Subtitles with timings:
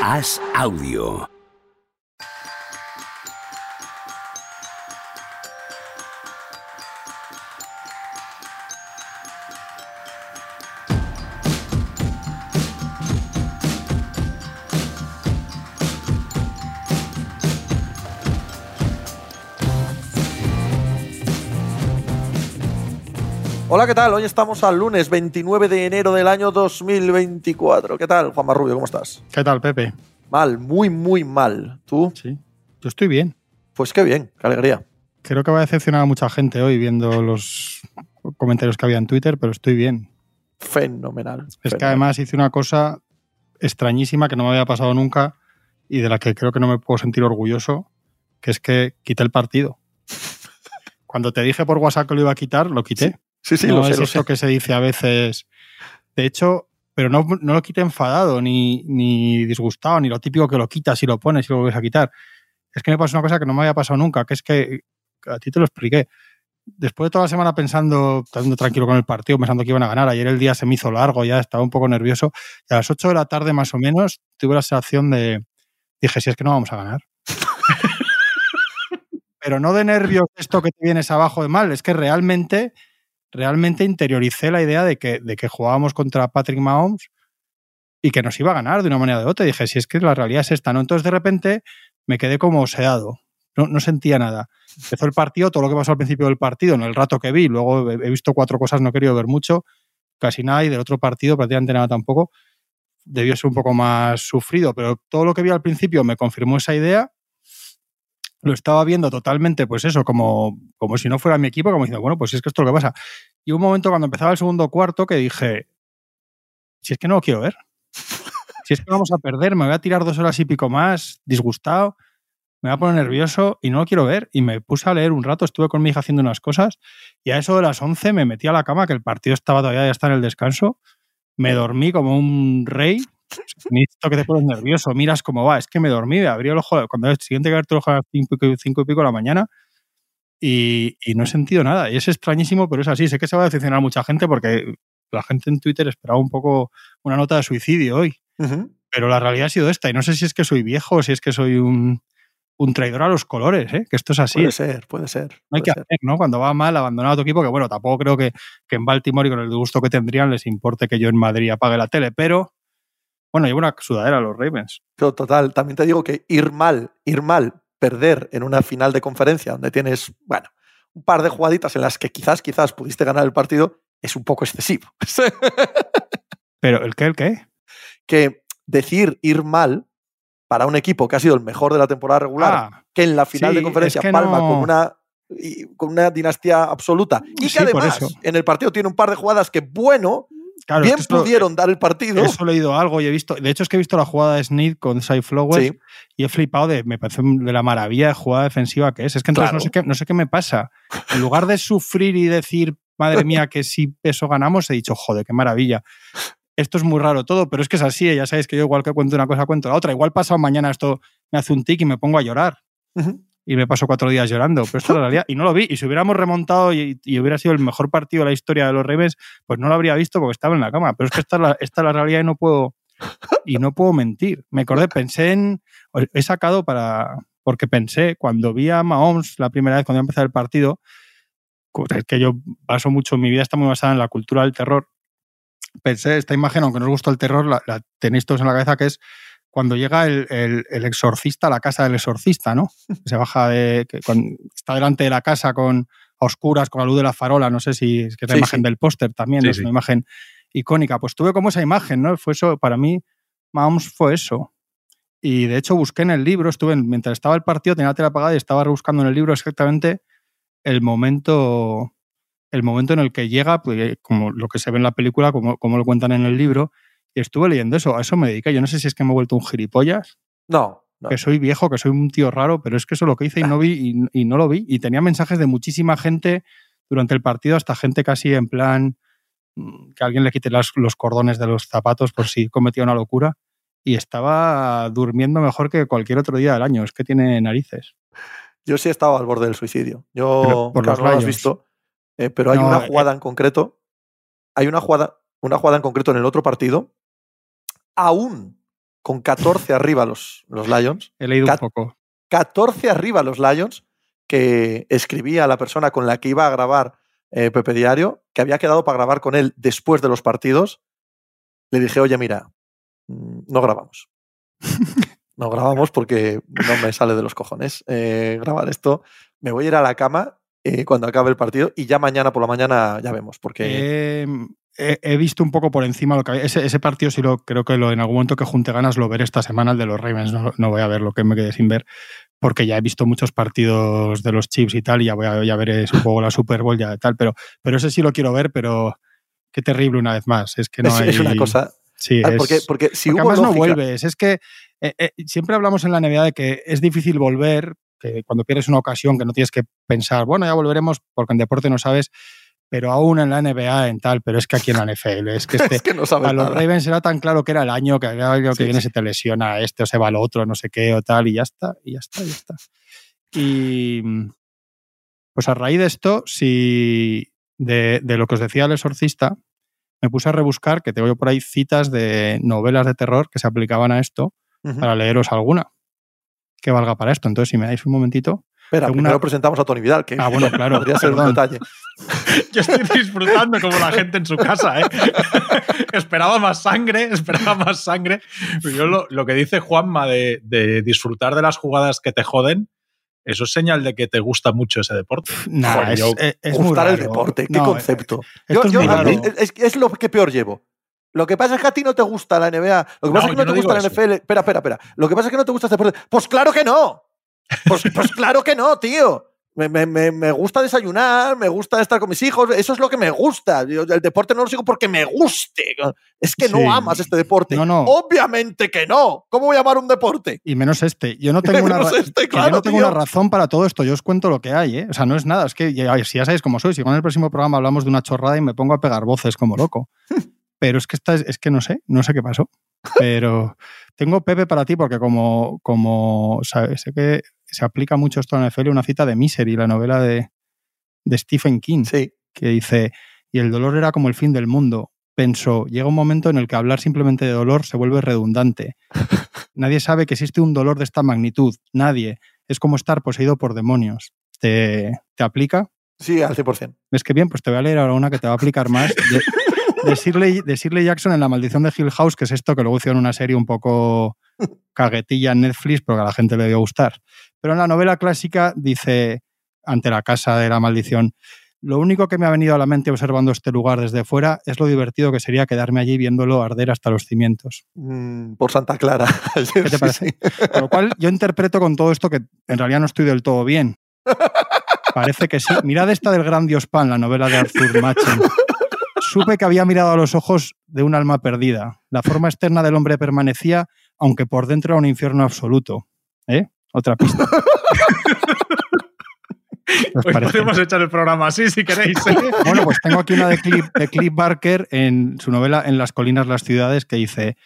[0.00, 1.39] Haz audio.
[23.72, 24.12] Hola, ¿qué tal?
[24.12, 27.98] Hoy estamos al lunes 29 de enero del año 2024.
[27.98, 28.74] ¿Qué tal, Juan Marrubio?
[28.74, 29.22] ¿Cómo estás?
[29.30, 29.92] ¿Qué tal, Pepe?
[30.28, 31.80] Mal, muy, muy mal.
[31.84, 32.12] ¿Tú?
[32.20, 32.36] Sí.
[32.80, 33.36] Yo estoy bien.
[33.74, 34.84] Pues qué bien, qué alegría.
[35.22, 37.82] Creo que va a decepcionar a mucha gente hoy viendo los
[38.38, 40.10] comentarios que había en Twitter, pero estoy bien.
[40.58, 41.46] Fenomenal.
[41.62, 42.98] Es que además hice una cosa
[43.60, 45.36] extrañísima que no me había pasado nunca
[45.88, 47.88] y de la que creo que no me puedo sentir orgulloso,
[48.40, 49.78] que es que quité el partido.
[51.06, 53.10] Cuando te dije por WhatsApp que lo iba a quitar, lo quité.
[53.10, 54.24] Sí, sí, no lo sé, es lo eso sé.
[54.24, 55.46] que se dice a veces.
[56.16, 60.58] De hecho, pero no, no lo quité enfadado, ni, ni disgustado, ni lo típico que
[60.58, 62.10] lo quitas y lo pones y lo vuelves a quitar.
[62.74, 64.80] Es que me pasó una cosa que no me había pasado nunca, que es que
[65.26, 66.08] a ti te lo expliqué.
[66.66, 69.88] Después de toda la semana pensando, estando tranquilo con el partido, pensando que iban a
[69.88, 72.32] ganar, ayer el día se me hizo largo, ya estaba un poco nervioso,
[72.68, 75.44] y a las 8 de la tarde más o menos tuve la sensación de,
[76.00, 77.00] dije, si es que no vamos a ganar.
[79.40, 82.74] pero no de nervios, esto que te vienes abajo de mal, es que realmente
[83.32, 87.10] realmente interioricé la idea de que, de que jugábamos contra Patrick Mahomes
[88.02, 89.44] y que nos iba a ganar de una manera o de otra.
[89.44, 90.80] Y dije, si es que la realidad es esta, ¿no?
[90.80, 91.62] Entonces de repente
[92.06, 93.20] me quedé como sedado.
[93.56, 94.48] No, no sentía nada.
[94.76, 97.32] Empezó el partido, todo lo que pasó al principio del partido, en el rato que
[97.32, 99.64] vi, luego he, visto cuatro cosas, no he querido ver mucho,
[100.18, 102.30] casi nada, y del otro partido prácticamente nada tampoco.
[103.04, 106.58] Debió ser un poco más sufrido, pero todo lo que vi al principio me confirmó
[106.58, 107.10] esa idea
[108.42, 112.00] lo estaba viendo totalmente, pues eso, como, como si no fuera mi equipo, como diciendo,
[112.00, 112.94] bueno, pues es que esto es lo que pasa.
[113.44, 115.68] Y un momento cuando empezaba el segundo cuarto que dije,
[116.82, 117.56] si es que no lo quiero ver,
[118.64, 121.20] si es que vamos a perder, me voy a tirar dos horas y pico más,
[121.24, 121.96] disgustado,
[122.62, 124.28] me voy a poner nervioso y no lo quiero ver.
[124.32, 126.78] Y me puse a leer un rato, estuve con mi hija haciendo unas cosas
[127.24, 129.60] y a eso de las 11 me metí a la cama, que el partido estaba
[129.60, 130.78] todavía, ya está en el descanso,
[131.36, 132.98] me dormí como un rey.
[133.32, 135.58] Esto que te pones nervioso, miras cómo va.
[135.58, 136.86] Es que me dormí, me abrí el ojo.
[136.88, 139.04] Cuando el siguiente que abierto el ojo a las cinco, y- cinco y pico de
[139.04, 139.46] la mañana
[140.40, 141.90] y, y no he sentido nada.
[141.90, 143.08] Y es extrañísimo, pero es así.
[143.08, 144.74] Sé que se va a decepcionar mucha gente porque
[145.12, 146.70] la gente en Twitter esperaba un poco
[147.02, 148.16] una nota de suicidio hoy.
[148.38, 148.74] Ujú.
[148.90, 149.90] Pero la realidad ha sido esta.
[149.90, 152.00] Y no sé si es que soy viejo o si es que soy un,
[152.56, 153.86] un traidor a los colores, ¿eh?
[153.88, 154.38] que esto es así.
[154.40, 155.28] Puede ser, puede ser.
[155.50, 155.82] No hay puede que ser.
[155.82, 156.16] hacer, ¿no?
[156.16, 158.32] Cuando va mal, abandonar a tu equipo, que bueno, tampoco creo que,
[158.66, 161.50] que en Baltimore y con el gusto que tendrían les importe que yo en Madrid
[161.50, 162.52] apague la tele, pero
[163.32, 164.82] bueno, llevo una sudadera a los Ravens.
[164.96, 169.00] Pero total, también te digo que ir mal, ir mal, perder en una final de
[169.00, 170.48] conferencia donde tienes, bueno,
[170.92, 174.24] un par de jugaditas en las que quizás, quizás pudiste ganar el partido, es un
[174.24, 174.88] poco excesivo.
[176.60, 177.04] Pero ¿el qué?
[177.06, 177.46] ¿El qué?
[178.06, 179.86] que decir ir mal
[180.48, 183.14] para un equipo que ha sido el mejor de la temporada regular, Ah, que en
[183.14, 184.96] la final sí, de conferencia es que palma no- con una
[185.30, 189.10] y- con una dinastía absoluta y que Sí, además en el partido tiene un par
[189.10, 190.26] de jugadas que bueno
[190.70, 193.10] claro, bien es que eso- pudieron dar el partido Eso he leído algo y he
[193.10, 193.34] visto.
[193.34, 195.78] De hecho, es que he visto la jugada de Snead con Cy Flowers Sí.
[196.16, 196.84] y he flipado de.
[196.84, 199.16] Me parece de la maravilla de jugada defensiva que es.
[199.16, 199.56] Es que entonces Claro.
[199.58, 200.70] no, sé qué, no sé qué me pasa.
[201.12, 205.24] En lugar de sufrir y decir, madre mía, que si eso ganamos, he dicho, joder,
[205.26, 205.82] qué maravilla.
[206.56, 208.14] Esto es muy raro todo, pero es que es así.
[208.14, 209.92] Ya sabéis que yo, igual que cuento una cosa, cuento la otra.
[209.92, 211.00] Igual pasado mañana esto
[211.32, 212.58] me hace un tic y me pongo a llorar.
[212.94, 213.24] Ujú.
[213.46, 214.64] Y me paso cuatro días llorando.
[214.64, 215.24] Pero esto es la realidad.
[215.28, 215.66] Y no lo vi.
[215.68, 218.72] Y si hubiéramos remontado y, y hubiera sido el mejor partido de la historia de
[218.72, 220.94] los Ravens, pues no lo habría visto porque estaba en la cama.
[220.94, 222.74] Pero es que esta es la, esta es la realidad y no puedo
[223.44, 224.44] y no puedo mentir.
[224.50, 225.62] Me acordé, pensé en.
[226.12, 227.18] He sacado para.
[227.42, 230.78] Porque pensé, cuando vi a Mahomes la primera vez, cuando empezar el partido,
[232.06, 232.34] que yo
[232.66, 234.88] baso mucho, mi vida está muy basada en la cultura del terror.
[235.82, 238.52] Pensé, esta imagen, aunque no os gusta el terror, la, la tenéis todos en la
[238.52, 239.00] cabeza, que es
[239.50, 242.68] cuando llega el, el- el exorcista a la casa del exorcista, ¿no?
[243.04, 243.86] Se baja de.
[243.88, 245.88] que cuando está delante de la casa con
[246.22, 248.34] a oscuras, con la luz de la farola, no sé si es que es la
[248.34, 248.62] Sí, imagen sí.
[248.62, 250.04] del póster también, es una imagen
[250.52, 250.98] icónica.
[250.98, 252.16] Pues tuve como esa imagen, ¿no?
[252.18, 253.00] Fue eso, para mí,
[253.52, 254.52] Mahomes fue eso.
[255.22, 257.94] Y de hecho busqué en el libro, estuve, en- mientras estaba el partido, tenía la
[257.94, 260.02] tele apagada y estaba rebuscando en el libro exactamente
[260.62, 261.92] el momento,
[262.50, 265.32] el momento en el que llega, pues, como lo que se ve en la película,
[265.32, 266.70] como, como lo cuentan en el libro,
[267.14, 268.52] y estuve leyendo eso, a eso me dediqué.
[268.54, 270.18] Yo no sé si es que me he vuelto un gilipollas,
[270.48, 271.08] no, no.
[271.08, 273.24] que soy viejo, que soy un tío raro, pero es que eso es lo que
[273.26, 273.72] hice y no vi
[274.12, 274.64] y, y no lo vi.
[274.68, 276.44] Y tenía mensajes de muchísima gente
[276.88, 278.96] durante el partido, hasta gente casi en plan
[279.56, 282.94] mm, que alguien le quite las- los cordones de los zapatos por si cometía una
[282.94, 283.36] locura.
[283.82, 286.84] Y estaba durmiendo mejor que cualquier otro día del año.
[286.84, 287.94] Es que tiene narices.
[288.66, 290.04] Yo sí he estado al borde del suicidio.
[290.12, 291.66] Yo, Pero por claro, los no lo has visto,
[292.18, 293.80] eh, pero hay No, una eh, jugada en concreto.
[294.54, 296.92] Hay una jugada, una jugada en concreto en el otro partido.
[298.00, 298.58] Aún
[299.02, 301.12] con 14 arriba los, los Lions.
[301.18, 301.96] He leído un poco.
[302.28, 303.84] 14 arriba los Lions,
[304.26, 306.94] que escribía a la persona con la que iba a grabar
[307.30, 310.80] eh, Pepe Diario, que había quedado para grabar con él después de los partidos.
[311.70, 312.52] Le dije, oye, mira,
[313.08, 314.08] mm, no grabamos.
[315.36, 319.02] No grabamos porque no me sale de los cojones eh, grabar esto.
[319.40, 322.30] Me voy a ir a la cama eh, cuando acabe el partido y ya mañana
[322.30, 324.26] por la mañana ya vemos, porque Eh,
[324.78, 326.44] he, he visto un poco por encima lo que había.
[326.44, 329.08] Ese, ese partido sí lo creo que lo, en algún momento que junte ganas lo
[329.08, 330.32] veré esta semana, el de los Ravens.
[330.32, 331.84] No, no voy a ver lo que me quede sin ver,
[332.38, 335.42] porque ya he visto muchos partidos de los Chiefs y tal, y ya voy a
[335.44, 338.50] ya veré supongo la Super Bowl ya tal, pero, pero ese sí lo quiero ver,
[338.52, 338.94] pero
[339.52, 340.56] qué terrible una vez más.
[340.58, 341.08] Es que no es, hay.
[341.10, 341.72] es una cosa.
[341.96, 344.04] Sí, Ah, es- porque, porque si porque hubo además no lógica- vuelves.
[344.04, 344.38] Es que
[344.80, 348.68] eh, eh, siempre hablamos en la NBA de que es difícil volver, que cuando pierdes
[348.68, 352.10] una ocasión que no tienes que pensar, bueno, ya volveremos porque en deporte no sabes,
[352.70, 355.46] pero aún en la NBA en tal, pero es que aquí en la NFL es
[355.46, 356.58] que este, es que no sabes a los nada.
[356.60, 358.84] Ravens era tan claro que era el año que el año que Sí, viene sí.
[358.86, 361.34] se te lesiona este o se va el otro, no sé qué o tal, y
[361.34, 362.54] ya está, y ya está, y ya está.
[363.34, 364.02] Y
[365.34, 369.36] pues a raíz de esto, si de, de lo que os decía el exorcista,
[370.02, 373.38] me puse a rebuscar, que tengo yo por ahí citas de novelas de terror que
[373.38, 374.32] se aplicaban a esto,
[374.78, 375.72] para leeros alguna
[376.62, 377.28] que valga para esto.
[377.28, 378.44] Entonces, si me dais un momentito.
[378.70, 381.26] Espera, tengo primero una- presentamos a Tony Vidal, que Ah, bueno, claro, podría ser un
[381.26, 381.58] detalle.
[382.52, 384.84] Yo estoy disfrutando como la gente en su casa, ¿eh?
[385.92, 388.20] esperaba más sangre, esperaba más sangre.
[388.62, 392.68] Yo lo, lo que dice Juanma de, de disfrutar de las jugadas que te joden,
[393.24, 395.32] eso es señal de que te gusta mucho ese deporte.
[395.48, 398.20] Nah, Joder, es, yo- es- es muy Gustar el deporte, qué No, concepto.
[398.48, 400.62] esto Yo- es yo- es, es- es lo que peor llevo.
[401.12, 402.86] Lo que pasa es que a ti no te gusta la NBA.
[403.02, 403.80] Lo que No, pasa es que no te gusta la.
[403.80, 404.12] NFL.
[404.12, 404.78] Espera, espera, espera.
[404.94, 405.98] Lo que pasa es que no te gusta este deporte.
[406.08, 407.02] Pues claro que no.
[407.66, 409.24] Pues, pues claro que no, tío.
[409.56, 412.96] Me, me- me- gusta desayunar, me gusta estar con mis hijos, eso es lo que
[412.96, 413.64] me gusta.
[413.64, 415.74] Yo el deporte no lo sigo porque me guste.
[416.20, 416.52] Es que Sí.
[416.52, 417.56] no amas este deporte.
[417.56, 417.80] No, no.
[417.82, 419.26] Obviamente que no.
[419.28, 420.40] ¿Cómo voy a amar un deporte?
[420.44, 421.16] Y menos este.
[421.18, 423.82] Yo no tengo, una, este, que yo claro, no tengo una razón para todo esto.
[423.82, 424.86] Yo os cuento lo que hay, ¿eh?
[424.88, 425.44] O sea, no es nada.
[425.46, 426.72] Es que ya, si ya sabéis cómo soy.
[426.72, 429.36] Si con el próximo programa hablamos de una chorrada y me pongo a pegar voces
[429.36, 429.90] como loco.
[430.60, 432.48] Pero es que esta es, es que no sé, no sé qué pasó.
[432.98, 433.56] Pero
[433.96, 437.20] tengo Pepe para ti porque como, como sabes, sé que
[437.54, 440.28] se aplica mucho esto en la NFL, una cita de Misery, la novela de,
[441.04, 442.12] de Stephen King, Sí.
[442.32, 442.92] que dice,
[443.32, 444.90] y el dolor era como el fin del mundo.
[445.16, 448.76] Pensó, llega un momento en el que hablar simplemente de dolor se vuelve redundante.
[449.54, 451.54] Nadie sabe que existe un dolor de esta magnitud.
[451.72, 452.18] Nadie.
[452.48, 454.12] Es como estar poseído por demonios.
[454.40, 455.68] ¿Te, te aplica?
[455.98, 456.74] Sí, al 100%.
[456.90, 457.28] ¿Ves que bien?
[457.28, 458.94] Pues te voy a leer ahora una que te va a aplicar más.
[458.94, 459.20] De,
[459.90, 462.62] de Shirley, de Shirley Jackson en La maldición de Hill House, que es esto que
[462.62, 464.16] luego hicieron una serie un poco
[464.72, 466.94] caguetilla en Netflix, porque a la gente le debió gustar.
[467.40, 469.22] Pero en la novela clásica dice,
[469.64, 471.12] ante la casa de la maldición,
[471.62, 474.58] lo único que me ha venido a la mente observando este lugar desde fuera es
[474.58, 477.66] lo divertido que sería quedarme allí viéndolo arder hasta los cimientos.
[477.74, 479.06] Mm, por Santa Clara.
[479.54, 480.16] ¿Qué te parece?
[480.52, 483.44] Con lo cual, yo interpreto con todo esto que en realidad no estoy del todo
[483.44, 483.76] bien.
[484.94, 485.52] Parece que sí.
[485.62, 488.20] Mirad esta del gran Dios Pan, la novela de Arthur Machen.
[489.00, 491.80] Supe que había mirado a los ojos de un alma perdida.
[491.90, 493.66] La forma externa del hombre permanecía,
[493.98, 495.86] aunque por dentro era un infierno absoluto.
[496.26, 496.48] ¿Eh?
[496.72, 497.24] Otra pista.
[499.94, 500.32] ¿Os Hoy parece?
[500.32, 501.96] podemos echar el programa así si queréis.
[502.06, 502.14] ¿eh?
[502.44, 505.92] Bueno, pues tengo aquí una de Cliff, de Cliff Barker en su novela En las
[505.92, 507.36] colinas, las ciudades, que dice,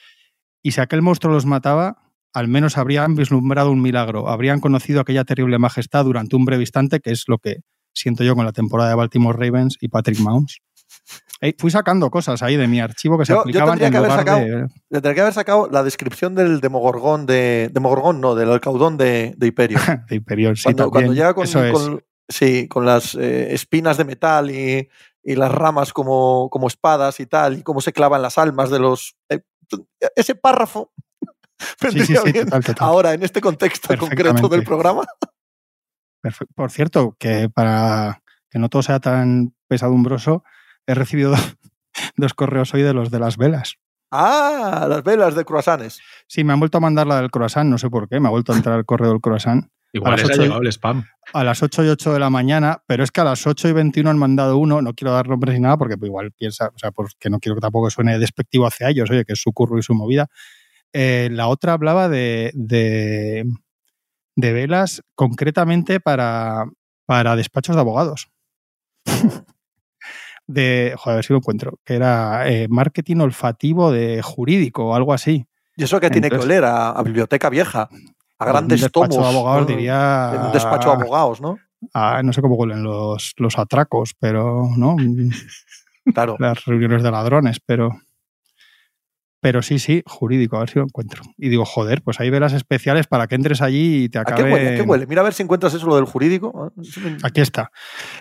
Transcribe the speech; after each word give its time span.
y 0.62 0.72
si 0.72 0.80
aquel 0.80 1.02
monstruo 1.02 1.32
los 1.34 1.44
mataba, 1.44 1.98
al 2.32 2.48
menos 2.48 2.78
habrían 2.78 3.14
vislumbrado 3.14 3.70
un 3.70 3.82
milagro, 3.82 4.28
habrían 4.28 4.60
conocido 4.60 5.00
aquella 5.00 5.24
terrible 5.24 5.58
majestad 5.58 6.04
durante 6.04 6.34
un 6.36 6.44
breve 6.46 6.62
instante, 6.62 7.00
que 7.00 7.10
es 7.10 7.24
lo 7.28 7.38
que 7.38 7.58
siento 7.92 8.24
yo 8.24 8.34
con 8.34 8.44
la 8.46 8.52
temporada 8.52 8.88
de 8.88 8.96
Baltimore 8.96 9.38
Ravens 9.38 9.76
y 9.80 9.88
Patrick 9.88 10.18
Mahomes. 10.20 10.58
Ey, 11.40 11.54
fui 11.58 11.70
sacando 11.70 12.10
cosas 12.10 12.42
ahí 12.42 12.56
de 12.56 12.66
mi 12.68 12.80
archivo 12.80 13.18
que 13.18 13.26
se 13.26 13.32
Yo- 13.32 13.36
yo 13.36 13.40
aplicaban 13.42 13.78
tendría 13.78 13.86
en 13.88 13.92
que 13.92 13.98
lugar 13.98 14.18
sacado- 14.18 14.38
de... 14.40 14.68
Tendría 14.90 15.14
que 15.14 15.20
haber 15.20 15.32
sacado 15.34 15.68
la 15.70 15.82
descripción 15.82 16.34
del 16.34 16.60
Demogorgón 16.60 17.26
de. 17.26 17.70
Demogorgón, 17.72 18.20
no, 18.20 18.34
del 18.34 18.50
alcaudón 18.50 18.96
de, 18.96 19.34
de 19.36 19.46
Hiperio. 19.46 19.78
de 20.08 20.16
Imperial. 20.16 20.56
Sí, 20.56 20.72
cuando, 20.74 21.12
llega 21.12 21.34
con, 21.34 21.44
Eso 21.44 21.64
es. 21.64 21.72
con- 21.72 22.02
sí, 22.28 22.68
con 22.68 22.86
las 22.86 23.14
eh, 23.16 23.52
espinas 23.52 23.96
de 23.96 24.04
metal 24.04 24.50
y, 24.50 24.88
y 25.22 25.34
las 25.34 25.50
ramas 25.52 25.92
como, 25.92 26.48
como 26.50 26.68
espadas 26.68 27.18
y 27.20 27.26
tal, 27.26 27.58
y 27.58 27.62
cómo 27.62 27.80
se 27.80 27.92
clavan 27.92 28.22
las 28.22 28.38
almas 28.38 28.70
de 28.70 28.78
los. 28.78 29.16
eh, 29.28 29.40
ese 30.14 30.34
párrafo 30.36 30.92
Sí, 31.58 31.66
sí, 31.90 31.96
vendría 31.98 32.20
sí, 32.22 32.32
bien 32.32 32.44
total, 32.46 32.64
total. 32.64 32.88
ahora 32.88 33.12
en 33.14 33.22
este 33.22 33.40
contexto 33.40 33.96
concreto 33.98 34.48
del 34.48 34.62
programa. 34.64 35.04
Por 36.54 36.70
cierto, 36.70 37.16
que 37.18 37.48
para 37.50 38.22
que 38.50 38.58
no 38.58 38.68
todo 38.68 38.82
sea 38.82 38.98
tan 39.00 39.54
pesadumbroso, 39.68 40.42
he 40.86 40.94
recibido 40.94 41.34
dos 42.16 42.34
correos 42.34 42.74
hoy 42.74 42.82
de 42.82 42.94
los 42.94 43.10
de 43.10 43.18
las 43.18 43.36
velas. 43.36 43.76
Ah, 44.10 44.86
las 44.88 45.02
velas 45.02 45.34
de 45.34 45.44
croissants. 45.44 46.00
Sí, 46.28 46.44
me 46.44 46.52
han 46.52 46.60
vuelto 46.60 46.78
a 46.78 46.80
mandar 46.80 47.06
la 47.06 47.20
del 47.20 47.30
croissant, 47.30 47.68
no 47.68 47.78
sé 47.78 47.90
por 47.90 48.08
qué, 48.08 48.20
me 48.20 48.28
ha 48.28 48.30
vuelto 48.30 48.52
a 48.52 48.56
entrar 48.56 48.78
el 48.78 48.84
correo 48.84 49.10
del 49.10 49.20
croissant 49.20 49.66
Igual 49.94 50.16
les 50.16 50.30
ha 50.30 50.42
llegado 50.42 50.60
el 50.60 50.66
spam. 50.72 51.04
a 51.32 51.44
las 51.44 51.62
8 51.62 51.84
y 51.84 51.88
8 51.88 52.12
de 52.12 52.18
la 52.18 52.28
mañana, 52.28 52.82
pero 52.86 53.04
es 53.04 53.12
que 53.12 53.20
a 53.20 53.24
las 53.24 53.46
8 53.46 53.68
y 53.68 53.72
21 53.72 54.10
han 54.10 54.18
mandado 54.18 54.58
uno, 54.58 54.82
no 54.82 54.92
quiero 54.92 55.12
dar 55.12 55.28
nombres 55.28 55.54
ni 55.54 55.60
nada 55.60 55.76
porque 55.76 55.96
pues, 55.96 56.08
igual 56.08 56.32
piensa, 56.32 56.72
o 56.74 56.78
sea, 56.78 56.90
porque 56.90 57.30
no 57.30 57.38
quiero 57.38 57.54
que 57.54 57.60
tampoco 57.60 57.90
suene 57.90 58.18
despectivo 58.18 58.66
hacia 58.66 58.88
ellos, 58.88 59.08
oye, 59.10 59.24
que 59.24 59.34
es 59.34 59.40
su 59.40 59.52
curro 59.52 59.78
y 59.78 59.84
su 59.84 59.94
movida. 59.94 60.26
Eh, 60.92 61.28
la 61.30 61.46
otra 61.46 61.74
hablaba 61.74 62.08
de, 62.08 62.50
de, 62.54 63.44
de 64.34 64.52
velas 64.52 65.02
concretamente 65.14 66.00
para, 66.00 66.64
para 67.06 67.36
despachos 67.36 67.76
de 67.76 67.80
abogados. 67.80 68.28
de, 70.46 70.94
joder, 70.96 71.14
a 71.14 71.16
ver 71.16 71.24
si 71.24 71.32
lo 71.32 71.38
encuentro, 71.38 71.78
que 71.84 71.94
era 71.94 72.48
eh, 72.50 72.66
marketing 72.68 73.16
olfativo 73.18 73.90
de 73.92 74.20
jurídico 74.22 74.86
o 74.86 74.94
algo 74.94 75.12
así. 75.12 75.46
Y 75.76 75.84
eso 75.84 75.98
que 76.00 76.10
tiene 76.10 76.30
que 76.30 76.36
oler 76.36 76.64
a, 76.64 76.90
a 76.90 77.02
biblioteca 77.02 77.48
vieja, 77.50 77.88
a 78.38 78.44
Un 78.44 78.50
grandes 78.52 78.80
despacho 78.82 79.08
tomos. 79.16 79.26
de 79.32 79.36
abogados 79.38 79.60
¿no? 79.62 79.66
diría. 79.76 80.32
En 80.34 80.40
un 80.42 80.52
despacho 80.52 80.88
de 80.90 80.94
abogados, 81.02 81.40
¿no? 81.40 81.58
a- 81.92 82.22
no 82.22 82.32
sé 82.32 82.40
cómo 82.40 82.54
huelen 82.54 82.82
los, 82.82 83.34
los 83.38 83.58
atracos, 83.58 84.14
pero 84.18 84.68
no 84.76 84.96
Claro. 86.14 86.36
las 86.38 86.64
reuniones 86.66 87.02
de 87.02 87.10
ladrones, 87.10 87.58
pero 87.64 87.90
Pero 89.44 89.60
sí, 89.60 89.78
sí, 89.78 90.02
jurídico, 90.06 90.56
a 90.56 90.60
ver 90.60 90.70
si 90.70 90.78
lo 90.78 90.86
encuentro. 90.86 91.22
Y 91.36 91.50
digo, 91.50 91.66
joder, 91.66 92.00
pues 92.00 92.18
hay 92.18 92.30
velas 92.30 92.54
especiales 92.54 93.06
para 93.06 93.26
que 93.26 93.34
entres 93.34 93.60
allí 93.60 94.04
y 94.04 94.08
te 94.08 94.16
¿A 94.16 94.22
acabe. 94.22 94.42
qué 94.44 94.50
huele? 94.54 94.68
¿A 94.70 94.74
qué 94.76 94.80
huele? 94.80 95.06
Mira 95.06 95.20
a 95.20 95.24
ver 95.24 95.34
si 95.34 95.42
encuentras 95.42 95.74
eso 95.74 95.86
lo 95.86 95.96
del 95.96 96.06
jurídico. 96.06 96.72
Ah, 96.74 97.16
Aquí 97.24 97.42
está. 97.42 97.70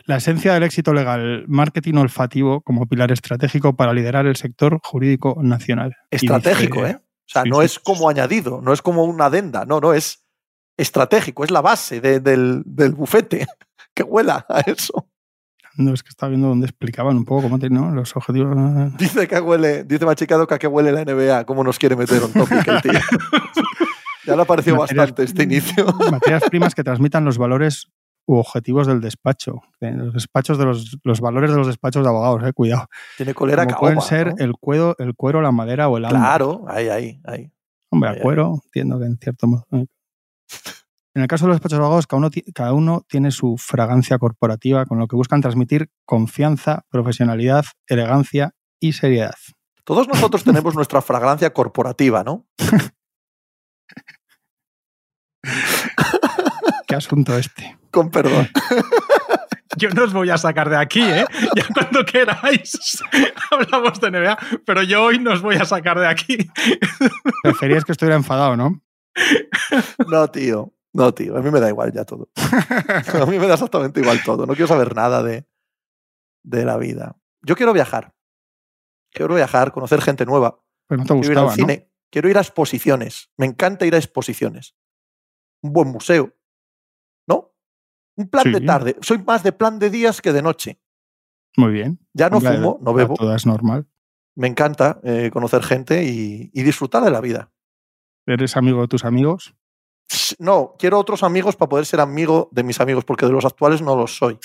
La 0.03 0.17
esencia 0.17 0.53
del 0.53 0.63
éxito 0.63 0.93
legal, 0.93 1.45
marketing 1.47 1.93
olfativo 1.93 2.59
como 2.59 2.87
pilar 2.87 3.13
estratégico 3.13 3.73
para 3.77 3.93
liderar 3.93 4.25
el 4.25 4.35
sector 4.35 4.79
jurídico 4.83 5.37
nacional. 5.41 5.95
Estratégico, 6.11 6.81
dice- 6.81 6.91
¿eh? 6.91 6.95
O 6.97 7.29
sea, 7.33 7.43
Sí, 7.43 7.49
no 7.49 7.59
sí, 7.61 7.65
es 7.67 7.79
como 7.79 8.09
añadido, 8.09 8.59
no 8.61 8.73
es 8.73 8.81
como 8.81 9.05
una 9.05 9.27
adenda, 9.27 9.63
no, 9.63 9.79
no, 9.79 9.93
es 9.93 10.25
estratégico, 10.75 11.45
es 11.45 11.51
la 11.51 11.61
base 11.61 12.01
de- 12.01 12.19
del, 12.19 12.63
del 12.65 12.91
bufete. 12.91 13.47
que 13.95 14.03
huela 14.03 14.45
a 14.49 14.59
eso. 14.59 15.07
No, 15.77 15.93
es 15.93 16.03
que 16.03 16.09
estaba 16.09 16.29
viendo 16.29 16.47
donde 16.49 16.67
explicaban 16.67 17.17
un 17.17 17.25
poco 17.25 17.43
cómo 17.43 17.57
te- 17.59 17.69
¿no? 17.69 17.89
los 17.91 18.15
objetivos. 18.15 18.55
Dice 18.97 19.27
que 19.27 19.39
huele, 19.39 19.83
dice 19.83 20.05
Machicado 20.05 20.45
que 20.45 20.53
a 20.55 20.59
qué 20.59 20.67
huele 20.67 20.91
la 20.91 21.03
NBA, 21.03 21.45
cómo 21.45 21.63
nos 21.63 21.79
quiere 21.79 21.95
meter 21.95 22.21
un 22.23 22.31
topic 22.33 22.67
el 22.67 22.81
tío. 22.81 22.91
ya 24.25 24.35
le 24.35 24.41
ha 24.41 24.45
parecido 24.45 24.77
Materias- 24.77 25.09
bastante 25.09 25.23
este 25.23 25.43
inicio. 25.43 25.85
Materias 26.11 26.43
primas 26.49 26.75
que 26.75 26.83
transmitan 26.83 27.25
los 27.25 27.37
valores 27.37 27.91
u 28.25 28.35
objetivos 28.35 28.87
del 28.87 29.01
despacho. 29.01 29.61
Eh, 29.81 29.91
Los 29.91 30.13
despachos 30.13 30.57
de 30.57 30.65
los, 30.65 30.97
los 31.03 31.19
valores 31.19 31.51
de 31.51 31.57
los 31.57 31.67
despachos 31.67 32.03
de 32.03 32.09
abogados, 32.09 32.41
eh, 32.47 32.53
cuidado. 32.53 32.87
Tiene 33.17 33.33
colera 33.33 33.65
Como 33.65 33.79
pueden 33.79 33.97
caoba, 33.97 34.07
ser 34.09 34.27
¿no? 34.27 34.35
el, 34.37 34.53
cuero, 34.53 34.95
el 34.99 35.13
cuero, 35.15 35.41
la 35.41 35.51
madera 35.51 35.89
o 35.89 35.97
el 35.97 36.05
ámbar. 36.05 36.21
Claro, 36.21 36.65
ahí, 36.69 36.87
ahí, 36.87 37.19
ahí. 37.25 37.51
Hombre, 37.89 38.11
Ahí, 38.11 38.19
a 38.19 38.21
cuero, 38.21 38.59
entiendo 38.63 38.97
que 38.99 39.05
en 39.05 39.17
cierto 39.17 39.47
modo. 39.47 39.65
En 41.15 41.21
el 41.21 41.27
caso 41.27 41.45
de 41.45 41.49
los 41.49 41.57
despachos 41.57 41.77
de 41.77 41.83
abogados, 41.83 42.07
cada 42.07 42.17
uno, 42.17 42.31
cada 42.55 42.73
uno 42.73 43.05
tiene 43.07 43.29
su 43.29 43.57
fragancia 43.57 44.17
corporativa, 44.17 44.85
con 44.85 44.97
lo 44.97 45.07
que 45.07 45.15
buscan 45.15 45.41
transmitir 45.41 45.91
confianza, 46.05 46.85
profesionalidad, 46.89 47.65
elegancia 47.87 48.55
y 48.79 48.93
seriedad. 48.93 49.35
Todos 49.83 50.07
nosotros 50.07 50.43
tenemos 50.45 50.73
nuestra 50.75 51.01
fragancia 51.03 51.53
corporativa, 51.53 52.23
¿no? 52.23 52.47
¿Qué 56.87 56.95
asunto 56.95 57.37
este? 57.37 57.77
Con 57.91 58.09
perdón. 58.09 58.49
Yo 59.77 59.89
no 59.89 60.03
os 60.03 60.13
voy 60.13 60.29
a 60.29 60.37
sacar 60.37 60.69
de 60.69 60.77
aquí, 60.77 61.01
¿eh? 61.01 61.25
Ya 61.55 61.65
cuando 61.73 62.05
queráis 62.05 63.03
hablamos 63.49 63.99
de 63.99 64.11
NBA, 64.11 64.37
pero 64.65 64.83
yo 64.83 65.03
hoy 65.03 65.17
no 65.17 65.33
os 65.33 65.41
voy 65.41 65.55
a 65.55 65.65
sacar 65.65 65.99
de 65.99 66.07
aquí. 66.07 66.37
Preferías 67.41 67.83
que 67.83 67.91
estuviera 67.91 68.15
enfadado, 68.15 68.55
¿no? 68.55 68.83
No, 70.07 70.27
tío. 70.29 70.72
No, 70.93 71.13
tío. 71.13 71.35
A 71.35 71.41
mí 71.41 71.49
me 71.49 71.59
da 71.59 71.69
igual 71.69 71.91
ya 71.91 72.05
todo. 72.05 72.29
A 73.21 73.25
mí 73.25 73.39
me 73.39 73.47
da 73.47 73.55
exactamente 73.55 73.99
igual 73.99 74.21
todo. 74.23 74.45
No 74.45 74.53
quiero 74.53 74.67
saber 74.67 74.95
nada 74.95 75.23
de, 75.23 75.47
de 76.43 76.65
la 76.65 76.77
vida. 76.77 77.17
Yo 77.41 77.55
quiero 77.55 77.73
viajar. 77.73 78.13
Quiero 79.11 79.35
viajar, 79.35 79.71
conocer 79.71 80.01
gente 80.01 80.25
nueva. 80.25 80.59
Pues 80.87 80.99
no 80.99 81.05
te 81.05 81.13
Quiero 81.13 81.31
ir 81.31 81.37
al 81.37 81.45
gustaba, 81.45 81.49
¿no? 81.49 81.55
cine. 81.55 81.91
Quiero 82.11 82.29
ir 82.29 82.37
a 82.37 82.41
exposiciones. 82.41 83.31
Me 83.37 83.47
encanta 83.47 83.85
ir 83.85 83.95
a 83.95 83.97
exposiciones. 83.97 84.75
Un 85.61 85.73
buen 85.73 85.89
museo. 85.89 86.35
¿No? 87.27 87.55
Un 88.15 88.29
plan 88.29 88.51
de 88.51 88.61
tarde. 88.61 88.95
Soy 89.01 89.17
más 89.17 89.41
de 89.43 89.51
plan 89.51 89.79
de 89.79 89.89
días 89.89 90.21
que 90.21 90.31
de 90.31 90.43
noche. 90.43 90.79
Muy 91.57 91.71
bien. 91.71 91.99
Ya 92.13 92.29
no 92.29 92.37
Hombre, 92.37 92.55
fumo, 92.55 92.79
no 92.81 92.93
bebo. 92.93 93.15
Todas 93.15 93.45
normal. 93.47 93.87
Me 94.35 94.47
encanta 94.47 94.99
eh, 95.03 95.29
conocer 95.31 95.63
gente 95.63 96.03
y, 96.03 96.51
y 96.53 96.63
disfrutar 96.63 97.03
de 97.03 97.11
la 97.11 97.21
vida. 97.21 97.51
¿Eres 98.25 98.57
amigo 98.57 98.81
de 98.81 98.87
tus 98.87 99.05
amigos? 99.05 99.55
No, 100.39 100.75
quiero 100.77 100.99
otros 100.99 101.23
amigos 101.23 101.55
para 101.55 101.69
poder 101.69 101.85
ser 101.85 101.99
amigo 101.99 102.49
de 102.51 102.63
mis 102.63 102.79
amigos, 102.79 103.05
porque 103.05 103.25
de 103.25 103.31
los 103.31 103.45
actuales 103.45 103.81
no 103.81 103.95
los 103.95 104.15
soy. 104.15 104.39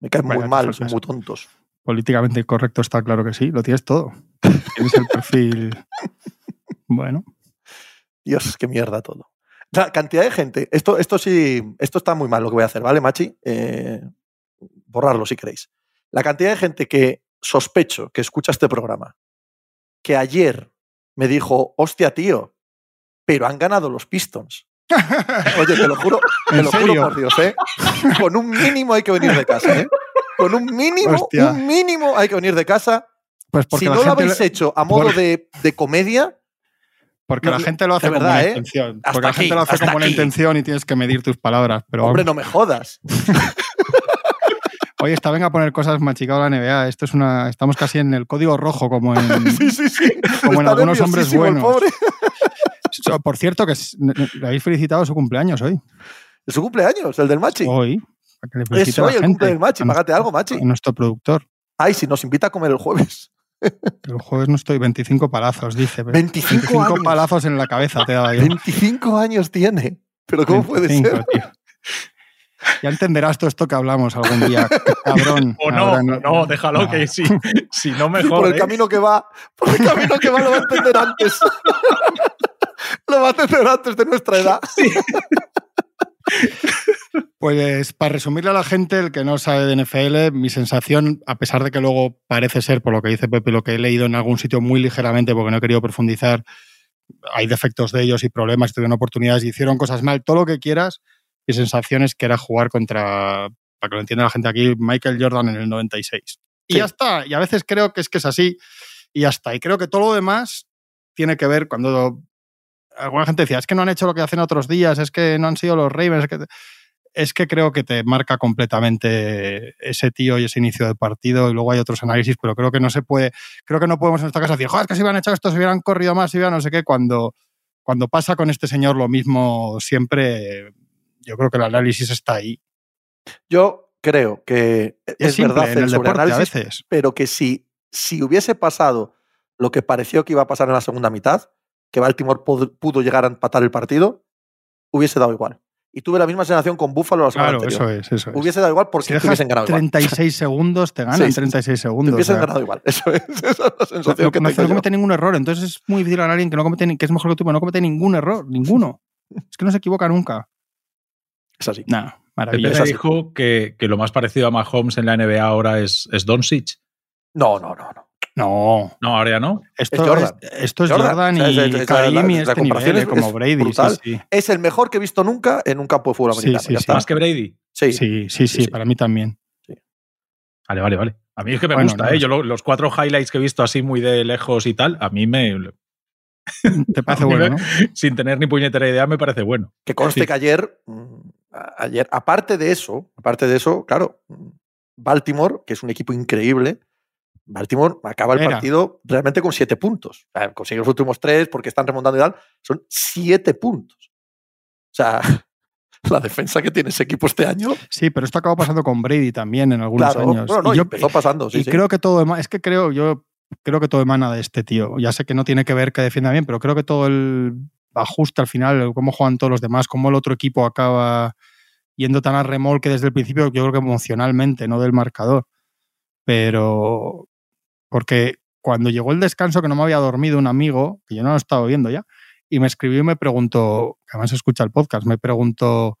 Me 0.00 0.08
caen 0.08 0.26
Vaya, 0.26 0.40
muy 0.40 0.48
mal, 0.48 0.74
son 0.74 0.88
muy 0.88 1.00
tontos. 1.00 1.48
Políticamente 1.82 2.44
correcto 2.44 2.80
está 2.80 3.02
claro 3.02 3.24
que 3.24 3.34
sí. 3.34 3.50
Lo 3.50 3.62
tienes 3.62 3.84
todo. 3.84 4.12
Tienes 4.40 4.94
el 4.94 5.06
perfil. 5.06 5.76
Bueno, 6.94 7.24
Dios, 8.22 8.58
qué 8.58 8.68
mierda 8.68 9.00
todo. 9.00 9.30
La 9.70 9.90
cantidad 9.92 10.22
de 10.22 10.30
gente. 10.30 10.68
Esto, 10.72 10.98
esto 10.98 11.16
sí, 11.16 11.62
esto 11.78 11.96
está 11.96 12.14
muy 12.14 12.28
mal 12.28 12.42
lo 12.42 12.50
que 12.50 12.54
voy 12.54 12.62
a 12.62 12.66
hacer, 12.66 12.82
¿vale, 12.82 13.00
Machi? 13.00 13.34
Eh, 13.42 14.02
borrarlo 14.86 15.24
si 15.24 15.34
queréis. 15.34 15.70
La 16.10 16.22
cantidad 16.22 16.50
de 16.50 16.56
gente 16.56 16.88
que 16.88 17.22
sospecho 17.40 18.10
que 18.10 18.20
escucha 18.20 18.52
este 18.52 18.68
programa, 18.68 19.16
que 20.02 20.16
ayer 20.16 20.72
me 21.16 21.28
dijo, 21.28 21.74
hostia, 21.78 22.12
tío, 22.12 22.54
pero 23.24 23.46
han 23.46 23.58
ganado 23.58 23.88
los 23.88 24.06
Pistons. 24.06 24.68
Oye, 25.58 25.74
te 25.76 25.88
lo 25.88 25.96
juro, 25.96 26.20
te 26.50 26.58
¿En 26.58 26.64
lo 26.64 26.70
juro 26.72 26.94
por 26.94 27.16
Dios, 27.16 27.38
¿eh? 27.38 27.54
Con 28.20 28.36
un 28.36 28.50
mínimo 28.50 28.92
hay 28.94 29.02
que 29.02 29.12
venir 29.12 29.34
de 29.34 29.44
casa, 29.44 29.78
¿eh? 29.80 29.88
Con 30.36 30.54
un 30.54 30.66
mínimo, 30.66 31.14
Hostia. 31.14 31.50
un 31.50 31.66
mínimo 31.66 32.16
hay 32.16 32.28
que 32.28 32.34
venir 32.34 32.54
de 32.54 32.64
casa. 32.64 33.06
pues 33.50 33.66
porque 33.66 33.86
si 33.86 33.90
no 33.90 34.02
lo 34.02 34.12
habéis 34.12 34.38
le- 34.40 34.46
hecho 34.46 34.72
a 34.76 34.84
modo 34.84 35.04
por- 35.04 35.14
de, 35.14 35.48
de 35.62 35.74
comedia, 35.74 36.36
Porque 37.26 37.48
No, 37.48 37.58
la 37.58 37.64
gente 37.64 37.86
lo 37.86 37.94
hace 37.94 38.10
verdad, 38.10 38.26
buena 38.34 38.42
¿eh? 38.42 38.48
intención. 38.48 39.00
Hasta 39.04 39.12
Porque 39.12 39.26
la 39.28 39.32
gente 39.32 39.54
lo 39.54 39.60
hace 39.62 39.78
con 39.78 39.92
buena 39.92 40.04
aquí. 40.06 40.12
intención 40.14 40.56
y 40.58 40.62
tienes 40.62 40.84
que 40.84 40.96
medir 40.96 41.22
tus 41.22 41.36
palabras. 41.38 41.84
Pero 41.90 42.04
hombre, 42.06 42.24
no 42.24 42.34
me 42.34 42.44
jodas. 42.44 43.00
Oye, 45.00 45.14
está 45.14 45.30
venga 45.32 45.46
a 45.46 45.50
poner 45.52 45.72
cosas 45.72 46.00
machicado 46.00 46.40
la 46.40 46.50
NBA. 46.50 46.88
Esto 46.88 47.06
es 47.06 47.14
una. 47.14 47.48
Estamos 47.48 47.76
casi 47.76 47.98
en 47.98 48.14
el 48.14 48.26
código 48.26 48.56
rojo, 48.56 48.88
como 48.88 49.14
en. 49.14 49.50
Sí, 49.58 49.70
sí, 49.70 49.88
sí. 49.88 50.12
Como 50.44 50.60
en 50.60 50.68
algunos 50.68 51.00
hombres 51.00 51.32
nerviosísimo 51.32 51.46
el 51.46 51.54
buenos. 51.54 51.72
pobre. 51.74 51.86
So- 52.92 53.18
Por 53.20 53.36
cierto, 53.36 53.64
que 53.66 53.72
es- 53.72 53.96
le 53.98 54.46
habéis 54.46 54.62
felicitado 54.62 55.04
su 55.06 55.14
cumpleaños 55.14 55.62
hoy. 55.62 55.80
Es 56.46 56.54
su 56.54 56.60
cumpleaños, 56.62 57.18
el 57.18 57.28
del 57.28 57.40
Machi. 57.40 57.64
Hoy. 57.68 58.02
Que 58.50 58.58
le 58.74 58.82
es 58.82 58.98
hoy 58.98 59.06
el 59.14 59.20
gente, 59.20 59.26
cumple 59.28 59.46
del 59.48 59.58
Machi. 59.58 59.84
Págate 59.84 60.12
algo, 60.12 60.32
Machi. 60.32 60.54
a 60.54 60.58
nuestro 60.64 60.92
productor. 60.92 61.46
Ay, 61.78 61.94
si 61.94 62.06
nos 62.06 62.22
invita 62.24 62.48
a 62.48 62.50
comer 62.50 62.70
el 62.72 62.76
jueves. 62.78 63.30
El 64.08 64.18
jueves 64.20 64.48
no 64.48 64.56
estoy 64.56 64.78
25 64.78 65.30
palazos, 65.30 65.76
dice. 65.76 66.02
25 66.02 66.82
años. 66.82 66.98
palazos 67.04 67.44
en 67.44 67.56
la 67.56 67.68
cabeza 67.68 68.04
te 68.04 68.12
daba 68.14 68.34
yo. 68.34 68.40
25 68.40 69.16
años 69.16 69.52
tiene. 69.52 70.00
Pero 70.26 70.44
¿cómo 70.44 70.64
puede 70.64 70.88
25, 70.88 71.16
ser? 71.16 71.24
tío. 71.26 71.42
Ya 72.82 72.88
entenderás 72.90 73.38
todo 73.38 73.46
esto 73.48 73.66
que 73.68 73.74
hablamos 73.76 74.16
algún 74.16 74.40
día, 74.48 74.68
cabrón. 75.04 75.56
O 75.60 75.70
no, 75.70 75.78
Ahora 75.78 76.00
o 76.00 76.02
no, 76.40 76.46
déjalo 76.46 76.82
No. 76.82 76.90
que 76.90 77.06
si, 77.06 77.22
si 77.70 77.90
no 77.92 78.10
por 78.10 78.22
mejor. 78.22 78.46
el 78.48 78.54
¿eh? 78.54 78.58
camino 78.58 78.88
que 78.88 78.98
va, 78.98 79.24
por 79.56 79.68
el 79.68 79.76
camino 79.84 80.18
que 80.18 80.30
va 80.30 80.40
lo 80.40 80.50
va 80.50 80.56
a 80.56 80.60
entender 80.60 80.96
antes. 80.96 81.38
lo 83.08 83.20
va 83.20 83.28
a 83.28 83.30
entender 83.30 83.66
antes 83.66 83.96
de 83.96 84.04
nuestra 84.04 84.38
edad. 84.38 84.60
Pues 87.38 87.92
para 87.92 88.12
resumirle 88.12 88.50
a 88.50 88.54
la 88.54 88.62
gente, 88.64 88.98
el 88.98 89.10
que 89.10 89.24
no 89.24 89.36
sabe 89.36 89.66
de 89.66 89.76
NFL, 89.76 90.32
mi 90.32 90.48
sensación, 90.50 91.20
a 91.26 91.36
pesar 91.36 91.64
de 91.64 91.70
que 91.70 91.80
luego 91.80 92.18
parece 92.28 92.62
ser, 92.62 92.80
por 92.82 92.92
lo 92.92 93.02
que 93.02 93.08
dice 93.10 93.28
Pepe, 93.28 93.50
lo 93.50 93.62
que 93.62 93.74
he 93.74 93.78
leído 93.78 94.06
en 94.06 94.14
algún 94.14 94.38
sitio 94.38 94.60
muy 94.60 94.80
ligeramente, 94.80 95.34
porque 95.34 95.50
no 95.50 95.56
he 95.56 95.60
querido 95.60 95.82
profundizar, 95.82 96.44
hay 97.34 97.46
defectos 97.48 97.90
de 97.92 98.02
ellos 98.02 98.22
y 98.24 98.28
problemas, 98.28 98.70
y 98.70 98.74
tuvieron 98.74 98.92
oportunidades 98.92 99.42
y 99.44 99.48
hicieron 99.48 99.76
cosas 99.76 100.02
mal, 100.02 100.22
todo 100.22 100.36
lo 100.36 100.46
que 100.46 100.60
quieras, 100.60 101.00
mi 101.46 101.54
sensación 101.54 102.02
es 102.02 102.14
que 102.14 102.26
era 102.26 102.38
jugar 102.38 102.68
contra, 102.68 103.48
para 103.80 103.90
que 103.90 103.94
lo 103.96 104.00
entienda 104.00 104.24
la 104.24 104.30
gente 104.30 104.48
aquí, 104.48 104.74
Michael 104.78 105.18
Jordan 105.20 105.48
en 105.48 105.56
el 105.56 105.68
96. 105.68 106.38
Y 106.68 106.74
Sí. 106.74 106.78
ya 106.78 106.84
está, 106.84 107.26
y 107.26 107.34
a 107.34 107.40
veces 107.40 107.64
creo 107.66 107.92
que 107.92 108.00
es 108.00 108.08
que 108.08 108.18
es 108.18 108.26
así, 108.26 108.56
y 109.12 109.22
ya 109.22 109.28
está. 109.30 109.54
Y 109.54 109.60
creo 109.60 109.76
que 109.78 109.88
todo 109.88 110.00
lo 110.02 110.14
demás 110.14 110.66
tiene 111.14 111.36
que 111.36 111.48
ver 111.48 111.66
cuando 111.66 112.22
alguna 112.96 113.26
gente 113.26 113.42
decía, 113.42 113.58
es 113.58 113.66
que 113.66 113.74
no 113.74 113.82
han 113.82 113.88
hecho 113.88 114.06
lo 114.06 114.14
que 114.14 114.20
hacen 114.20 114.38
otros 114.38 114.68
días, 114.68 114.98
es 114.98 115.10
que 115.10 115.38
no 115.38 115.48
han 115.48 115.56
sido 115.56 115.76
los 115.76 115.90
Ravens, 115.90 116.24
es 116.24 116.28
que, 116.28 116.46
es 117.14 117.34
que 117.34 117.46
creo 117.46 117.72
que 117.72 117.84
te 117.84 118.04
marca 118.04 118.38
completamente 118.38 119.74
ese 119.80 120.10
tío 120.10 120.38
y 120.38 120.44
ese 120.44 120.58
inicio 120.58 120.86
de 120.86 120.94
partido 120.94 121.50
y 121.50 121.54
luego 121.54 121.72
hay 121.72 121.78
otros 121.78 122.02
análisis, 122.02 122.36
pero 122.40 122.54
creo 122.54 122.70
que 122.70 122.80
no 122.80 122.90
se 122.90 123.02
puede, 123.02 123.32
creo 123.64 123.80
que 123.80 123.86
no 123.86 123.98
podemos 123.98 124.20
en 124.22 124.28
esta 124.28 124.40
casa 124.40 124.54
decir, 124.54 124.68
joder, 124.68 124.84
es 124.84 124.88
que 124.88 124.94
si 124.94 125.02
hubieran 125.02 125.18
hecho 125.18 125.32
esto, 125.32 125.50
si 125.50 125.56
hubieran 125.56 125.80
corrido 125.80 126.14
más, 126.14 126.30
si 126.30 126.38
hubieran 126.38 126.54
no 126.54 126.60
sé 126.60 126.70
qué, 126.70 126.82
cuando, 126.82 127.34
cuando 127.82 128.08
pasa 128.08 128.36
con 128.36 128.50
este 128.50 128.66
señor 128.66 128.96
lo 128.96 129.08
mismo 129.08 129.78
siempre, 129.80 130.72
yo 131.20 131.36
creo 131.36 131.50
que 131.50 131.58
el 131.58 131.64
análisis 131.64 132.10
está 132.10 132.34
ahí. 132.34 132.60
Yo 133.48 133.92
creo 134.00 134.42
que 134.44 134.98
es, 135.06 135.16
Es, 135.18 135.34
simple 135.34 135.54
verdad 135.54 135.72
en 135.72 135.78
el 135.78 135.84
el 135.84 135.90
deporte 135.90 136.20
a 136.20 136.38
veces. 136.38 136.84
pero 136.88 137.14
que 137.14 137.26
si, 137.26 137.68
si 137.90 138.22
hubiese 138.22 138.54
pasado 138.54 139.14
lo 139.58 139.70
que 139.70 139.82
pareció 139.82 140.24
que 140.24 140.32
iba 140.32 140.42
a 140.42 140.46
pasar 140.46 140.68
en 140.68 140.74
la 140.74 140.80
segunda 140.80 141.10
mitad, 141.10 141.50
que 141.92 142.00
Baltimore 142.00 142.40
pudo, 142.44 142.72
pudo 142.74 143.02
llegar 143.02 143.24
a 143.24 143.28
empatar 143.28 143.62
el 143.62 143.70
partido, 143.70 144.24
hubiese 144.90 145.20
dado 145.20 145.32
igual. 145.32 145.60
Y 145.94 146.00
tuve 146.00 146.18
la 146.18 146.26
misma 146.26 146.46
sensación 146.46 146.74
con 146.78 146.94
Buffalo 146.94 147.24
la 147.24 147.30
semana 147.30 147.50
Claro, 147.50 147.62
anterior. 147.64 147.82
eso 147.82 148.00
es, 148.00 148.12
eso 148.22 148.30
es. 148.30 148.36
Hubiese 148.36 148.60
dado 148.60 148.72
igual 148.72 148.88
porque 148.90 149.04
si 149.04 149.08
te 149.08 149.14
dejas 149.14 149.28
hubiesen 149.28 149.48
ganado 149.48 149.66
igual. 149.66 149.90
36 149.90 150.34
segundos, 150.34 150.94
te 150.94 151.04
ganan 151.04 151.18
Sí, 151.18 151.24
sí, 151.26 151.32
sí. 151.32 151.34
36 151.36 151.64
Te 151.66 151.76
segundos. 151.82 152.14
hubiesen 152.14 152.34
o 152.36 152.38
sea, 152.38 152.46
ganado 152.46 152.60
igual. 152.62 152.80
Eso 152.82 153.12
es, 153.12 153.22
esa 153.28 153.48
es 153.50 153.58
la 153.58 153.74
no, 153.78 153.86
sensación 153.86 154.30
que 154.30 154.40
no- 154.40 154.48
tengo 154.48 154.62
no 154.62 154.68
yo. 154.68 154.68
comete 154.68 154.90
ningún 154.90 155.12
error. 155.12 155.36
Entonces 155.36 155.64
es 155.64 155.82
muy 155.86 155.98
difícil 155.98 156.16
ganar 156.16 156.30
a 156.30 156.32
alguien 156.32 156.48
que, 156.48 156.56
no 156.56 156.62
comete, 156.64 156.96
que 156.96 157.04
es 157.04 157.10
mejor 157.12 157.30
que 157.32 157.36
tú, 157.36 157.44
pero 157.44 157.52
no 157.52 157.60
comete 157.60 157.80
ningún 157.82 158.14
error. 158.14 158.46
Ninguno. 158.48 159.02
Es 159.50 159.56
que 159.58 159.64
no 159.66 159.70
se 159.70 159.76
equivoca 159.78 160.08
nunca. 160.08 160.48
Es 161.58 161.68
así. 161.68 161.84
Nah, 161.86 162.04
Pepe 162.10 162.22
maravilloso. 162.36 162.84
dijo 162.84 163.32
que, 163.34 163.76
que 163.78 163.86
lo 163.88 163.96
más 163.98 164.12
parecido 164.12 164.46
a 164.46 164.50
Mahomes 164.50 164.96
en 164.96 165.04
la 165.06 165.16
NBA 165.18 165.42
ahora 165.42 165.78
es, 165.80 166.08
es 166.10 166.24
Doncic. 166.24 166.78
No, 167.34 167.58
no, 167.58 167.74
no, 167.74 167.92
no. 167.92 168.01
No, 168.34 168.90
No, 169.02 169.16
ahora 169.16 169.30
ya 169.30 169.40
no. 169.40 169.60
esto 169.76 169.96
Es 170.02 170.08
Jordan. 170.08 170.34
es, 170.40 170.52
esto 170.62 170.84
es 170.84 170.90
Jordan. 170.90 171.08
Jordan, 171.08 171.34
O 171.34 171.52
sea, 171.52 171.66
y 171.66 171.84
Karim 171.86 172.14
la- 172.26 172.32
y 172.32 172.36
este 172.38 172.54
comparación 172.54 172.94
nivel, 172.94 172.96
es- 172.96 173.02
eh, 173.04 173.06
como 173.06 173.26
es 173.26 173.32
Brady. 173.34 173.50
Sí, 173.52 173.56
brutal. 173.56 173.98
sí. 174.02 174.20
Es 174.30 174.48
el 174.48 174.58
mejor 174.58 174.88
que 174.90 174.96
he 174.96 175.00
visto 175.00 175.22
nunca 175.22 175.60
en 175.66 175.78
un 175.80 175.86
campo 175.86 176.10
de 176.10 176.14
fútbol 176.14 176.32
Sí, 176.34 176.38
americano. 176.40 176.62
sí, 176.62 176.72
ya 176.72 176.78
sí. 176.78 176.82
está. 176.82 176.94
Más 176.94 177.04
que 177.06 177.14
Brady. 177.14 177.56
Sí. 177.72 177.92
Sí, 177.92 177.98
sí, 177.98 178.28
sí, 178.30 178.48
Sí, 178.48 178.62
sí. 178.64 178.68
para 178.70 178.84
mí 178.86 178.96
también. 178.96 179.38
Vale, 180.68 180.80
vale, 180.80 180.96
vale. 180.96 181.16
A 181.36 181.44
mí 181.44 181.54
es 181.54 181.60
que 181.60 181.68
me 181.68 181.74
Bueno, 181.74 181.88
gusta, 181.90 182.04
no, 182.04 182.10
¿eh? 182.10 182.14
no 182.14 182.18
Yo 182.20 182.28
lo- 182.28 182.42
los 182.42 182.62
cuatro 182.62 182.90
highlights 182.90 183.30
que 183.30 183.38
he 183.38 183.40
visto 183.40 183.62
así 183.62 183.82
muy 183.82 184.00
de 184.00 184.24
lejos 184.24 184.66
y 184.66 184.74
tal, 184.74 184.96
a 185.00 185.10
mí 185.10 185.26
me. 185.26 185.54
Te 186.94 187.02
parece 187.02 187.24
bueno, 187.24 187.50
¿no? 187.50 187.56
Sin 187.92 188.16
tener 188.16 188.38
ni 188.38 188.46
puñetera 188.46 188.88
idea, 188.88 189.06
me 189.06 189.18
parece 189.18 189.42
bueno. 189.42 189.72
Que 189.84 189.94
conste 189.94 190.20
Sí. 190.20 190.26
que 190.26 190.32
ayer, 190.32 190.80
mm, 190.86 191.20
ayer, 191.78 192.08
aparte 192.10 192.56
de 192.58 192.72
eso, 192.72 193.10
aparte 193.16 193.46
de 193.46 193.56
eso, 193.56 193.84
claro, 193.86 194.22
mm, 194.28 194.48
Baltimore, 194.96 195.56
que 195.66 195.74
es 195.74 195.82
un 195.82 195.90
equipo 195.90 196.12
increíble, 196.12 196.80
Baltimore 197.44 197.96
acaba 198.04 198.34
el 198.34 198.48
partido 198.48 199.00
realmente 199.04 199.42
con 199.42 199.52
siete 199.52 199.76
puntos. 199.76 200.26
O 200.56 200.64
sea, 200.64 200.78
los 200.78 200.88
últimos 200.88 201.18
tres 201.20 201.48
porque 201.48 201.68
están 201.68 201.86
remontando 201.86 202.18
y 202.18 202.20
tal. 202.20 202.34
Son 202.62 202.82
siete 202.88 203.54
puntos. 203.54 204.10
O 204.90 204.94
sea, 204.94 205.20
la 206.10 206.20
defensa 206.20 206.62
que 206.62 206.70
tiene 206.70 206.90
ese 206.90 207.02
equipo 207.02 207.26
este 207.26 207.46
año. 207.46 207.70
Sí, 207.90 208.10
pero 208.10 208.24
esto 208.24 208.38
acabó 208.38 208.56
pasando 208.56 208.82
con 208.82 209.02
Brady 209.02 209.32
también 209.32 209.72
en 209.72 209.80
algunos 209.82 210.12
claro, 210.14 210.30
años. 210.30 210.46
bueno, 210.46 210.62
no, 210.62 210.74
Y 210.74 210.76
yo- 210.76 210.82
empezó 210.82 211.08
pasando. 211.08 211.50
Sí, 211.50 211.58
y 211.58 211.64
sí. 211.64 211.70
creo 211.70 211.88
que 211.88 211.98
todo 211.98 212.36
es 212.36 212.48
que 212.48 212.60
creo 212.60 212.92
yo 212.92 213.24
creo 213.62 213.80
que 213.80 213.88
todo 213.88 214.00
emana 214.00 214.32
de 214.32 214.40
este 214.40 214.64
tío. 214.64 214.98
Ya 214.98 215.12
sé 215.12 215.24
que 215.24 215.34
no 215.34 215.44
tiene 215.44 215.64
que 215.64 215.74
ver 215.74 215.92
que 215.92 216.00
defienda 216.02 216.30
bien, 216.30 216.46
pero 216.46 216.58
creo 216.58 216.74
que 216.74 216.84
todo 216.84 217.06
el 217.06 217.54
ajuste 217.94 218.40
al 218.40 218.46
final, 218.46 218.92
cómo 218.94 219.12
juegan 219.12 219.36
todos 219.36 219.50
los 219.50 219.60
demás, 219.60 219.86
cómo 219.88 220.08
el 220.08 220.14
otro 220.14 220.32
equipo 220.32 220.64
acaba 220.64 221.36
yendo 221.96 222.22
tan 222.22 222.34
a 222.34 222.42
remolque 222.42 222.88
desde 222.88 223.06
el 223.08 223.12
principio, 223.12 223.44
yo 223.52 223.62
creo 223.62 223.72
que 223.72 223.78
emocionalmente, 223.78 224.66
no 224.66 224.80
del 224.80 224.92
marcador. 224.94 225.46
Pero 226.24 227.28
porque 227.92 228.34
cuando 228.60 228.90
llegó 228.90 229.12
el 229.12 229.20
descanso 229.20 229.62
que 229.62 229.68
no 229.68 229.76
me 229.76 229.82
había 229.82 229.98
dormido 229.98 230.38
un 230.38 230.46
amigo, 230.48 231.00
que 231.06 231.14
yo 231.16 231.22
no 231.22 231.30
lo 231.30 231.36
estaba 231.36 231.66
viendo 231.66 231.90
ya, 231.90 232.02
y 232.48 232.58
me 232.60 232.66
escribió 232.66 232.98
y 233.00 233.02
me 233.04 233.16
preguntó, 233.16 233.98
que 234.06 234.16
además 234.16 234.32
escucha 234.32 234.64
el 234.64 234.70
podcast, 234.72 235.06
me 235.06 235.18
preguntó, 235.18 235.98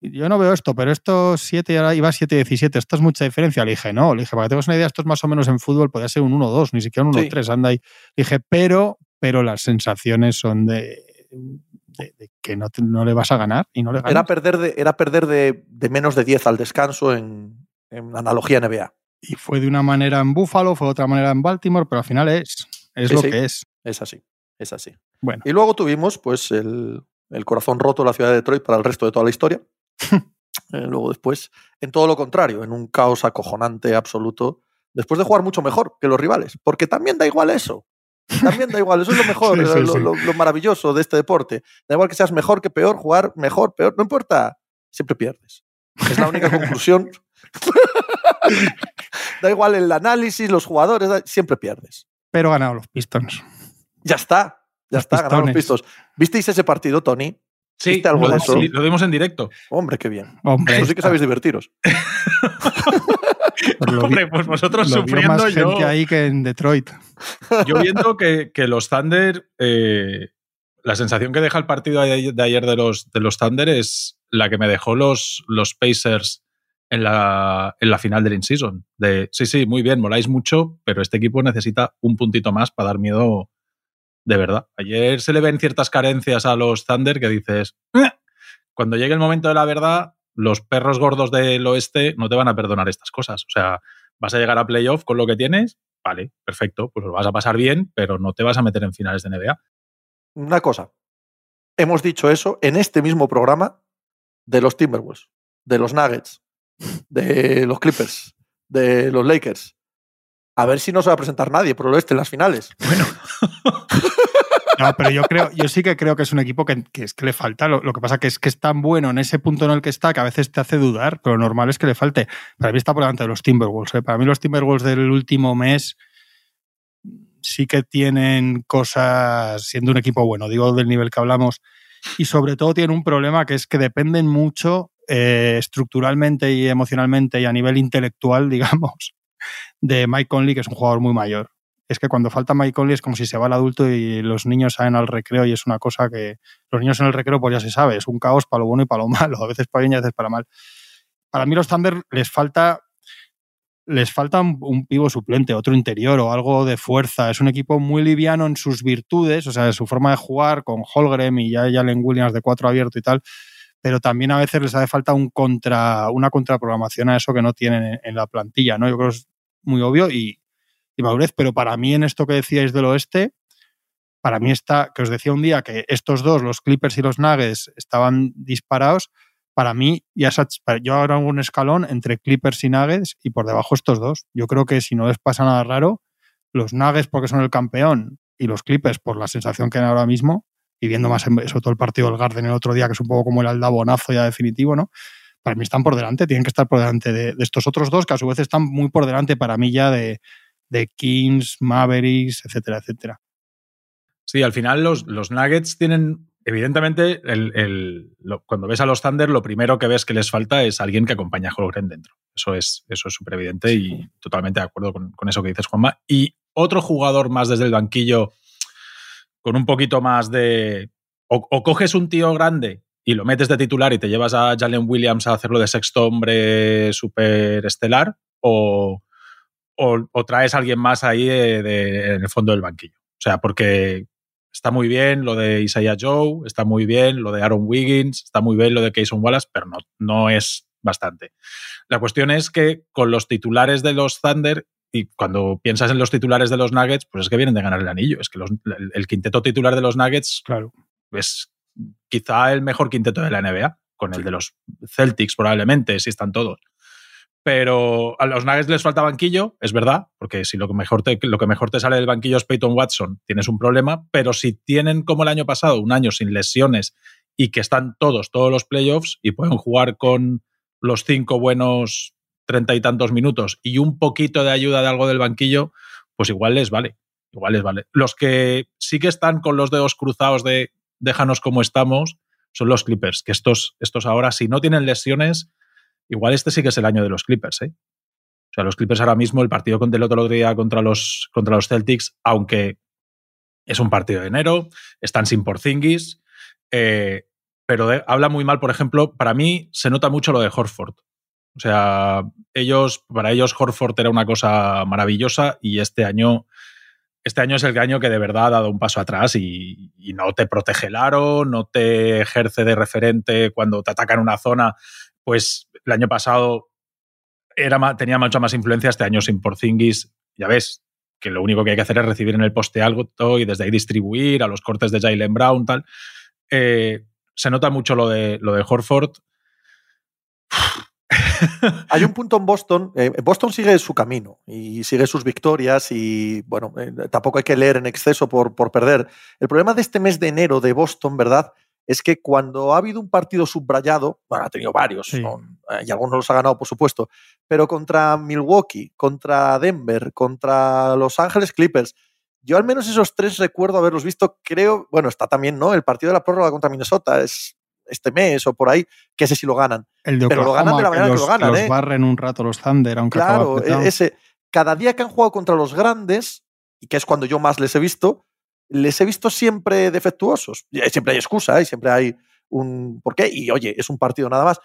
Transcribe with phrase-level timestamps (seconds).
[0.00, 3.64] yo no veo esto, pero esto 7 y ahora iba 7-17, esto es mucha diferencia.
[3.64, 5.48] Le dije, no, le dije, para que tengas una idea, esto es más o menos
[5.48, 7.20] en fútbol, podría ser un 1-2, ni siquiera un Sí.
[7.28, 7.80] 1-3, anda ahí.
[8.14, 13.14] Le dije, pero, pero las sensaciones son de, de- de que no, te- no le
[13.14, 14.10] vas a ganar y no le ganas.
[14.12, 18.60] Era perder, de, era perder de, de menos de 10 al descanso en, en analogía
[18.60, 18.92] NBA.
[19.28, 22.04] Y fue de una manera en Buffalo, fue de otra manera en Baltimore, pero al
[22.04, 23.30] final es, es Sí, lo sí.
[23.30, 23.64] que es.
[23.84, 24.22] Es así,
[24.58, 24.94] es así.
[25.20, 28.78] Bueno, Y luego tuvimos pues el, el corazón roto de la ciudad de Detroit para
[28.78, 29.60] el resto de toda la historia.
[30.72, 31.50] Eh, luego después,
[31.82, 34.62] en todo lo contrario, en un caos acojonante absoluto,
[34.94, 37.86] después de jugar mucho mejor que los rivales, porque también da igual eso.
[38.42, 39.98] También da igual, eso es lo mejor, Sí, sí, lo, sí.
[40.00, 41.62] lo- lo maravilloso de este deporte.
[41.86, 44.56] Da igual que seas mejor que peor, jugar mejor, peor, no importa,
[44.90, 45.62] siempre pierdes.
[46.10, 47.10] Es la única conclusión.
[49.42, 52.06] da igual el análisis, los jugadores, da- siempre pierdes.
[52.30, 53.42] pero ganaron los Pistons.
[54.02, 55.82] Ya está, ya Los está, ganaron los Pistones.
[55.82, 56.00] pistos.
[56.16, 57.38] ¿Visteis ese partido, Tony?
[57.78, 58.54] Sí, ¿Viste algo lo, de eso?
[58.54, 59.50] sí, lo dimos en directo.
[59.68, 60.38] Hombre, qué bien.
[60.44, 61.70] Hombre, Eso sí que sabéis divertiros.
[63.78, 65.68] pues Hombre, pues vosotros lo sufriendo más yo.
[65.70, 66.90] gente ahí que en Detroit.
[67.66, 70.28] Yo viendo que, que los Thunder, eh,
[70.82, 74.18] la sensación que deja el partido de de ayer de los, de los Thunder es
[74.30, 76.44] la que me dejó los, los Pacers
[76.90, 78.86] en la, en la final del in-season.
[78.96, 82.88] De, sí, sí, muy bien, moláis mucho, pero este equipo necesita un puntito más para
[82.88, 83.50] dar miedo
[84.24, 84.68] de verdad.
[84.76, 88.10] Ayer se le ven ciertas carencias a los Thunder que dices, "Eh".
[88.74, 92.48] cuando llegue el momento de la verdad, los perros gordos del oeste no te van
[92.48, 93.42] a perdonar estas cosas.
[93.44, 93.80] O sea,
[94.20, 97.32] vas a llegar a playoff con lo que tienes, vale, perfecto, pues lo vas a
[97.32, 99.60] pasar bien, pero no te vas a meter en finales de NBA.
[100.34, 100.92] Una cosa.
[101.78, 103.82] Hemos dicho eso en este mismo programa
[104.46, 105.28] de los Timberwolves,
[105.64, 106.42] de los Nuggets,
[107.08, 108.34] de los Clippers,
[108.68, 109.76] de los Lakers.
[110.56, 112.70] A ver si no se va a presentar nadie por el oeste en las finales.
[114.78, 117.24] No, pero yo creo, yo sí que creo que es un equipo que, es que
[117.24, 117.68] le falta.
[117.68, 119.80] Lo, lo que pasa que es que es tan bueno en ese punto en el
[119.80, 122.28] que está que a veces te hace dudar, pero lo normal es que le falte.
[122.58, 123.94] Para mí está por delante de los Timberwolves.
[123.94, 124.02] ¿eh?
[124.02, 125.96] Para mí los Timberwolves del último mes
[127.40, 131.62] sí que tienen cosas, siendo un equipo bueno, digo del nivel que hablamos,
[132.18, 137.40] y sobre todo tienen un problema que es que dependen mucho eh, estructuralmente y emocionalmente
[137.40, 139.14] y a nivel intelectual, digamos,
[139.80, 141.50] de Mike Conley, que es un jugador muy mayor
[141.88, 144.46] es que cuando falta Mike Conley es como si se va el adulto y los
[144.46, 146.36] niños salen al recreo y es una cosa que
[146.70, 148.82] los niños en el recreo pues ya se sabe, es un caos para lo bueno
[148.82, 150.46] y para lo malo, a veces para bien y a veces para mal.
[151.30, 152.80] Para mí los Thunder les falta
[153.88, 157.30] les falta un, pivo suplente, otro interior o algo de fuerza.
[157.30, 160.64] Es un equipo muy liviano en sus virtudes, o sea, en su forma de jugar
[160.64, 163.22] con Holgren y ya Allen Williams de cuatro abierto y tal,
[163.86, 167.52] pero también a veces les hace falta un contra, una contraprogramación a eso que no
[167.52, 168.88] tienen en, la plantilla, ¿no?
[168.88, 169.28] Yo creo que es
[169.62, 170.40] muy obvio y,
[170.96, 173.32] y madurez, pero para mí en esto que decíais del oeste,
[174.20, 177.20] para mí está, que os decía un día que estos dos, los Clippers y los
[177.20, 179.12] Nuggets, estaban disparados,
[179.54, 180.30] para mí ya
[180.82, 184.26] yo ahora hago un escalón entre Clippers y Nuggets y por debajo estos dos.
[184.34, 186.02] Yo creo que si no les pasa nada raro,
[186.52, 190.06] los Nuggets porque son el campeón y los Clippers por la sensación que hay ahora
[190.06, 190.44] mismo,
[190.80, 193.08] y viendo más eso todo el partido del Garden el otro día, que es un
[193.08, 194.90] poco como el aldabonazo ya definitivo, ¿no?
[195.42, 198.04] Para mí están por delante, tienen que estar por delante de, de estos otros dos,
[198.04, 200.20] que a su vez están muy por delante para mí ya de,
[200.68, 203.20] de Kings, Mavericks, etcétera, etcétera.
[204.24, 209.00] Sí, al final los, los Nuggets tienen, evidentemente, el, el, lo, cuando ves a los
[209.00, 212.14] Thunder, lo primero que ves que les falta es alguien que acompañe a Holgren dentro.
[212.34, 213.92] Eso es eso es súper evidente sí.
[213.92, 216.00] y totalmente de acuerdo con, con, eso que dices, Juanma.
[216.08, 218.32] Y otro jugador más desde el banquillo
[219.46, 220.90] con un poquito más de...
[221.28, 224.86] O, coges un tío grande y lo metes de titular y te llevas a Jalen
[224.88, 229.04] Williams a hacerlo de sexto hombre súper estelar, o,
[229.76, 232.98] o, traes a alguien más ahí de, de, en el fondo del banquillo.
[232.98, 234.08] O sea, porque
[234.52, 238.40] está muy bien lo de Isaiah Joe, está muy bien lo de Aaron Wiggins, está
[238.40, 241.30] muy bien lo de Cason Wallace, pero no, no es bastante.
[241.88, 246.10] La cuestión es que con los titulares de los Thunder y cuando piensas en los
[246.10, 248.20] titulares de los Nuggets, pues es que vienen de ganar el anillo.
[248.20, 250.72] Es que los, el, el, quinteto titular de los Nuggets claro.
[251.12, 251.52] es
[252.08, 254.54] quizá el mejor quinteto de la NBA, con el de los
[254.86, 256.60] Celtics probablemente, si están todos.
[257.42, 261.18] Pero a los Nuggets les falta banquillo, es verdad, porque si lo que, mejor te,
[261.22, 264.52] lo que mejor te sale del banquillo es Peyton Watson, tienes un problema, pero si
[264.52, 266.96] tienen como el año pasado, un año sin lesiones
[267.36, 270.42] y que están todos, todos los playoffs y pueden jugar con
[270.80, 272.15] los cinco buenos
[272.46, 275.72] treinta y tantos minutos y un poquito de ayuda de algo del banquillo,
[276.16, 276.96] pues igual les vale.
[277.32, 277.86] Igual les vale.
[277.92, 282.16] Los que sí que están con los dedos cruzados de déjanos como estamos
[282.52, 285.50] son los Clippers, que estos, estos ahora, si no tienen lesiones,
[286.08, 287.60] igual este sí que es el año de los Clippers.
[287.60, 287.74] ¿eh?
[287.74, 291.68] O sea, los Clippers ahora mismo, el partido del otro día contra los, contra los
[291.68, 292.78] Celtics, aunque
[293.66, 294.68] es un partido de enero,
[295.02, 296.22] están sin Porzingis,
[296.70, 297.28] eh,
[297.66, 300.94] pero habla muy mal, por ejemplo, para mí se nota mucho lo de Horford.
[301.56, 306.46] O sea, ellos, para ellos Horford era una cosa maravillosa y este año,
[307.24, 310.32] este año es el año que de verdad ha dado un paso atrás y, no
[310.32, 314.74] te protege el aro, no te ejerce de referente cuando te atacan una zona.
[315.24, 316.68] Pues el año pasado
[317.56, 320.84] era, tenía mucha más influencia, este año sin Porzingis, ya ves,
[321.18, 323.64] que lo único que hay que hacer es recibir en el poste algo y desde
[323.64, 325.84] ahí distribuir a los cortes de Jalen Brown, tal.
[326.50, 329.12] Eh, se nota mucho lo de, lo de Horford.
[331.88, 332.92] Hay un punto en Boston.
[332.96, 337.56] Eh, Boston sigue su camino y sigue sus victorias y, bueno, eh, tampoco hay que
[337.56, 339.06] leer en exceso por, por, perder.
[339.38, 341.52] El problema de este mes de enero de Boston, ¿verdad?
[341.86, 345.22] Es que cuando ha habido un partido subrayado, bueno, ha tenido varios, sí.
[345.22, 345.40] ¿no?
[345.84, 347.08] y algunos los ha ganado, por supuesto,
[347.46, 351.94] pero contra Milwaukee, contra Denver, contra Los Ángeles Clippers,
[352.46, 355.74] yo al menos esos tres recuerdo haberlos visto, creo, bueno, está también, ¿no?
[355.74, 357.55] El partido de la prórroga contra Minnesota es
[357.88, 358.84] este mes o por ahí,
[359.16, 359.86] que ese sí lo ganan.
[360.04, 361.62] El de Pero lo ganan de la manera que, los, que lo ganan, que ¿eh?
[361.62, 364.16] los barren un rato los Thunder, aunque Claro, ese,
[364.50, 366.44] cada día que han jugado contra los grandes,
[366.80, 368.26] y que es cuando yo más les he visto,
[368.68, 370.66] les he visto siempre defectuosos.
[370.90, 371.64] Siempre hay excusa, ¿eh?
[371.64, 372.16] siempre hay
[372.48, 374.60] un porqué, y oye, es un partido nada más.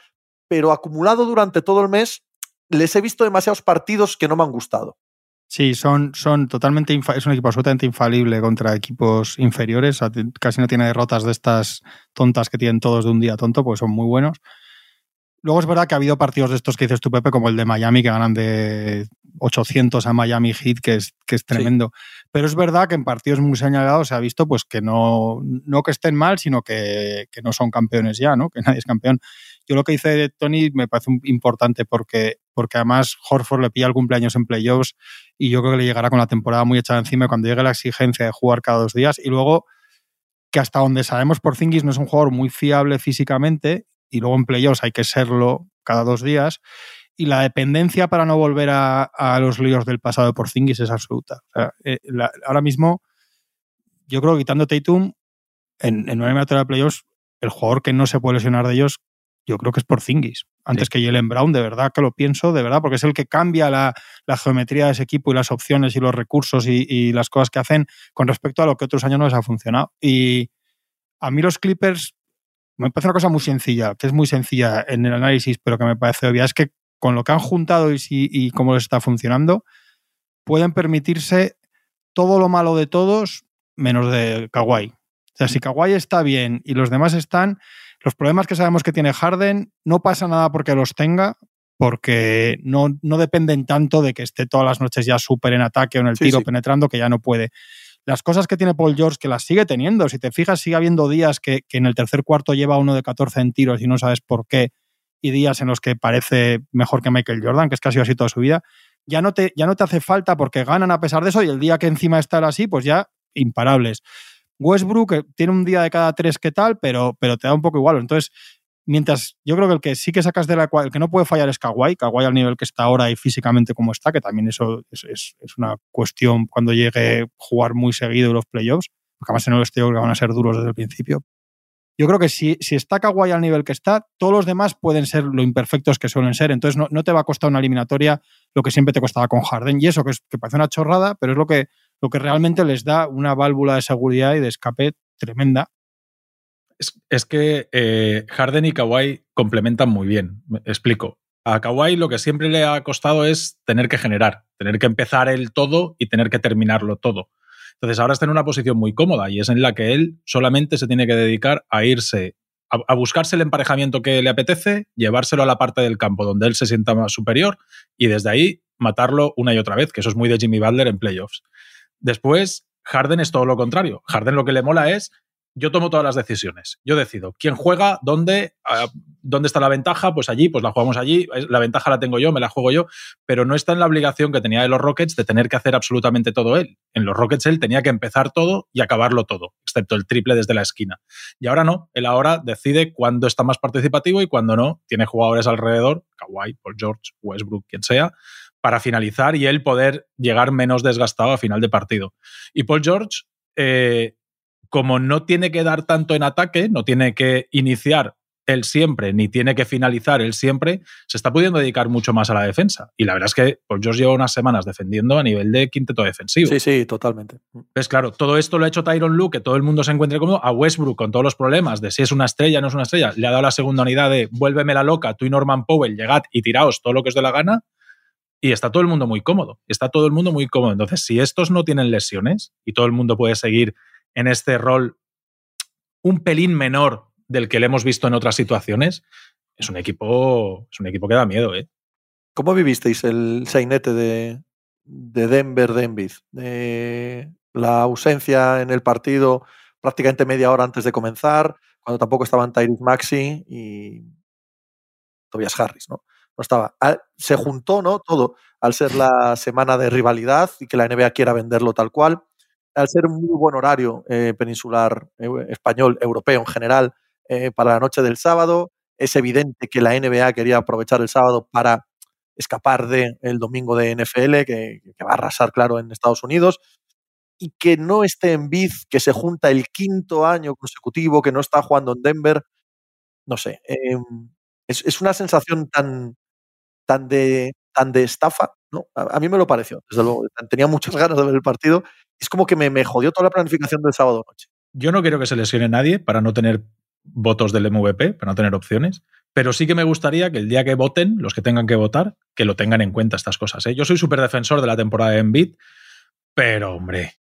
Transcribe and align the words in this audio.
Pero 0.47 0.71
acumulado 0.71 1.25
durante 1.25 1.61
todo 1.61 1.81
el 1.81 1.89
mes, 1.89 2.23
les 2.69 2.95
he 2.95 3.01
visto 3.01 3.23
demasiados 3.23 3.61
partidos 3.61 4.17
que 4.17 4.27
no 4.27 4.35
me 4.35 4.43
han 4.43 4.51
gustado. 4.51 4.97
Sí, 5.51 5.75
son, 5.75 6.13
son 6.15 6.47
totalmente 6.47 6.97
es 7.13 7.25
un 7.25 7.33
equipo 7.33 7.49
absolutamente 7.49 7.85
infalible 7.85 8.39
contra 8.39 8.73
equipos 8.73 9.37
inferiores. 9.37 9.99
Casi 10.39 10.61
no 10.61 10.67
tiene 10.67 10.85
derrotas 10.85 11.25
de 11.25 11.31
estas 11.33 11.81
tontas 12.13 12.49
que 12.49 12.57
tienen 12.57 12.79
todos 12.79 13.03
de 13.03 13.11
un 13.11 13.19
día 13.19 13.35
tonto, 13.35 13.61
porque 13.61 13.79
son 13.79 13.91
muy 13.91 14.05
buenos. 14.05 14.37
Luego 15.41 15.59
es 15.59 15.65
verdad 15.65 15.87
que 15.87 15.95
ha 15.95 15.97
habido 15.97 16.17
partidos 16.17 16.51
de 16.51 16.55
estos 16.55 16.77
que 16.77 16.85
dices 16.85 17.01
tú, 17.01 17.11
Pepe, 17.11 17.31
como 17.31 17.49
el 17.49 17.57
de 17.57 17.65
Miami, 17.65 18.01
que 18.01 18.07
ganan 18.07 18.33
de 18.33 19.09
800 19.39 20.07
a 20.07 20.13
Miami 20.13 20.53
Heat, 20.53 20.77
que 20.81 20.95
es, 20.95 21.15
que 21.27 21.35
es 21.35 21.43
tremendo. 21.43 21.91
Sí. 21.93 22.27
Pero 22.31 22.47
es 22.47 22.55
verdad 22.55 22.87
que 22.87 22.95
en 22.95 23.03
partidos 23.03 23.41
muy 23.41 23.57
señalados 23.57 24.07
se 24.07 24.15
ha 24.15 24.19
visto 24.21 24.47
pues 24.47 24.63
que 24.63 24.81
no, 24.81 25.41
no 25.43 25.83
que 25.83 25.91
estén 25.91 26.15
mal, 26.15 26.39
sino 26.39 26.61
que, 26.61 27.25
que 27.29 27.41
no 27.41 27.51
son 27.51 27.71
campeones 27.71 28.17
ya, 28.17 28.37
¿no? 28.37 28.49
que 28.49 28.61
nadie 28.61 28.79
es 28.79 28.85
campeón. 28.85 29.19
Yo 29.67 29.75
lo 29.75 29.83
que 29.83 29.93
dice 29.93 30.29
Tony 30.29 30.69
me 30.73 30.87
parece 30.87 31.11
importante 31.23 31.85
porque, 31.85 32.37
porque 32.53 32.77
además 32.77 33.15
Horford 33.29 33.61
le 33.61 33.69
pilla 33.69 33.87
el 33.87 33.93
cumpleaños 33.93 34.35
en 34.35 34.45
playoffs 34.45 34.95
y 35.37 35.49
yo 35.49 35.61
creo 35.61 35.73
que 35.73 35.77
le 35.77 35.85
llegará 35.85 36.09
con 36.09 36.19
la 36.19 36.27
temporada 36.27 36.65
muy 36.65 36.79
echada 36.79 36.99
encima 36.99 37.27
cuando 37.27 37.47
llegue 37.47 37.63
la 37.63 37.71
exigencia 37.71 38.25
de 38.25 38.31
jugar 38.31 38.61
cada 38.61 38.79
dos 38.79 38.93
días. 38.93 39.19
Y 39.19 39.29
luego 39.29 39.65
que 40.51 40.59
hasta 40.59 40.79
donde 40.79 41.03
sabemos 41.03 41.39
por 41.39 41.55
Zingis 41.55 41.83
no 41.83 41.91
es 41.91 41.97
un 41.97 42.05
jugador 42.05 42.31
muy 42.31 42.49
fiable 42.49 42.99
físicamente 42.99 43.85
y 44.09 44.19
luego 44.19 44.35
en 44.35 44.45
playoffs 44.45 44.83
hay 44.83 44.91
que 44.91 45.03
serlo 45.03 45.67
cada 45.83 46.03
dos 46.03 46.21
días. 46.21 46.59
Y 47.15 47.25
la 47.25 47.41
dependencia 47.41 48.07
para 48.07 48.25
no 48.25 48.37
volver 48.37 48.69
a, 48.71 49.37
los 49.39 49.59
líos 49.59 49.85
del 49.85 49.99
pasado 49.99 50.27
de 50.27 50.33
Porzingis 50.33 50.79
es 50.79 50.89
absoluta. 50.89 51.41
Eh, 51.83 51.99
ahora 52.45 52.61
mismo, 52.61 53.01
yo 54.07 54.21
creo 54.21 54.33
que 54.33 54.39
quitando 54.39 54.65
Tatum, 54.65 55.13
en, 55.79 56.09
en 56.09 56.17
una 56.17 56.27
eliminatoria 56.27 56.61
de 56.61 56.65
playoffs, 56.65 57.03
el 57.41 57.49
jugador 57.49 57.81
que 57.81 57.93
no 57.93 58.07
se 58.07 58.19
puede 58.19 58.35
lesionar 58.35 58.67
de 58.67 58.73
ellos, 58.73 58.99
yo 59.45 59.57
creo 59.57 59.71
que 59.71 59.79
es 59.79 59.85
Porzingis. 59.85 60.45
Antes 60.63 60.85
sí. 60.85 60.89
que 60.99 61.05
Jalen 61.05 61.29
Brown, 61.29 61.51
de 61.51 61.61
verdad 61.61 61.91
que 61.93 62.01
lo 62.01 62.11
pienso, 62.11 62.53
de 62.53 62.63
verdad, 62.63 62.81
porque 62.81 62.95
es 62.95 63.03
el 63.03 63.13
que 63.13 63.25
cambia 63.25 63.69
la, 63.69 63.93
la 64.25 64.37
geometría 64.37 64.85
de 64.85 64.91
ese 64.91 65.03
equipo 65.03 65.31
y 65.31 65.35
las 65.35 65.51
opciones 65.51 65.95
y 65.95 65.99
los 65.99 66.13
recursos 66.13 66.67
y, 66.67 66.85
y, 66.87 67.13
las 67.13 67.29
cosas 67.29 67.49
que 67.49 67.59
hacen 67.59 67.87
con 68.13 68.27
respecto 68.27 68.61
a 68.61 68.65
lo 68.65 68.77
que 68.77 68.85
otros 68.85 69.03
años 69.03 69.19
no 69.19 69.25
les 69.25 69.33
ha 69.33 69.41
funcionado. 69.41 69.91
Y 69.99 70.49
a 71.19 71.31
mí 71.31 71.41
los 71.41 71.57
Clippers 71.57 72.15
me 72.77 72.91
parece 72.91 73.07
una 73.07 73.13
cosa 73.13 73.29
muy 73.29 73.41
sencilla, 73.41 73.95
que 73.95 74.07
es 74.07 74.13
muy 74.13 74.27
sencilla 74.27 74.83
en 74.87 75.05
el 75.05 75.13
análisis, 75.13 75.57
pero 75.63 75.77
que 75.77 75.85
me 75.85 75.95
parece 75.95 76.27
obvia, 76.27 76.45
es 76.45 76.53
que 76.53 76.71
con 76.99 77.15
lo 77.15 77.23
que 77.23 77.31
han 77.31 77.39
juntado 77.39 77.91
y, 77.91 77.97
y 78.09 78.51
cómo 78.51 78.73
les 78.73 78.83
está 78.83 79.01
funcionando, 79.01 79.63
pueden 80.43 80.73
permitirse 80.73 81.57
todo 82.13 82.39
lo 82.39 82.49
malo 82.49 82.75
de 82.75 82.87
todos 82.87 83.45
menos 83.75 84.11
de 84.11 84.49
Kawhi. 84.51 84.87
O 84.87 85.35
sea, 85.35 85.47
si 85.47 85.59
Kawhi 85.59 85.93
está 85.93 86.23
bien 86.23 86.61
y 86.63 86.73
los 86.73 86.89
demás 86.89 87.13
están, 87.13 87.59
los 88.03 88.15
problemas 88.15 88.47
que 88.47 88.55
sabemos 88.55 88.83
que 88.83 88.91
tiene 88.91 89.13
Harden 89.13 89.71
no 89.85 90.01
pasa 90.01 90.27
nada 90.27 90.51
porque 90.51 90.75
los 90.75 90.93
tenga, 90.93 91.37
porque 91.77 92.57
no, 92.63 92.89
no 93.01 93.17
dependen 93.17 93.65
tanto 93.65 94.01
de 94.01 94.13
que 94.13 94.23
esté 94.23 94.45
todas 94.45 94.65
las 94.65 94.81
noches 94.81 95.05
ya 95.05 95.19
súper 95.19 95.53
en 95.53 95.61
ataque 95.61 95.97
o 95.97 96.01
en 96.01 96.07
el 96.07 96.17
sí, 96.17 96.25
tiro 96.25 96.39
sí. 96.39 96.45
penetrando, 96.45 96.89
que 96.89 96.97
ya 96.97 97.09
no 97.09 97.19
puede. 97.19 97.49
Las 98.05 98.23
cosas 98.23 98.47
que 98.47 98.57
tiene 98.57 98.73
Paul 98.73 98.95
George, 98.95 99.17
que 99.19 99.27
las 99.27 99.43
sigue 99.43 99.65
teniendo, 99.65 100.09
si 100.09 100.17
te 100.17 100.31
fijas, 100.31 100.59
sigue 100.59 100.75
habiendo 100.75 101.07
días 101.07 101.39
que, 101.39 101.61
que 101.67 101.77
en 101.77 101.85
el 101.85 101.93
tercer 101.93 102.23
cuarto 102.23 102.53
lleva 102.53 102.77
uno 102.77 102.95
de 102.95 103.03
14 103.03 103.41
en 103.41 103.53
tiros 103.53 103.81
y 103.81 103.87
no 103.87 103.97
sabes 103.97 104.21
por 104.21 104.47
qué, 104.47 104.71
y 105.21 105.31
días 105.31 105.61
en 105.61 105.67
los 105.67 105.79
que 105.79 105.95
parece 105.95 106.59
mejor 106.71 107.01
que 107.01 107.11
Michael 107.11 107.41
Jordan, 107.43 107.69
que 107.69 107.75
es 107.75 107.81
casi 107.81 107.99
así 107.99 108.15
toda 108.15 108.29
su 108.29 108.39
vida, 108.39 108.63
ya 109.05 109.21
no 109.21 109.33
te, 109.33 109.53
ya 109.55 109.67
no 109.67 109.75
te 109.75 109.83
hace 109.83 110.01
falta 110.01 110.35
porque 110.35 110.63
ganan 110.63 110.91
a 110.91 110.99
pesar 110.99 111.23
de 111.23 111.29
eso 111.29 111.43
y 111.43 111.49
el 111.49 111.59
día 111.59 111.77
que 111.77 111.87
encima 111.87 112.19
estar 112.19 112.43
así, 112.43 112.67
pues 112.67 112.85
ya 112.85 113.09
imparables. 113.33 114.01
Westbrook 114.61 115.25
tiene 115.35 115.51
un 115.51 115.65
día 115.65 115.81
de 115.81 115.89
cada 115.89 116.13
tres 116.13 116.37
que 116.37 116.51
tal, 116.51 116.77
pero, 116.77 117.17
pero 117.19 117.35
te 117.37 117.47
da 117.47 117.53
un 117.53 117.61
poco 117.61 117.79
igual. 117.79 117.97
Entonces, 117.97 118.31
mientras 118.85 119.35
yo 119.43 119.55
creo 119.55 119.67
que 119.67 119.73
el 119.73 119.81
que 119.81 119.95
sí 119.95 120.11
que 120.11 120.21
sacas 120.21 120.45
de 120.45 120.55
la 120.55 120.69
el 120.83 120.91
que 120.91 120.99
no 120.99 121.09
puede 121.09 121.25
fallar 121.25 121.49
es 121.49 121.57
Kawhi, 121.57 121.95
Kawhi 121.95 122.25
al 122.25 122.33
nivel 122.33 122.55
que 122.55 122.65
está 122.65 122.83
ahora 122.83 123.09
y 123.09 123.15
físicamente 123.15 123.73
como 123.73 123.91
está, 123.91 124.11
que 124.11 124.21
también 124.21 124.47
eso 124.47 124.83
es, 124.91 125.03
es, 125.03 125.57
una 125.57 125.77
cuestión 125.89 126.45
cuando 126.45 126.73
llegue 126.73 127.27
jugar 127.37 127.73
muy 127.73 127.91
seguido 127.91 128.33
los 128.33 128.45
playoffs, 128.45 128.89
porque 129.17 129.31
además 129.31 129.47
en 129.47 129.53
el 129.55 129.61
este 129.63 129.81
que 129.81 129.91
van 129.91 130.09
a 130.11 130.15
ser 130.15 130.29
duros 130.29 130.57
desde 130.57 130.69
el 130.69 130.75
principio. 130.75 131.23
Yo 131.97 132.07
creo 132.07 132.19
que 132.19 132.29
si, 132.29 132.57
si 132.61 132.75
está 132.75 132.99
Kawhi 132.99 133.31
al 133.31 133.41
nivel 133.41 133.63
que 133.63 133.71
está, 133.71 134.07
todos 134.17 134.33
los 134.33 134.45
demás 134.45 134.75
pueden 134.79 135.05
ser 135.05 135.23
lo 135.23 135.43
imperfectos 135.43 135.99
que 135.99 136.07
suelen 136.07 136.33
ser. 136.33 136.51
Entonces 136.51 136.77
no, 136.77 136.87
no 136.89 137.03
te 137.03 137.11
va 137.11 137.19
a 137.19 137.23
costar 137.23 137.49
una 137.49 137.59
eliminatoria 137.59 138.21
lo 138.55 138.63
que 138.63 138.71
siempre 138.71 138.93
te 138.93 139.01
costaba 139.01 139.27
con 139.27 139.41
Harden. 139.41 139.79
Y 139.79 139.87
eso, 139.87 140.03
que, 140.03 140.11
es, 140.11 140.21
que 140.29 140.37
parece 140.37 140.55
una 140.55 140.67
chorrada, 140.67 141.15
pero 141.15 141.33
es 141.33 141.37
lo 141.37 141.45
que, 141.45 141.67
lo 142.01 142.09
que 142.09 142.19
realmente 142.19 142.65
les 142.65 142.83
da 142.83 143.07
una 143.07 143.35
válvula 143.35 143.75
de 143.75 143.81
seguridad 143.81 144.35
y 144.35 144.39
de 144.39 144.47
escape 144.47 144.93
tremenda. 145.17 145.67
Es, 147.09 147.25
que 147.25 147.69
eh, 147.71 148.25
Harden 148.29 148.65
y 148.65 148.71
Kawhi 148.71 149.23
complementan 149.35 149.89
muy 149.89 150.07
bien. 150.07 150.43
Explico. 150.65 151.19
A 151.45 151.61
Kawhi 151.61 151.95
lo 151.95 152.09
que 152.09 152.17
siempre 152.17 152.49
le 152.49 152.63
ha 152.63 152.83
costado 152.83 153.25
es 153.25 153.59
tener 153.65 153.87
que 153.87 153.99
generar, 153.99 154.45
tener 154.57 154.79
que 154.79 154.87
empezar 154.87 155.29
el 155.29 155.53
todo 155.53 155.95
y 155.99 156.07
tener 156.07 156.31
que 156.31 156.39
terminarlo 156.39 156.95
todo. 156.95 157.29
Entonces 157.75 157.99
ahora 157.99 158.13
está 158.13 158.25
en 158.25 158.31
una 158.31 158.45
posición 158.45 158.77
muy 158.77 158.93
cómoda 158.93 159.29
y 159.29 159.39
es 159.39 159.49
en 159.49 159.61
la 159.61 159.73
que 159.73 159.93
él 159.93 160.19
solamente 160.25 160.77
se 160.77 160.87
tiene 160.87 161.05
que 161.05 161.15
dedicar 161.15 161.65
a 161.69 161.85
irse, 161.85 162.35
a, 162.71 162.79
a, 162.87 162.95
buscarse 162.95 163.35
el 163.35 163.41
emparejamiento 163.43 164.01
que 164.01 164.21
le 164.21 164.29
apetece, 164.29 164.87
llevárselo 164.95 165.43
a 165.43 165.47
la 165.47 165.57
parte 165.57 165.81
del 165.81 165.97
campo 165.97 166.25
donde 166.25 166.47
él 166.47 166.55
se 166.55 166.65
sienta 166.65 166.93
más 166.95 167.11
superior 167.11 167.57
y 167.97 168.07
desde 168.07 168.29
ahí 168.29 168.61
matarlo 168.77 169.33
una 169.37 169.53
y 169.53 169.57
otra 169.57 169.75
vez, 169.75 169.93
que 169.93 170.01
eso 170.01 170.09
es 170.09 170.15
muy 170.15 170.29
de 170.29 170.37
Jimmy 170.37 170.59
Butler 170.59 170.87
en 170.87 170.99
playoffs. 170.99 171.43
Después, 172.01 172.67
Harden 172.83 173.19
es 173.19 173.31
todo 173.31 173.45
lo 173.45 173.55
contrario. 173.55 174.03
Harden 174.07 174.35
lo 174.35 174.45
que 174.45 174.51
le 174.51 174.61
mola 174.61 174.91
es 174.91 175.11
yo 175.53 175.71
tomo 175.71 175.89
todas 175.89 176.03
las 176.03 176.15
decisiones. 176.15 176.79
Yo 176.85 176.95
decido 176.95 177.35
quién 177.37 177.55
juega, 177.55 177.99
dónde, 178.01 178.55
dónde 179.21 179.47
está 179.47 179.59
la 179.59 179.67
ventaja, 179.67 180.13
pues 180.13 180.29
allí, 180.29 180.49
pues 180.49 180.63
la 180.63 180.71
jugamos 180.71 180.97
allí. 180.97 181.27
La 181.49 181.59
ventaja 181.59 181.89
la 181.89 181.99
tengo 181.99 182.19
yo, 182.19 182.31
me 182.31 182.39
la 182.39 182.49
juego 182.49 182.71
yo, 182.71 182.85
pero 183.25 183.45
no 183.45 183.55
está 183.55 183.73
en 183.73 183.79
la 183.79 183.85
obligación 183.85 184.31
que 184.31 184.41
tenía 184.41 184.61
de 184.61 184.69
los 184.69 184.79
Rockets 184.79 185.15
de 185.15 185.25
tener 185.25 185.49
que 185.49 185.57
hacer 185.57 185.75
absolutamente 185.75 186.31
todo 186.31 186.57
él. 186.57 186.77
En 186.93 187.05
los 187.05 187.15
Rockets 187.15 187.45
él 187.47 187.59
tenía 187.59 187.81
que 187.81 187.89
empezar 187.89 188.31
todo 188.31 188.69
y 188.71 188.81
acabarlo 188.81 189.25
todo, 189.25 189.53
excepto 189.65 189.95
el 189.95 190.05
triple 190.05 190.35
desde 190.35 190.53
la 190.53 190.61
esquina. 190.61 191.01
Y 191.39 191.47
ahora 191.47 191.63
no, 191.63 191.89
él 191.93 192.05
ahora 192.05 192.41
decide 192.43 192.93
cuándo 192.93 193.27
está 193.27 193.43
más 193.43 193.57
participativo 193.57 194.21
y 194.21 194.27
cuándo 194.27 194.55
no. 194.55 194.81
Tiene 194.87 195.05
jugadores 195.05 195.47
alrededor, 195.47 196.05
Kawhi, 196.15 196.53
Paul 196.61 196.75
George, 196.77 197.11
Westbrook, 197.21 197.65
quien 197.67 197.83
sea, 197.83 198.13
para 198.61 198.79
finalizar 198.79 199.35
y 199.35 199.47
él 199.47 199.63
poder 199.63 200.07
llegar 200.17 200.51
menos 200.51 200.83
desgastado 200.83 201.31
a 201.31 201.37
final 201.37 201.61
de 201.61 201.69
partido. 201.69 202.13
Y 202.53 202.63
Paul 202.63 202.81
George 202.83 203.23
eh, 203.55 204.15
como 204.71 204.99
no 204.99 205.25
tiene 205.25 205.51
que 205.51 205.63
dar 205.63 205.85
tanto 205.85 206.15
en 206.15 206.23
ataque, 206.23 206.69
no 206.69 206.83
tiene 206.83 207.13
que 207.13 207.47
iniciar 207.51 208.15
él 208.47 208.63
siempre, 208.63 209.13
ni 209.13 209.27
tiene 209.27 209.53
que 209.53 209.65
finalizar 209.65 210.21
él 210.21 210.33
siempre, 210.33 210.81
se 211.07 211.17
está 211.17 211.31
pudiendo 211.31 211.59
dedicar 211.59 211.89
mucho 211.89 212.13
más 212.13 212.29
a 212.29 212.33
la 212.33 212.43
defensa. 212.43 212.91
Y 212.97 213.03
la 213.03 213.13
verdad 213.13 213.27
es 213.27 213.35
que 213.35 213.59
pues, 213.67 213.81
George 213.83 213.99
lleva 213.99 214.13
unas 214.13 214.31
semanas 214.31 214.65
defendiendo 214.65 215.19
a 215.19 215.23
nivel 215.23 215.51
de 215.51 215.69
quinteto 215.69 216.03
defensivo. 216.03 216.49
Sí, 216.49 216.59
sí, 216.59 216.85
totalmente. 216.85 217.39
Es 217.75 217.87
claro, 217.89 218.11
todo 218.11 218.37
esto 218.37 218.57
lo 218.57 218.65
ha 218.65 218.69
hecho 218.69 218.83
Tyron 218.83 219.15
Luke, 219.15 219.37
que 219.37 219.43
todo 219.43 219.57
el 219.57 219.61
mundo 219.61 219.83
se 219.83 219.91
encuentre 219.91 220.19
cómodo. 220.19 220.43
A 220.43 220.51
Westbrook, 220.51 220.97
con 220.97 221.11
todos 221.11 221.23
los 221.23 221.35
problemas 221.35 221.81
de 221.81 221.91
si 221.91 222.01
es 222.01 222.11
una 222.13 222.25
estrella, 222.25 222.61
no 222.61 222.67
es 222.67 222.73
una 222.73 222.83
estrella, 222.83 223.13
le 223.15 223.27
ha 223.27 223.31
dado 223.31 223.43
la 223.43 223.51
segunda 223.51 223.83
unidad 223.83 224.09
de 224.09 224.29
vuélveme 224.31 224.73
la 224.73 224.83
loca, 224.83 225.13
tú 225.15 225.25
y 225.25 225.29
Norman 225.29 225.65
Powell, 225.65 225.97
llegad 225.97 226.23
y 226.31 226.41
tiraos 226.41 226.81
todo 226.81 226.93
lo 226.93 227.03
que 227.03 227.09
os 227.09 227.15
dé 227.15 227.21
la 227.21 227.31
gana. 227.31 227.65
Y 228.41 228.51
está 228.51 228.71
todo 228.71 228.81
el 228.81 228.87
mundo 228.87 229.05
muy 229.05 229.21
cómodo. 229.21 229.59
Está 229.67 229.89
todo 229.89 230.07
el 230.07 230.11
mundo 230.11 230.31
muy 230.31 230.47
cómodo. 230.47 230.71
Entonces, 230.71 231.05
si 231.05 231.19
estos 231.19 231.51
no 231.51 231.63
tienen 231.63 231.91
lesiones 231.91 232.53
y 232.65 232.73
todo 232.73 232.87
el 232.87 232.91
mundo 232.91 233.15
puede 233.15 233.35
seguir 233.35 233.75
en 234.15 234.27
este 234.27 234.57
rol 234.57 234.97
un 236.01 236.19
pelín 236.19 236.55
menor 236.55 237.05
del 237.27 237.47
que 237.47 237.59
le 237.59 237.67
hemos 237.67 237.83
visto 237.83 238.07
en 238.07 238.15
otras 238.15 238.35
situaciones, 238.35 239.03
es 239.55 239.69
un 239.69 239.77
equipo, 239.77 240.67
es 240.71 240.79
un 240.79 240.87
equipo 240.87 241.07
que 241.07 241.15
da 241.15 241.25
miedo. 241.27 241.53
¿eh? 241.55 241.69
¿Cómo 242.33 242.55
vivisteis 242.55 243.03
el 243.03 243.43
sainete 243.45 243.93
de, 243.93 244.41
de 244.83 245.27
Denver 245.27 245.73
de 245.73 245.83
Envid? 245.83 246.11
De 246.31 247.31
la 247.53 247.83
ausencia 247.83 248.61
en 248.61 248.71
el 248.71 248.81
partido 248.81 249.45
prácticamente 249.81 250.25
media 250.25 250.51
hora 250.51 250.63
antes 250.63 250.83
de 250.83 250.91
comenzar, 250.91 251.55
cuando 251.81 251.97
tampoco 251.99 252.23
estaban 252.23 252.53
Tyrese 252.53 252.83
Maxi 252.83 253.43
y 253.47 254.03
Tobias 255.29 255.59
Harris, 255.59 255.89
¿no? 255.89 256.03
Estaba. 256.41 256.75
Se 257.17 257.35
juntó, 257.35 257.81
¿no? 257.81 257.99
Todo 257.99 258.35
al 258.59 258.73
ser 258.73 258.95
la 258.95 259.35
semana 259.35 259.77
de 259.77 259.89
rivalidad 259.89 260.51
y 260.59 260.67
que 260.67 260.77
la 260.77 260.87
NBA 260.87 261.11
quiera 261.11 261.33
venderlo 261.33 261.73
tal 261.73 261.91
cual 261.91 262.23
al 262.75 262.87
ser 262.87 263.05
un 263.05 263.21
muy 263.21 263.37
buen 263.37 263.55
horario 263.55 264.03
eh, 264.07 264.33
peninsular, 264.37 265.07
eh, 265.19 265.27
español, 265.49 265.97
europeo 266.01 266.39
en 266.39 266.45
general, 266.45 266.93
eh, 267.27 267.51
para 267.51 267.73
la 267.73 267.79
noche 267.79 268.01
del 268.01 268.17
sábado, 268.17 268.71
es 268.97 269.15
evidente 269.15 269.67
que 269.67 269.81
la 269.81 269.99
NBA 269.99 270.33
quería 270.33 270.57
aprovechar 270.57 271.01
el 271.01 271.09
sábado 271.09 271.47
para 271.51 271.87
escapar 272.35 272.87
del 272.87 273.17
el 273.21 273.39
domingo 273.39 273.75
de 273.75 273.91
NFL, 273.95 274.45
que, 274.45 274.81
va 275.03 275.11
a 275.11 275.13
arrasar, 275.13 275.51
claro, 275.51 275.79
en 275.79 275.91
Estados 275.91 276.23
Unidos, 276.23 276.59
y 277.37 277.51
que 277.59 277.77
no 277.77 278.03
esté 278.03 278.33
en 278.33 278.49
Biz, 278.49 278.85
que 278.89 278.99
se 278.99 279.11
junta 279.11 279.51
el 279.51 279.67
quinto 279.67 280.25
año 280.25 280.55
consecutivo, 280.55 281.21
que 281.21 281.31
no 281.31 281.39
está 281.39 281.61
jugando 281.61 281.93
en 281.93 282.01
Denver, 282.01 282.43
no 283.25 283.37
sé, 283.37 283.61
em, 283.65 284.29
es, 284.67 285.01
una 285.01 285.13
sensación 285.13 285.69
tan, 285.69 286.15
tan, 286.91 287.07
de, 287.07 287.53
tan 287.73 287.93
de 287.93 288.03
estafa, 288.03 288.51
¿no? 288.69 288.85
A, 288.95 289.17
mí 289.21 289.29
me 289.29 289.37
lo 289.37 289.47
pareció, 289.47 289.81
desde 289.89 290.03
luego, 290.03 290.25
tenía 290.49 290.67
muchas 290.67 290.93
ganas 290.93 291.17
de 291.17 291.23
ver 291.23 291.35
el 291.35 291.41
partido 291.41 291.83
es 292.19 292.27
como 292.27 292.45
que 292.45 292.57
me, 292.57 292.69
me 292.69 292.83
jodió 292.83 293.13
toda 293.13 293.27
la 293.27 293.31
planificación 293.31 293.81
del 293.81 293.93
sábado 293.93 294.25
noche. 294.27 294.47
Yo 294.73 294.91
no 294.91 295.01
quiero 295.01 295.19
que 295.19 295.25
se 295.25 295.37
lesione 295.37 295.69
nadie 295.69 295.99
para 295.99 296.19
no 296.19 296.33
tener 296.33 296.63
votos 297.03 297.53
del 297.53 297.71
MVP, 297.71 298.13
para 298.13 298.33
no 298.33 298.35
tener 298.35 298.53
opciones, 298.53 299.03
pero 299.33 299.53
sí 299.53 299.65
que 299.65 299.73
me 299.73 299.85
gustaría 299.85 300.31
que 300.31 300.39
el 300.39 300.49
día 300.49 300.65
que 300.65 300.75
voten, 300.75 301.15
los 301.19 301.33
que 301.33 301.41
tengan 301.41 301.65
que 301.65 301.75
votar, 301.75 302.17
que 302.35 302.43
lo 302.43 302.57
tengan 302.57 302.81
en 302.81 302.91
cuenta 302.91 303.15
estas 303.15 303.37
cosas. 303.37 303.65
¿eh? 303.65 303.73
Yo 303.73 303.85
soy 303.85 303.97
súper 303.97 304.19
defensor 304.19 304.59
de 304.59 304.67
la 304.67 304.75
temporada 304.75 305.11
de 305.11 305.19
Embiid, 305.19 305.55
pero 306.35 306.75
hombre, 306.75 307.13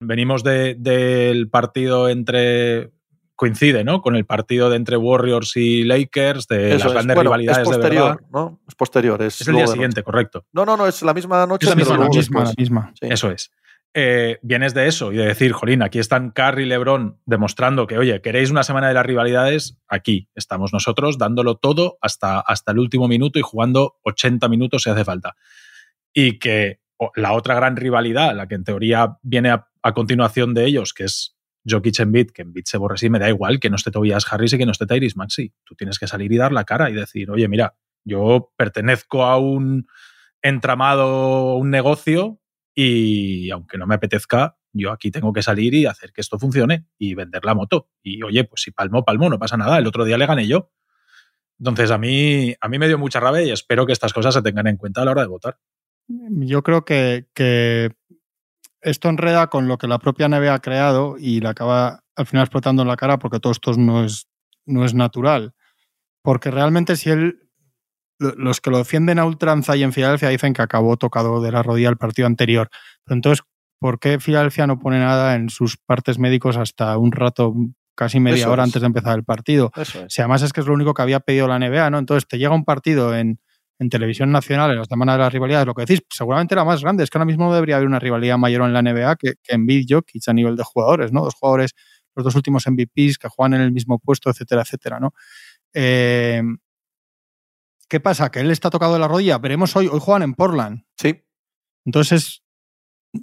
venimos 0.00 0.44
del 0.44 1.50
partido 1.50 2.08
entre 2.08 2.92
coincide, 3.38 3.84
¿no? 3.84 4.02
Con 4.02 4.16
el 4.16 4.26
partido 4.26 4.68
de 4.68 4.76
entre 4.76 4.96
Warriors 4.96 5.56
y 5.56 5.84
Lakers, 5.84 6.48
de 6.48 6.76
las 6.76 6.92
grandes 6.92 7.16
rivalidades 7.16 7.60
es 7.60 7.68
posterior, 7.68 8.20
de 8.20 8.26
¿no? 8.32 8.60
Es 8.66 8.74
posterior. 8.74 9.22
Es, 9.22 9.46
el 9.46 9.54
día 9.54 9.66
siguiente, 9.68 10.02
correcto. 10.02 10.44
No, 10.52 10.66
no, 10.66 10.76
no, 10.76 10.88
es 10.88 11.02
la 11.02 11.14
misma 11.14 11.46
noche. 11.46 11.66
Es 11.66 11.70
la 11.70 11.76
misma, 11.76 11.96
noche, 11.96 12.20
la 12.30 12.52
misma. 12.58 12.92
Eso 13.00 13.30
es. 13.30 13.52
Eh, 13.94 14.38
vienes 14.42 14.74
de 14.74 14.88
eso 14.88 15.12
y 15.12 15.16
de 15.16 15.26
decir, 15.26 15.52
Jolín, 15.52 15.82
aquí 15.82 16.00
están 16.00 16.30
Carrie 16.30 16.66
y 16.66 16.68
Lebron 16.68 17.20
demostrando 17.26 17.86
que, 17.86 17.96
oye, 17.96 18.20
queréis 18.20 18.50
una 18.50 18.64
semana 18.64 18.88
de 18.88 18.94
las 18.94 19.06
rivalidades, 19.06 19.78
aquí 19.86 20.28
estamos 20.34 20.72
nosotros 20.72 21.16
dándolo 21.16 21.54
todo 21.56 21.96
hasta, 22.00 22.40
hasta 22.40 22.72
el 22.72 22.80
último 22.80 23.06
minuto 23.06 23.38
y 23.38 23.42
jugando 23.42 23.96
80 24.02 24.48
minutos 24.48 24.82
si 24.82 24.90
hace 24.90 25.04
falta. 25.04 25.36
Y 26.12 26.40
que 26.40 26.80
la 27.14 27.32
otra 27.32 27.54
gran 27.54 27.76
rivalidad, 27.76 28.34
la 28.34 28.48
que 28.48 28.56
en 28.56 28.64
teoría 28.64 29.18
viene 29.22 29.50
a, 29.50 29.64
continuación 29.94 30.52
de 30.52 30.66
ellos, 30.66 30.92
que 30.92 31.04
es 31.04 31.37
Jokic 31.68 32.00
en 32.00 32.12
Beat, 32.12 32.30
que 32.30 32.42
en 32.42 32.52
Beat 32.52 32.66
se 32.66 32.78
borre 32.78 32.98
sí, 32.98 33.10
me 33.10 33.18
da 33.18 33.28
igual 33.28 33.60
que 33.60 33.70
no 33.70 33.76
esté 33.76 33.90
Tobias 33.90 34.30
Harris 34.30 34.52
y 34.52 34.58
que 34.58 34.66
no 34.66 34.72
esté 34.72 34.86
Tyrese 34.86 35.16
Maxi. 35.16 35.52
Tú 35.64 35.74
tienes 35.74 35.98
que 35.98 36.06
salir 36.06 36.32
y 36.32 36.36
dar 36.36 36.52
la 36.52 36.64
cara 36.64 36.90
y 36.90 36.94
decir, 36.94 37.30
oye, 37.30 37.48
mira, 37.48 37.76
yo 38.04 38.52
pertenezco 38.56 39.24
a 39.24 39.38
un 39.38 39.86
entramado, 40.42 41.56
un 41.56 41.70
negocio 41.70 42.40
y 42.74 43.50
aunque 43.50 43.76
no 43.76 43.86
me 43.86 43.96
apetezca, 43.96 44.56
yo 44.72 44.92
aquí 44.92 45.10
tengo 45.10 45.32
que 45.32 45.42
salir 45.42 45.74
y 45.74 45.86
hacer 45.86 46.12
que 46.12 46.20
esto 46.20 46.38
funcione 46.38 46.86
y 46.98 47.14
vender 47.14 47.44
la 47.44 47.54
moto. 47.54 47.88
Y 48.02 48.22
oye, 48.22 48.44
pues 48.44 48.62
si 48.62 48.70
palmo, 48.70 49.04
palmo, 49.04 49.28
no 49.28 49.38
pasa 49.38 49.56
nada. 49.56 49.78
El 49.78 49.86
otro 49.86 50.04
día 50.04 50.18
le 50.18 50.26
gané 50.26 50.46
yo. 50.46 50.70
Entonces 51.58 51.90
a 51.90 51.98
mí, 51.98 52.54
a 52.60 52.68
mí 52.68 52.78
me 52.78 52.86
dio 52.86 52.98
mucha 52.98 53.20
rabia 53.20 53.42
y 53.42 53.50
espero 53.50 53.84
que 53.86 53.92
estas 53.92 54.12
cosas 54.12 54.34
se 54.34 54.42
tengan 54.42 54.68
en 54.68 54.76
cuenta 54.76 55.02
a 55.02 55.04
la 55.04 55.10
hora 55.10 55.22
de 55.22 55.28
votar. 55.28 55.58
Yo 56.06 56.62
creo 56.62 56.84
que, 56.84 57.26
que 57.34 57.90
esto 58.80 59.08
enreda 59.08 59.48
con 59.48 59.68
lo 59.68 59.78
que 59.78 59.88
la 59.88 59.98
propia 59.98 60.28
NBA 60.28 60.54
ha 60.54 60.60
creado 60.60 61.16
y 61.18 61.40
le 61.40 61.48
acaba 61.48 62.04
al 62.16 62.26
final 62.26 62.44
explotando 62.44 62.82
en 62.82 62.88
la 62.88 62.96
cara 62.96 63.18
porque 63.18 63.40
todo 63.40 63.52
esto 63.52 63.72
no 63.74 64.04
es, 64.04 64.28
no 64.66 64.84
es 64.84 64.94
natural. 64.94 65.54
Porque 66.22 66.50
realmente 66.50 66.96
si 66.96 67.10
él 67.10 67.48
los 68.18 68.60
que 68.60 68.70
lo 68.70 68.78
defienden 68.78 69.18
a 69.18 69.24
ultranza 69.24 69.76
y 69.76 69.82
en 69.82 69.92
Filadelfia 69.92 70.28
dicen 70.28 70.52
que 70.52 70.62
acabó 70.62 70.96
tocado 70.96 71.40
de 71.40 71.52
la 71.52 71.62
rodilla 71.62 71.88
el 71.88 71.96
partido 71.96 72.26
anterior. 72.26 72.68
Pero 73.04 73.14
entonces, 73.14 73.44
¿por 73.78 74.00
qué 74.00 74.18
Filadelfia 74.18 74.66
no 74.66 74.78
pone 74.78 74.98
nada 74.98 75.36
en 75.36 75.50
sus 75.50 75.76
partes 75.76 76.18
médicos 76.18 76.56
hasta 76.56 76.98
un 76.98 77.12
rato, 77.12 77.54
casi 77.94 78.18
media 78.18 78.50
hora 78.50 78.64
antes 78.64 78.82
de 78.82 78.86
empezar 78.86 79.16
el 79.16 79.24
partido? 79.24 79.70
Si 80.08 80.20
además 80.20 80.42
es 80.42 80.52
que 80.52 80.60
es 80.60 80.66
lo 80.66 80.74
único 80.74 80.94
que 80.94 81.02
había 81.02 81.20
pedido 81.20 81.46
la 81.46 81.58
NBA, 81.58 81.90
¿no? 81.90 81.98
Entonces 81.98 82.26
te 82.26 82.38
llega 82.38 82.54
un 82.54 82.64
partido 82.64 83.16
en, 83.16 83.40
televisión 83.88 84.32
nacional, 84.32 84.72
en 84.72 84.78
la 84.78 84.84
semana 84.84 85.12
de 85.12 85.18
las 85.18 85.32
rivalidades, 85.32 85.66
lo 85.66 85.74
que 85.74 85.82
decís, 85.82 86.02
seguramente 86.10 86.54
la 86.54 86.64
más 86.64 86.82
grande. 86.82 87.04
Es 87.04 87.10
que 87.10 87.18
ahora 87.18 87.26
mismo 87.26 87.44
no 87.44 87.54
debería 87.54 87.76
haber 87.76 87.86
una 87.86 88.00
rivalidad 88.00 88.36
mayor 88.36 88.62
en 88.62 88.72
la 88.72 88.82
NBA 88.82 89.16
que, 89.16 89.34
que 89.42 89.54
en 89.54 89.66
Bill 89.66 89.86
Jokic 89.88 90.28
a 90.28 90.32
nivel 90.32 90.56
de 90.56 90.64
jugadores, 90.64 91.12
¿no? 91.12 91.22
Dos 91.22 91.34
jugadores, 91.34 91.74
los 92.16 92.24
dos 92.24 92.34
últimos 92.34 92.66
MVPs 92.66 93.18
que 93.18 93.28
juegan 93.28 93.54
en 93.54 93.60
el 93.60 93.72
mismo 93.72 93.98
puesto, 93.98 94.30
etcétera, 94.30 94.62
etcétera, 94.62 94.98
¿no? 94.98 95.14
Eh, 95.72 96.42
¿Qué 97.88 98.00
pasa? 98.00 98.30
Que 98.30 98.40
él 98.40 98.50
está 98.50 98.68
tocado 98.68 98.92
de 98.94 98.98
la 98.98 99.08
rodilla. 99.08 99.38
Veremos 99.38 99.74
hoy, 99.76 99.86
hoy 99.86 100.00
juegan 100.00 100.22
en 100.22 100.34
Portland. 100.34 100.84
Sí. 100.96 101.24
Entonces 101.86 102.42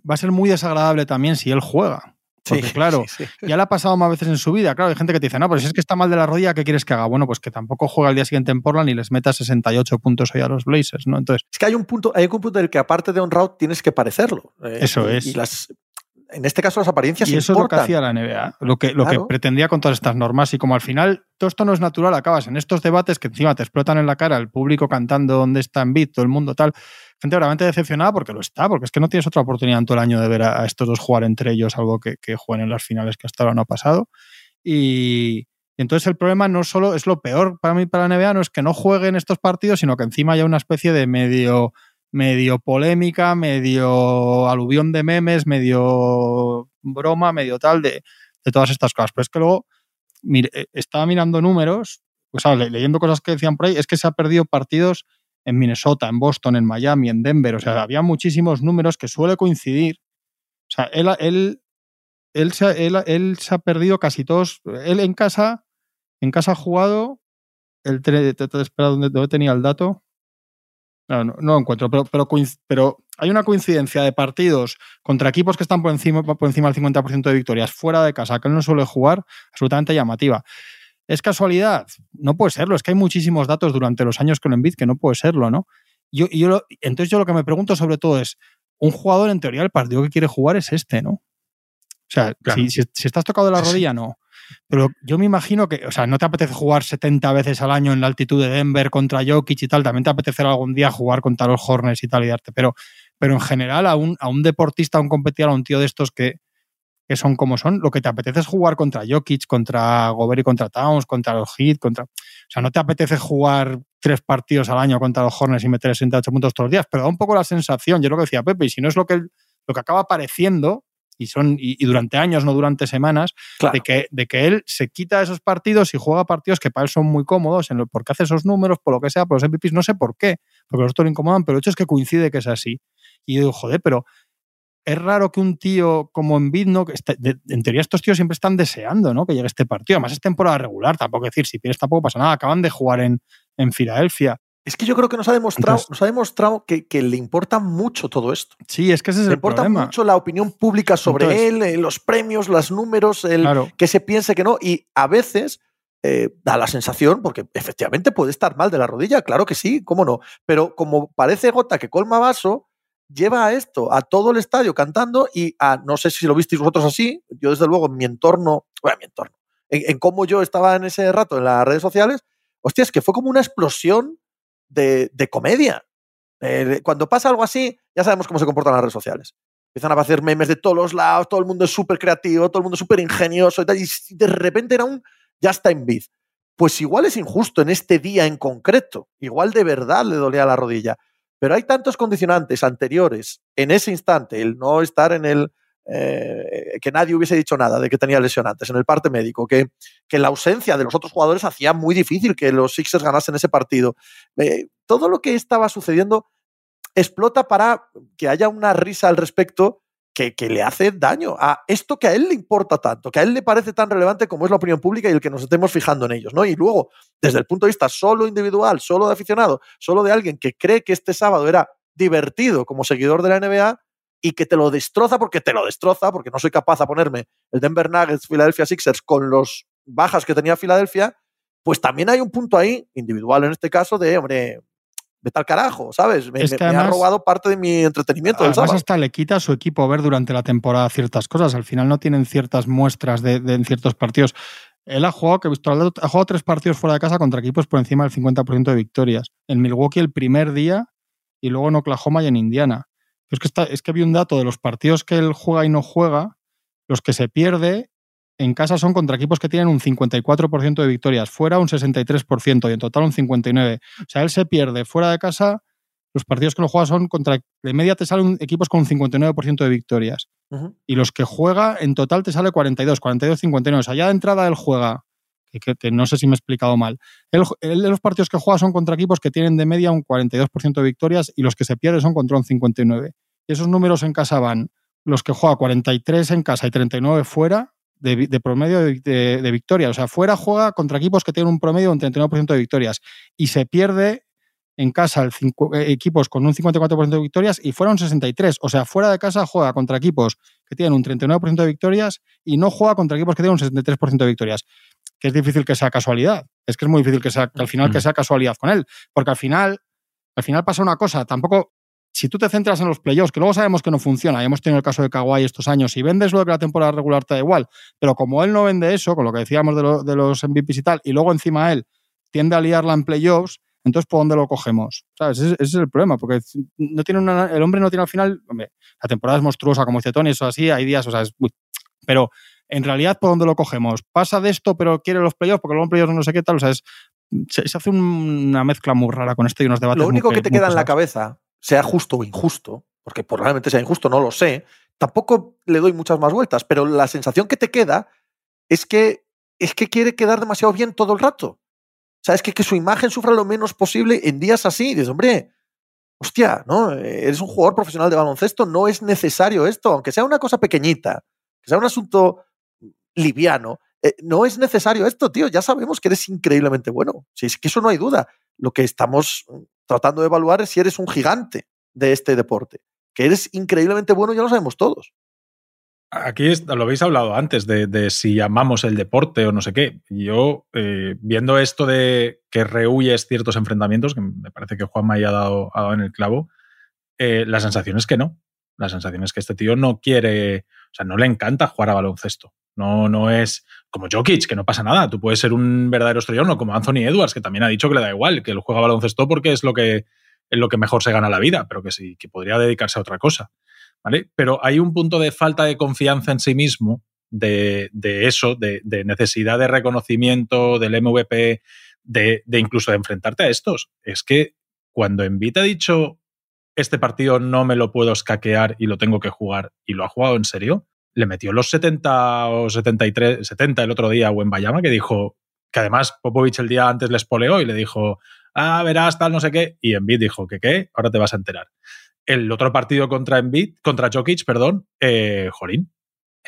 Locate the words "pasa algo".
177.08-177.44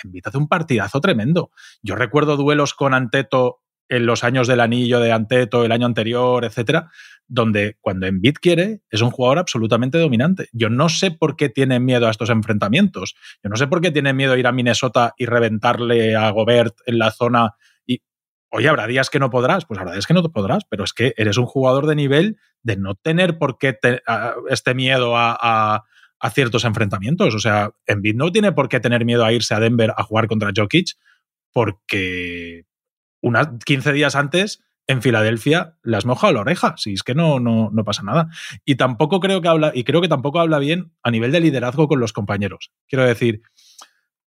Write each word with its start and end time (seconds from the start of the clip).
Envid 0.03 0.21
hace 0.25 0.37
un 0.37 0.47
partidazo 0.47 1.01
tremendo. 1.01 1.51
Yo 1.81 1.95
recuerdo 1.95 2.37
duelos 2.37 2.73
con 2.73 2.93
Anteto 2.93 3.61
en 3.89 4.05
los 4.05 4.23
años 4.23 4.47
del 4.47 4.59
anillo 4.59 4.99
de 4.99 5.11
Anteto, 5.11 5.63
el 5.63 5.71
año 5.71 5.85
anterior, 5.85 6.43
etcétera, 6.45 6.89
donde 7.27 7.77
cuando 7.81 8.07
Embiid 8.07 8.35
quiere 8.41 8.81
es 8.89 9.01
un 9.01 9.11
jugador 9.11 9.39
absolutamente 9.39 9.97
dominante. 9.97 10.47
Yo 10.53 10.69
no 10.69 10.89
sé 10.89 11.11
por 11.11 11.35
qué 11.35 11.49
tiene 11.49 11.79
miedo 11.79 12.07
a 12.07 12.11
estos 12.11 12.29
enfrentamientos. 12.29 13.15
Yo 13.43 13.49
no 13.49 13.55
sé 13.55 13.67
por 13.67 13.81
qué 13.81 13.91
tiene 13.91 14.13
miedo 14.13 14.33
a 14.33 14.37
ir 14.37 14.47
a 14.47 14.51
Minnesota 14.51 15.13
y 15.17 15.25
reventarle 15.25 16.15
a 16.15 16.29
Gobert 16.31 16.75
en 16.85 16.99
la 16.99 17.11
zona 17.11 17.55
y 17.85 18.01
oye, 18.49 18.69
habrá 18.69 18.87
días 18.87 19.09
que 19.09 19.19
no 19.19 19.29
podrás, 19.29 19.65
pues 19.65 19.79
habrá 19.79 19.93
días 19.93 20.07
que 20.07 20.13
no 20.13 20.23
te 20.23 20.29
podrás, 20.29 20.63
pero 20.69 20.83
es 20.83 20.93
que 20.93 21.13
eres 21.17 21.37
un 21.37 21.45
jugador 21.45 21.85
de 21.85 21.95
nivel 21.95 22.37
de 22.63 22.77
no 22.77 22.95
tener 22.95 23.37
por 23.37 23.57
qué 23.57 23.77
este 24.49 24.73
miedo 24.73 25.13
a, 25.15 25.83
ciertos 26.33 26.65
enfrentamientos. 26.65 27.35
O 27.35 27.39
sea, 27.39 27.71
Embiid 27.85 28.15
no 28.15 28.31
tiene 28.31 28.51
por 28.51 28.69
qué 28.69 28.79
tener 28.79 29.05
miedo 29.05 29.23
a 29.23 29.31
irse 29.31 29.53
a 29.53 29.59
Denver 29.59 29.93
a 29.95 30.03
jugar 30.03 30.27
contra 30.27 30.51
Jokic 30.55 30.97
porque 31.53 32.65
unas 33.21 33.49
15 33.65 33.93
días 33.93 34.15
antes 34.15 34.63
en 34.87 35.01
Filadelfia 35.01 35.75
le 35.83 35.97
has 35.97 36.05
mojado 36.05 36.33
la 36.33 36.41
oreja, 36.41 36.75
si 36.77 36.93
es 36.93 37.03
que 37.03 37.13
no, 37.13 37.39
no, 37.39 37.69
no, 37.71 37.83
pasa 37.83 38.03
nada. 38.03 38.29
Y 38.63 38.75
tampoco 38.75 39.19
creo 39.19 39.41
que 39.41 39.49
habla, 39.49 39.71
y 39.75 39.83
creo 39.83 40.01
que 40.01 40.07
tampoco 40.07 40.39
habla 40.39 40.59
bien 40.59 40.93
a 41.03 41.11
nivel 41.11 41.31
de 41.31 41.41
liderazgo 41.41 41.87
con 41.87 41.99
los 41.99 42.13
compañeros. 42.13 42.71
Quiero 42.87 43.05
decir, 43.05 43.41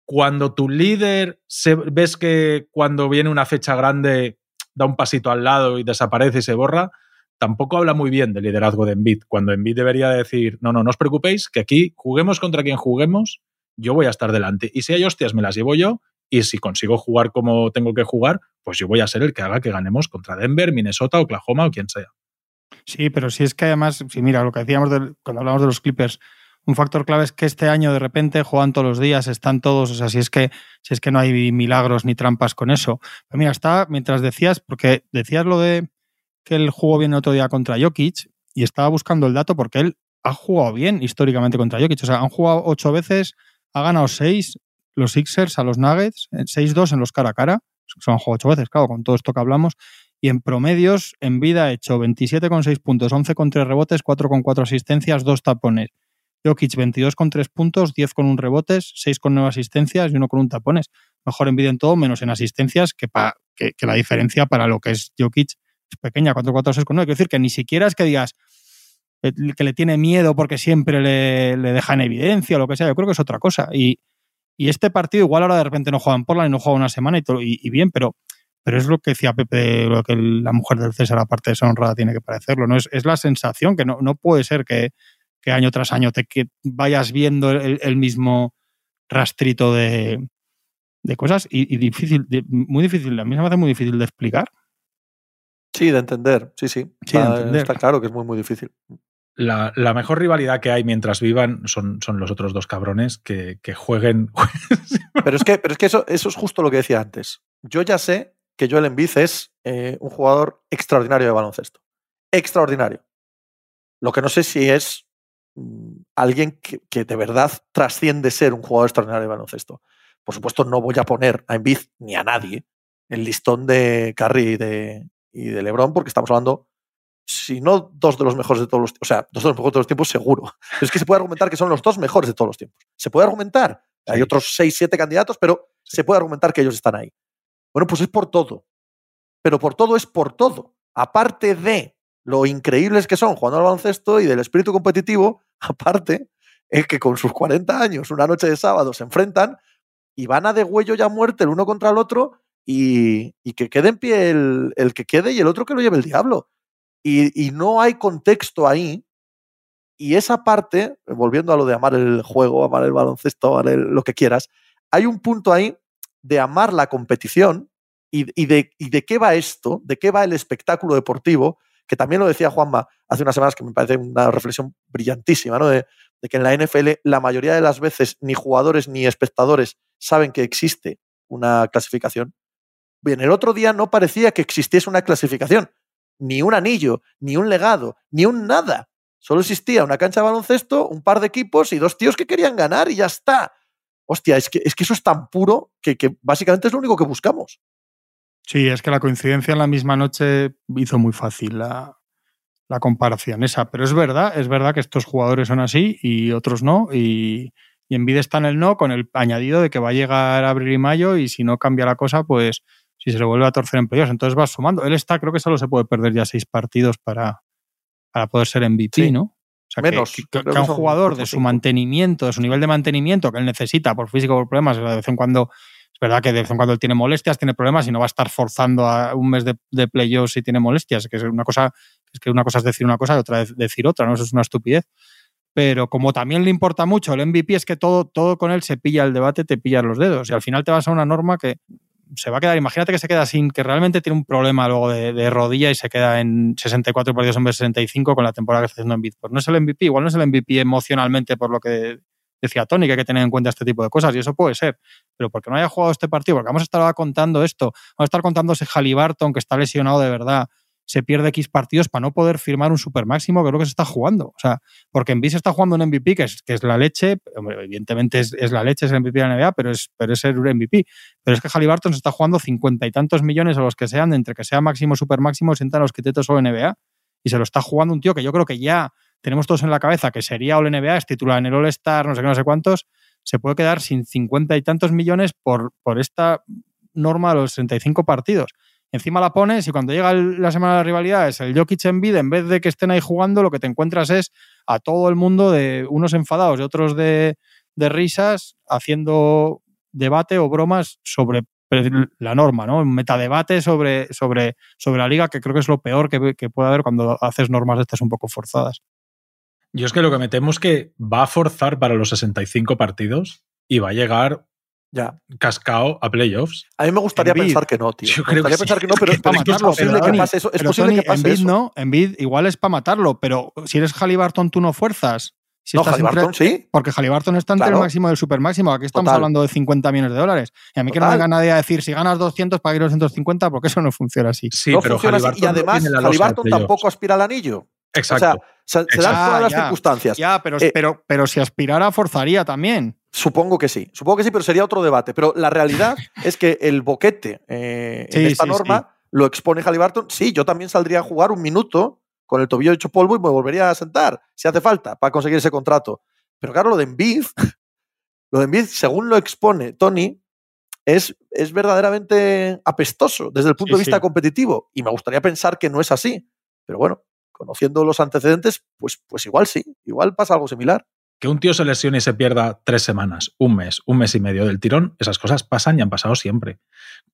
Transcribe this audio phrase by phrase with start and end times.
[0.05, 4.38] cuando tu líder se, ves que cuando viene una fecha grande
[4.74, 6.91] da un pasito al lado y desaparece y se borra,
[7.38, 9.22] tampoco habla muy bien del liderazgo de Envid.
[9.28, 13.41] Cuando Envid debería decir, no, no, no os preocupéis, que aquí juguemos contra quien juguemos,
[13.76, 14.70] yo voy a estar delante.
[14.74, 18.05] Y si hay hostias, me las llevo yo y si consigo jugar como tengo que
[18.05, 21.66] jugar, pues yo voy a ser el que haga que ganemos contra Denver, Minnesota, Oklahoma
[21.66, 22.07] o quien sea.
[22.87, 24.89] Sí, pero si es que además, si mira, lo que decíamos
[25.22, 26.20] cuando hablamos de los Clippers,
[26.66, 29.91] un factor clave es que este año de repente juegan todos los días, están todos,
[29.91, 30.51] o sea, si es que,
[30.83, 33.01] si es que no hay milagros ni trampas con eso.
[33.28, 35.89] Pero mira, está, mientras decías, porque decías lo de
[36.45, 39.81] que él jugó bien el otro día contra Jokic, y estaba buscando el dato porque
[39.81, 42.03] él ha jugado bien históricamente contra Jokic.
[42.03, 43.35] O sea, han jugado ocho veces,
[43.72, 44.59] ha ganado seis,
[44.95, 48.68] los Sixers a los Nuggets, 6-2 en los cara a cara, son jugado ocho veces,
[48.68, 49.74] claro, con todo esto que hablamos,
[50.20, 54.43] y en promedios, en vida ha hecho 27,6 puntos, 11 con 3 rebotes, 4 con
[54.43, 55.88] 4 asistencias, 2 tapones.
[56.45, 60.28] Jokic 22 con 3 puntos, 10 con un rebotes, 6 con 9 asistencias y 1
[60.28, 60.91] con un tapones.
[61.24, 63.09] Mejor en vida en todo, menos en asistencias, que,
[63.57, 65.53] que, la diferencia para lo que es Jokic
[65.91, 67.07] es pequeña, 4, 4, 6 con 9.
[67.07, 68.34] Quiero decir que ni siquiera es que digas
[69.22, 72.76] eh, que le tiene miedo porque siempre le, le deja en evidencia o lo que
[72.76, 72.88] sea.
[72.88, 73.68] Yo creo que es otra cosa.
[73.72, 74.01] Y,
[74.57, 77.18] y este partido, igual ahora de repente no juegan por y no juega una semana
[77.18, 78.14] y, todo, y, bien, pero,
[78.62, 81.68] pero es lo que decía Pepe, lo que la mujer del César, aparte de ser
[81.68, 82.66] honrada, tiene que parecerlo.
[82.66, 82.76] ¿no?
[82.76, 84.90] Es, es la sensación que no, no puede ser que,
[85.40, 88.55] que, año tras año te que vayas viendo el, mismo
[89.09, 90.28] rastrito de,
[91.03, 94.51] de cosas y, difícil, muy difícil, a mí se me hace muy difícil de explicar.
[95.72, 96.92] Sí, de entender, sí, sí.
[97.07, 97.16] sí
[97.55, 98.70] está claro que es muy, muy difícil
[99.35, 104.31] la, mejor rivalidad que hay mientras vivan son, son los otros dos cabrones que, jueguen.
[105.24, 107.43] pero es que, pero es que eso, eso es justo lo que decía antes.
[107.62, 111.81] Yo ya sé que Joel Embiid es eh, un jugador extraordinario de baloncesto.
[112.31, 113.05] Extraordinario.
[114.01, 115.07] Lo que no sé si es
[115.55, 119.83] mm, alguien que, de verdad trasciende ser un jugador extraordinario de baloncesto.
[120.24, 122.64] Por supuesto, no voy a poner a Embiid ni a nadie
[123.09, 126.68] el listón de Curry de, y de LeBron porque estamos hablando
[127.26, 129.70] si no dos de los mejores de todos los o sea, dos de los mejores
[129.70, 130.42] de todos los tiempos, seguro.
[130.72, 132.78] Pero es que se puede argumentar que son los dos mejores de todos los tiempos.
[132.96, 133.82] Se puede argumentar.
[134.06, 137.12] Hay otros seis, siete candidatos, pero se puede argumentar que ellos están ahí.
[137.72, 138.64] Bueno, pues es por todo.
[139.42, 140.74] Pero por todo es por todo.
[140.94, 146.30] Aparte de lo increíbles que son jugando al baloncesto y del espíritu competitivo, aparte,
[146.68, 149.58] es que con sus 40 años, una noche de sábado, se enfrentan
[150.16, 153.90] y van a de huello ya muerte el uno contra el otro y, que quede
[153.90, 156.48] en pie el, el que quede y el otro que lo lleve el diablo
[157.03, 159.05] y, no hay contexto ahí.
[159.98, 164.03] Y esa parte, volviendo a lo de amar el juego, amar el baloncesto, amar lo
[164.03, 164.48] que quieras,
[164.90, 165.76] hay un punto ahí
[166.22, 167.70] de amar la competición
[168.12, 169.80] ¿Y, de, ¿Y de qué va esto?
[169.84, 171.59] ¿De qué va el espectáculo deportivo?
[171.86, 175.68] Que también lo decía Juanma hace unas semanas, que me parece una reflexión brillantísima, ¿no?
[175.68, 175.86] De
[176.28, 180.42] que en la NFL la mayoría de las veces ni jugadores ni espectadores saben que
[180.42, 180.98] existe
[181.28, 182.34] una clasificación.
[183.01, 185.70] Bien, el otro día no parecía que existiese una clasificación,
[186.20, 188.88] ni un anillo, ni un legado, ni un nada.
[189.18, 192.56] Solo existía una cancha de baloncesto, un par de equipos y dos tíos que querían
[192.56, 193.52] ganar y ya está.
[194.06, 197.04] Hostia, es que, es que eso es tan puro que, básicamente es lo único que
[197.04, 197.60] buscamos.
[198.46, 201.96] Sí, es que la coincidencia en la misma noche hizo muy fácil la,
[202.80, 203.70] comparación esa.
[203.70, 206.88] Pero es verdad, es verdad que estos jugadores son así y otros no.
[206.92, 207.52] Y,
[207.88, 210.72] y Envid está en el no con el añadido de que va a llegar abril
[210.72, 212.62] y mayo y si no cambia la cosa, pues
[213.03, 214.84] si se le vuelve a torcer en playoffs, entonces va sumando.
[214.84, 217.40] Él está, creo que solo se puede perder ya seis partidos para,
[218.12, 219.11] para poder ser MVP, Sí.
[219.11, 219.22] ¿no?
[219.22, 222.40] O sea, Menos, que, creo que que a un jugador de su mantenimiento, de su
[222.42, 225.48] nivel de mantenimiento que él necesita por físico por problemas, de vez en cuando,
[225.92, 228.05] es verdad que de vez en cuando él tiene molestias, tiene problemas y no va
[228.05, 231.44] a estar forzando a un mes de, de playoffs si tiene molestias, que es una
[231.44, 231.72] cosa,
[232.12, 234.14] es que una cosa es decir una cosa y otra es decir otra, ¿no?
[234.14, 234.88] Eso es una estupidez.
[235.53, 238.76] Pero como también le importa mucho el MVP, es que todo, todo con él se
[238.76, 240.30] pilla el debate, te pillas los dedos.
[240.30, 241.59] Y al final te vas a una norma que
[242.16, 244.90] se va a quedar, imagínate que se queda sin, que realmente tiene un problema luego
[244.90, 248.62] de, rodilla y se queda en 64 partidos en vez de 65 con la temporada
[248.62, 249.02] que está haciendo en.
[249.20, 252.00] Pues no es el MVP, igual no es el MVP emocionalmente por lo que
[252.40, 254.54] decía Tony, que hay que tener en cuenta este tipo de cosas, y eso puede
[254.54, 254.78] ser.
[255.16, 258.04] Pero porque no haya jugado este partido, porque vamos a estar contando esto, vamos a
[258.04, 260.48] estar contando ese Halliburton que está lesionado de verdad,
[260.85, 263.64] se pierde X partidos para no poder firmar un super máximo, que es lo que
[263.64, 264.26] se está jugando.
[264.28, 264.59] O sea,
[264.91, 268.18] porque en se está jugando un MVP que es, que es la leche, hombre, evidentemente
[268.20, 270.35] es, es la leche, es el MVP de la NBA, pero es, pero es el
[270.35, 270.87] MVP.
[271.22, 274.12] Pero es que Halliburton se está jugando cincuenta y tantos millones a los que sean,
[274.12, 276.74] entre que sea máximo, super máximo, sientan los criterios solo NBA.
[277.22, 279.70] Y se lo está jugando un tío que yo creo que ya tenemos todos en
[279.70, 282.26] la cabeza que sería All NBA, es titular en el All Star, no sé qué,
[282.26, 282.87] no sé cuántos,
[283.22, 286.43] se puede quedar sin cincuenta y tantos millones por, por esta
[286.95, 288.53] norma de los 65 partidos.
[288.93, 292.49] Encima la pones y cuando llega la semana de rivalidades, el Jokic en en vez
[292.49, 294.32] de que estén ahí jugando, lo que te encuentras es
[294.66, 297.36] a todo el mundo de unos enfadados y otros de,
[297.76, 299.62] risas haciendo
[299.93, 301.45] debate o bromas sobre
[302.18, 302.78] la norma, ¿no?
[302.78, 306.51] Un metadebate sobre, sobre, sobre la liga, que creo que es lo peor que, que
[306.51, 308.82] puede haber cuando haces normas de estas un poco forzadas.
[309.72, 312.76] Yo es que lo que me temo es que va a forzar para los 65
[312.76, 314.47] partidos y va a llegar
[314.93, 315.18] Ya.
[315.38, 316.66] cascao a playoffs.
[316.76, 317.47] A mí me gustaría Embiid.
[317.47, 318.09] pensar que no, tío.
[318.09, 318.61] Yo me creo que gustaría sí.
[318.62, 320.18] pensar que no, pero, Es que pero para es que es matarlo, posible pero que
[320.18, 320.53] pase eso.
[320.53, 321.45] Es posible Tony, que pase Embiid eso.
[321.45, 325.36] no, Embiid igual es para matarlo, pero si eres Halliburton tú no fuerzas.
[325.62, 326.68] Si no, entre- Halliburton sí.
[326.72, 327.76] Porque Halliburton está entre Claro.
[327.76, 328.72] el máximo y el super máximo.
[328.72, 329.16] Aquí estamos Total.
[329.16, 330.53] hablando de 50 millones de dólares.
[330.74, 332.82] Y a mí que no me venga nadie a decir si ganas 200 para ir
[332.82, 334.49] a 250, porque eso no funciona así.
[334.53, 335.38] Sí, no pero funciona así.
[335.38, 337.68] Y no además, de Halliburton tampoco aspira al anillo.
[337.93, 338.26] Exacto.
[338.26, 340.16] O sea, se, dan todas las circunstancias.
[340.16, 342.97] Ya, pero, Eh, pero, pero si aspirara, forzaría también.
[343.12, 345.14] Supongo que sí, supongo que sí, pero sería otro debate.
[345.14, 349.62] Pero la realidad es que el boquete eh, Sí, en esta sí, norma lo expone
[349.62, 350.06] Halliburton.
[350.08, 353.28] Sí, yo también saldría a jugar un minuto con el tobillo hecho polvo y me
[353.28, 356.02] volvería a sentar, si hace falta, para conseguir ese contrato.
[356.38, 357.24] Pero claro, lo de Embiid,
[358.30, 360.22] lo de Embiid, según lo expone Tony,
[360.84, 364.70] es, es verdaderamente apestoso desde el punto de vista competitivo.
[364.72, 366.28] Y me gustaría pensar que no es así.
[366.66, 367.02] Pero bueno,
[367.32, 370.86] conociendo los antecedentes, pues, pues igual sí, igual pasa algo similar.
[371.20, 374.20] Que un tío se lesione y se pierda tres semanas, un mes, un mes y
[374.20, 376.58] medio del tirón, esas cosas pasan y han pasado siempre.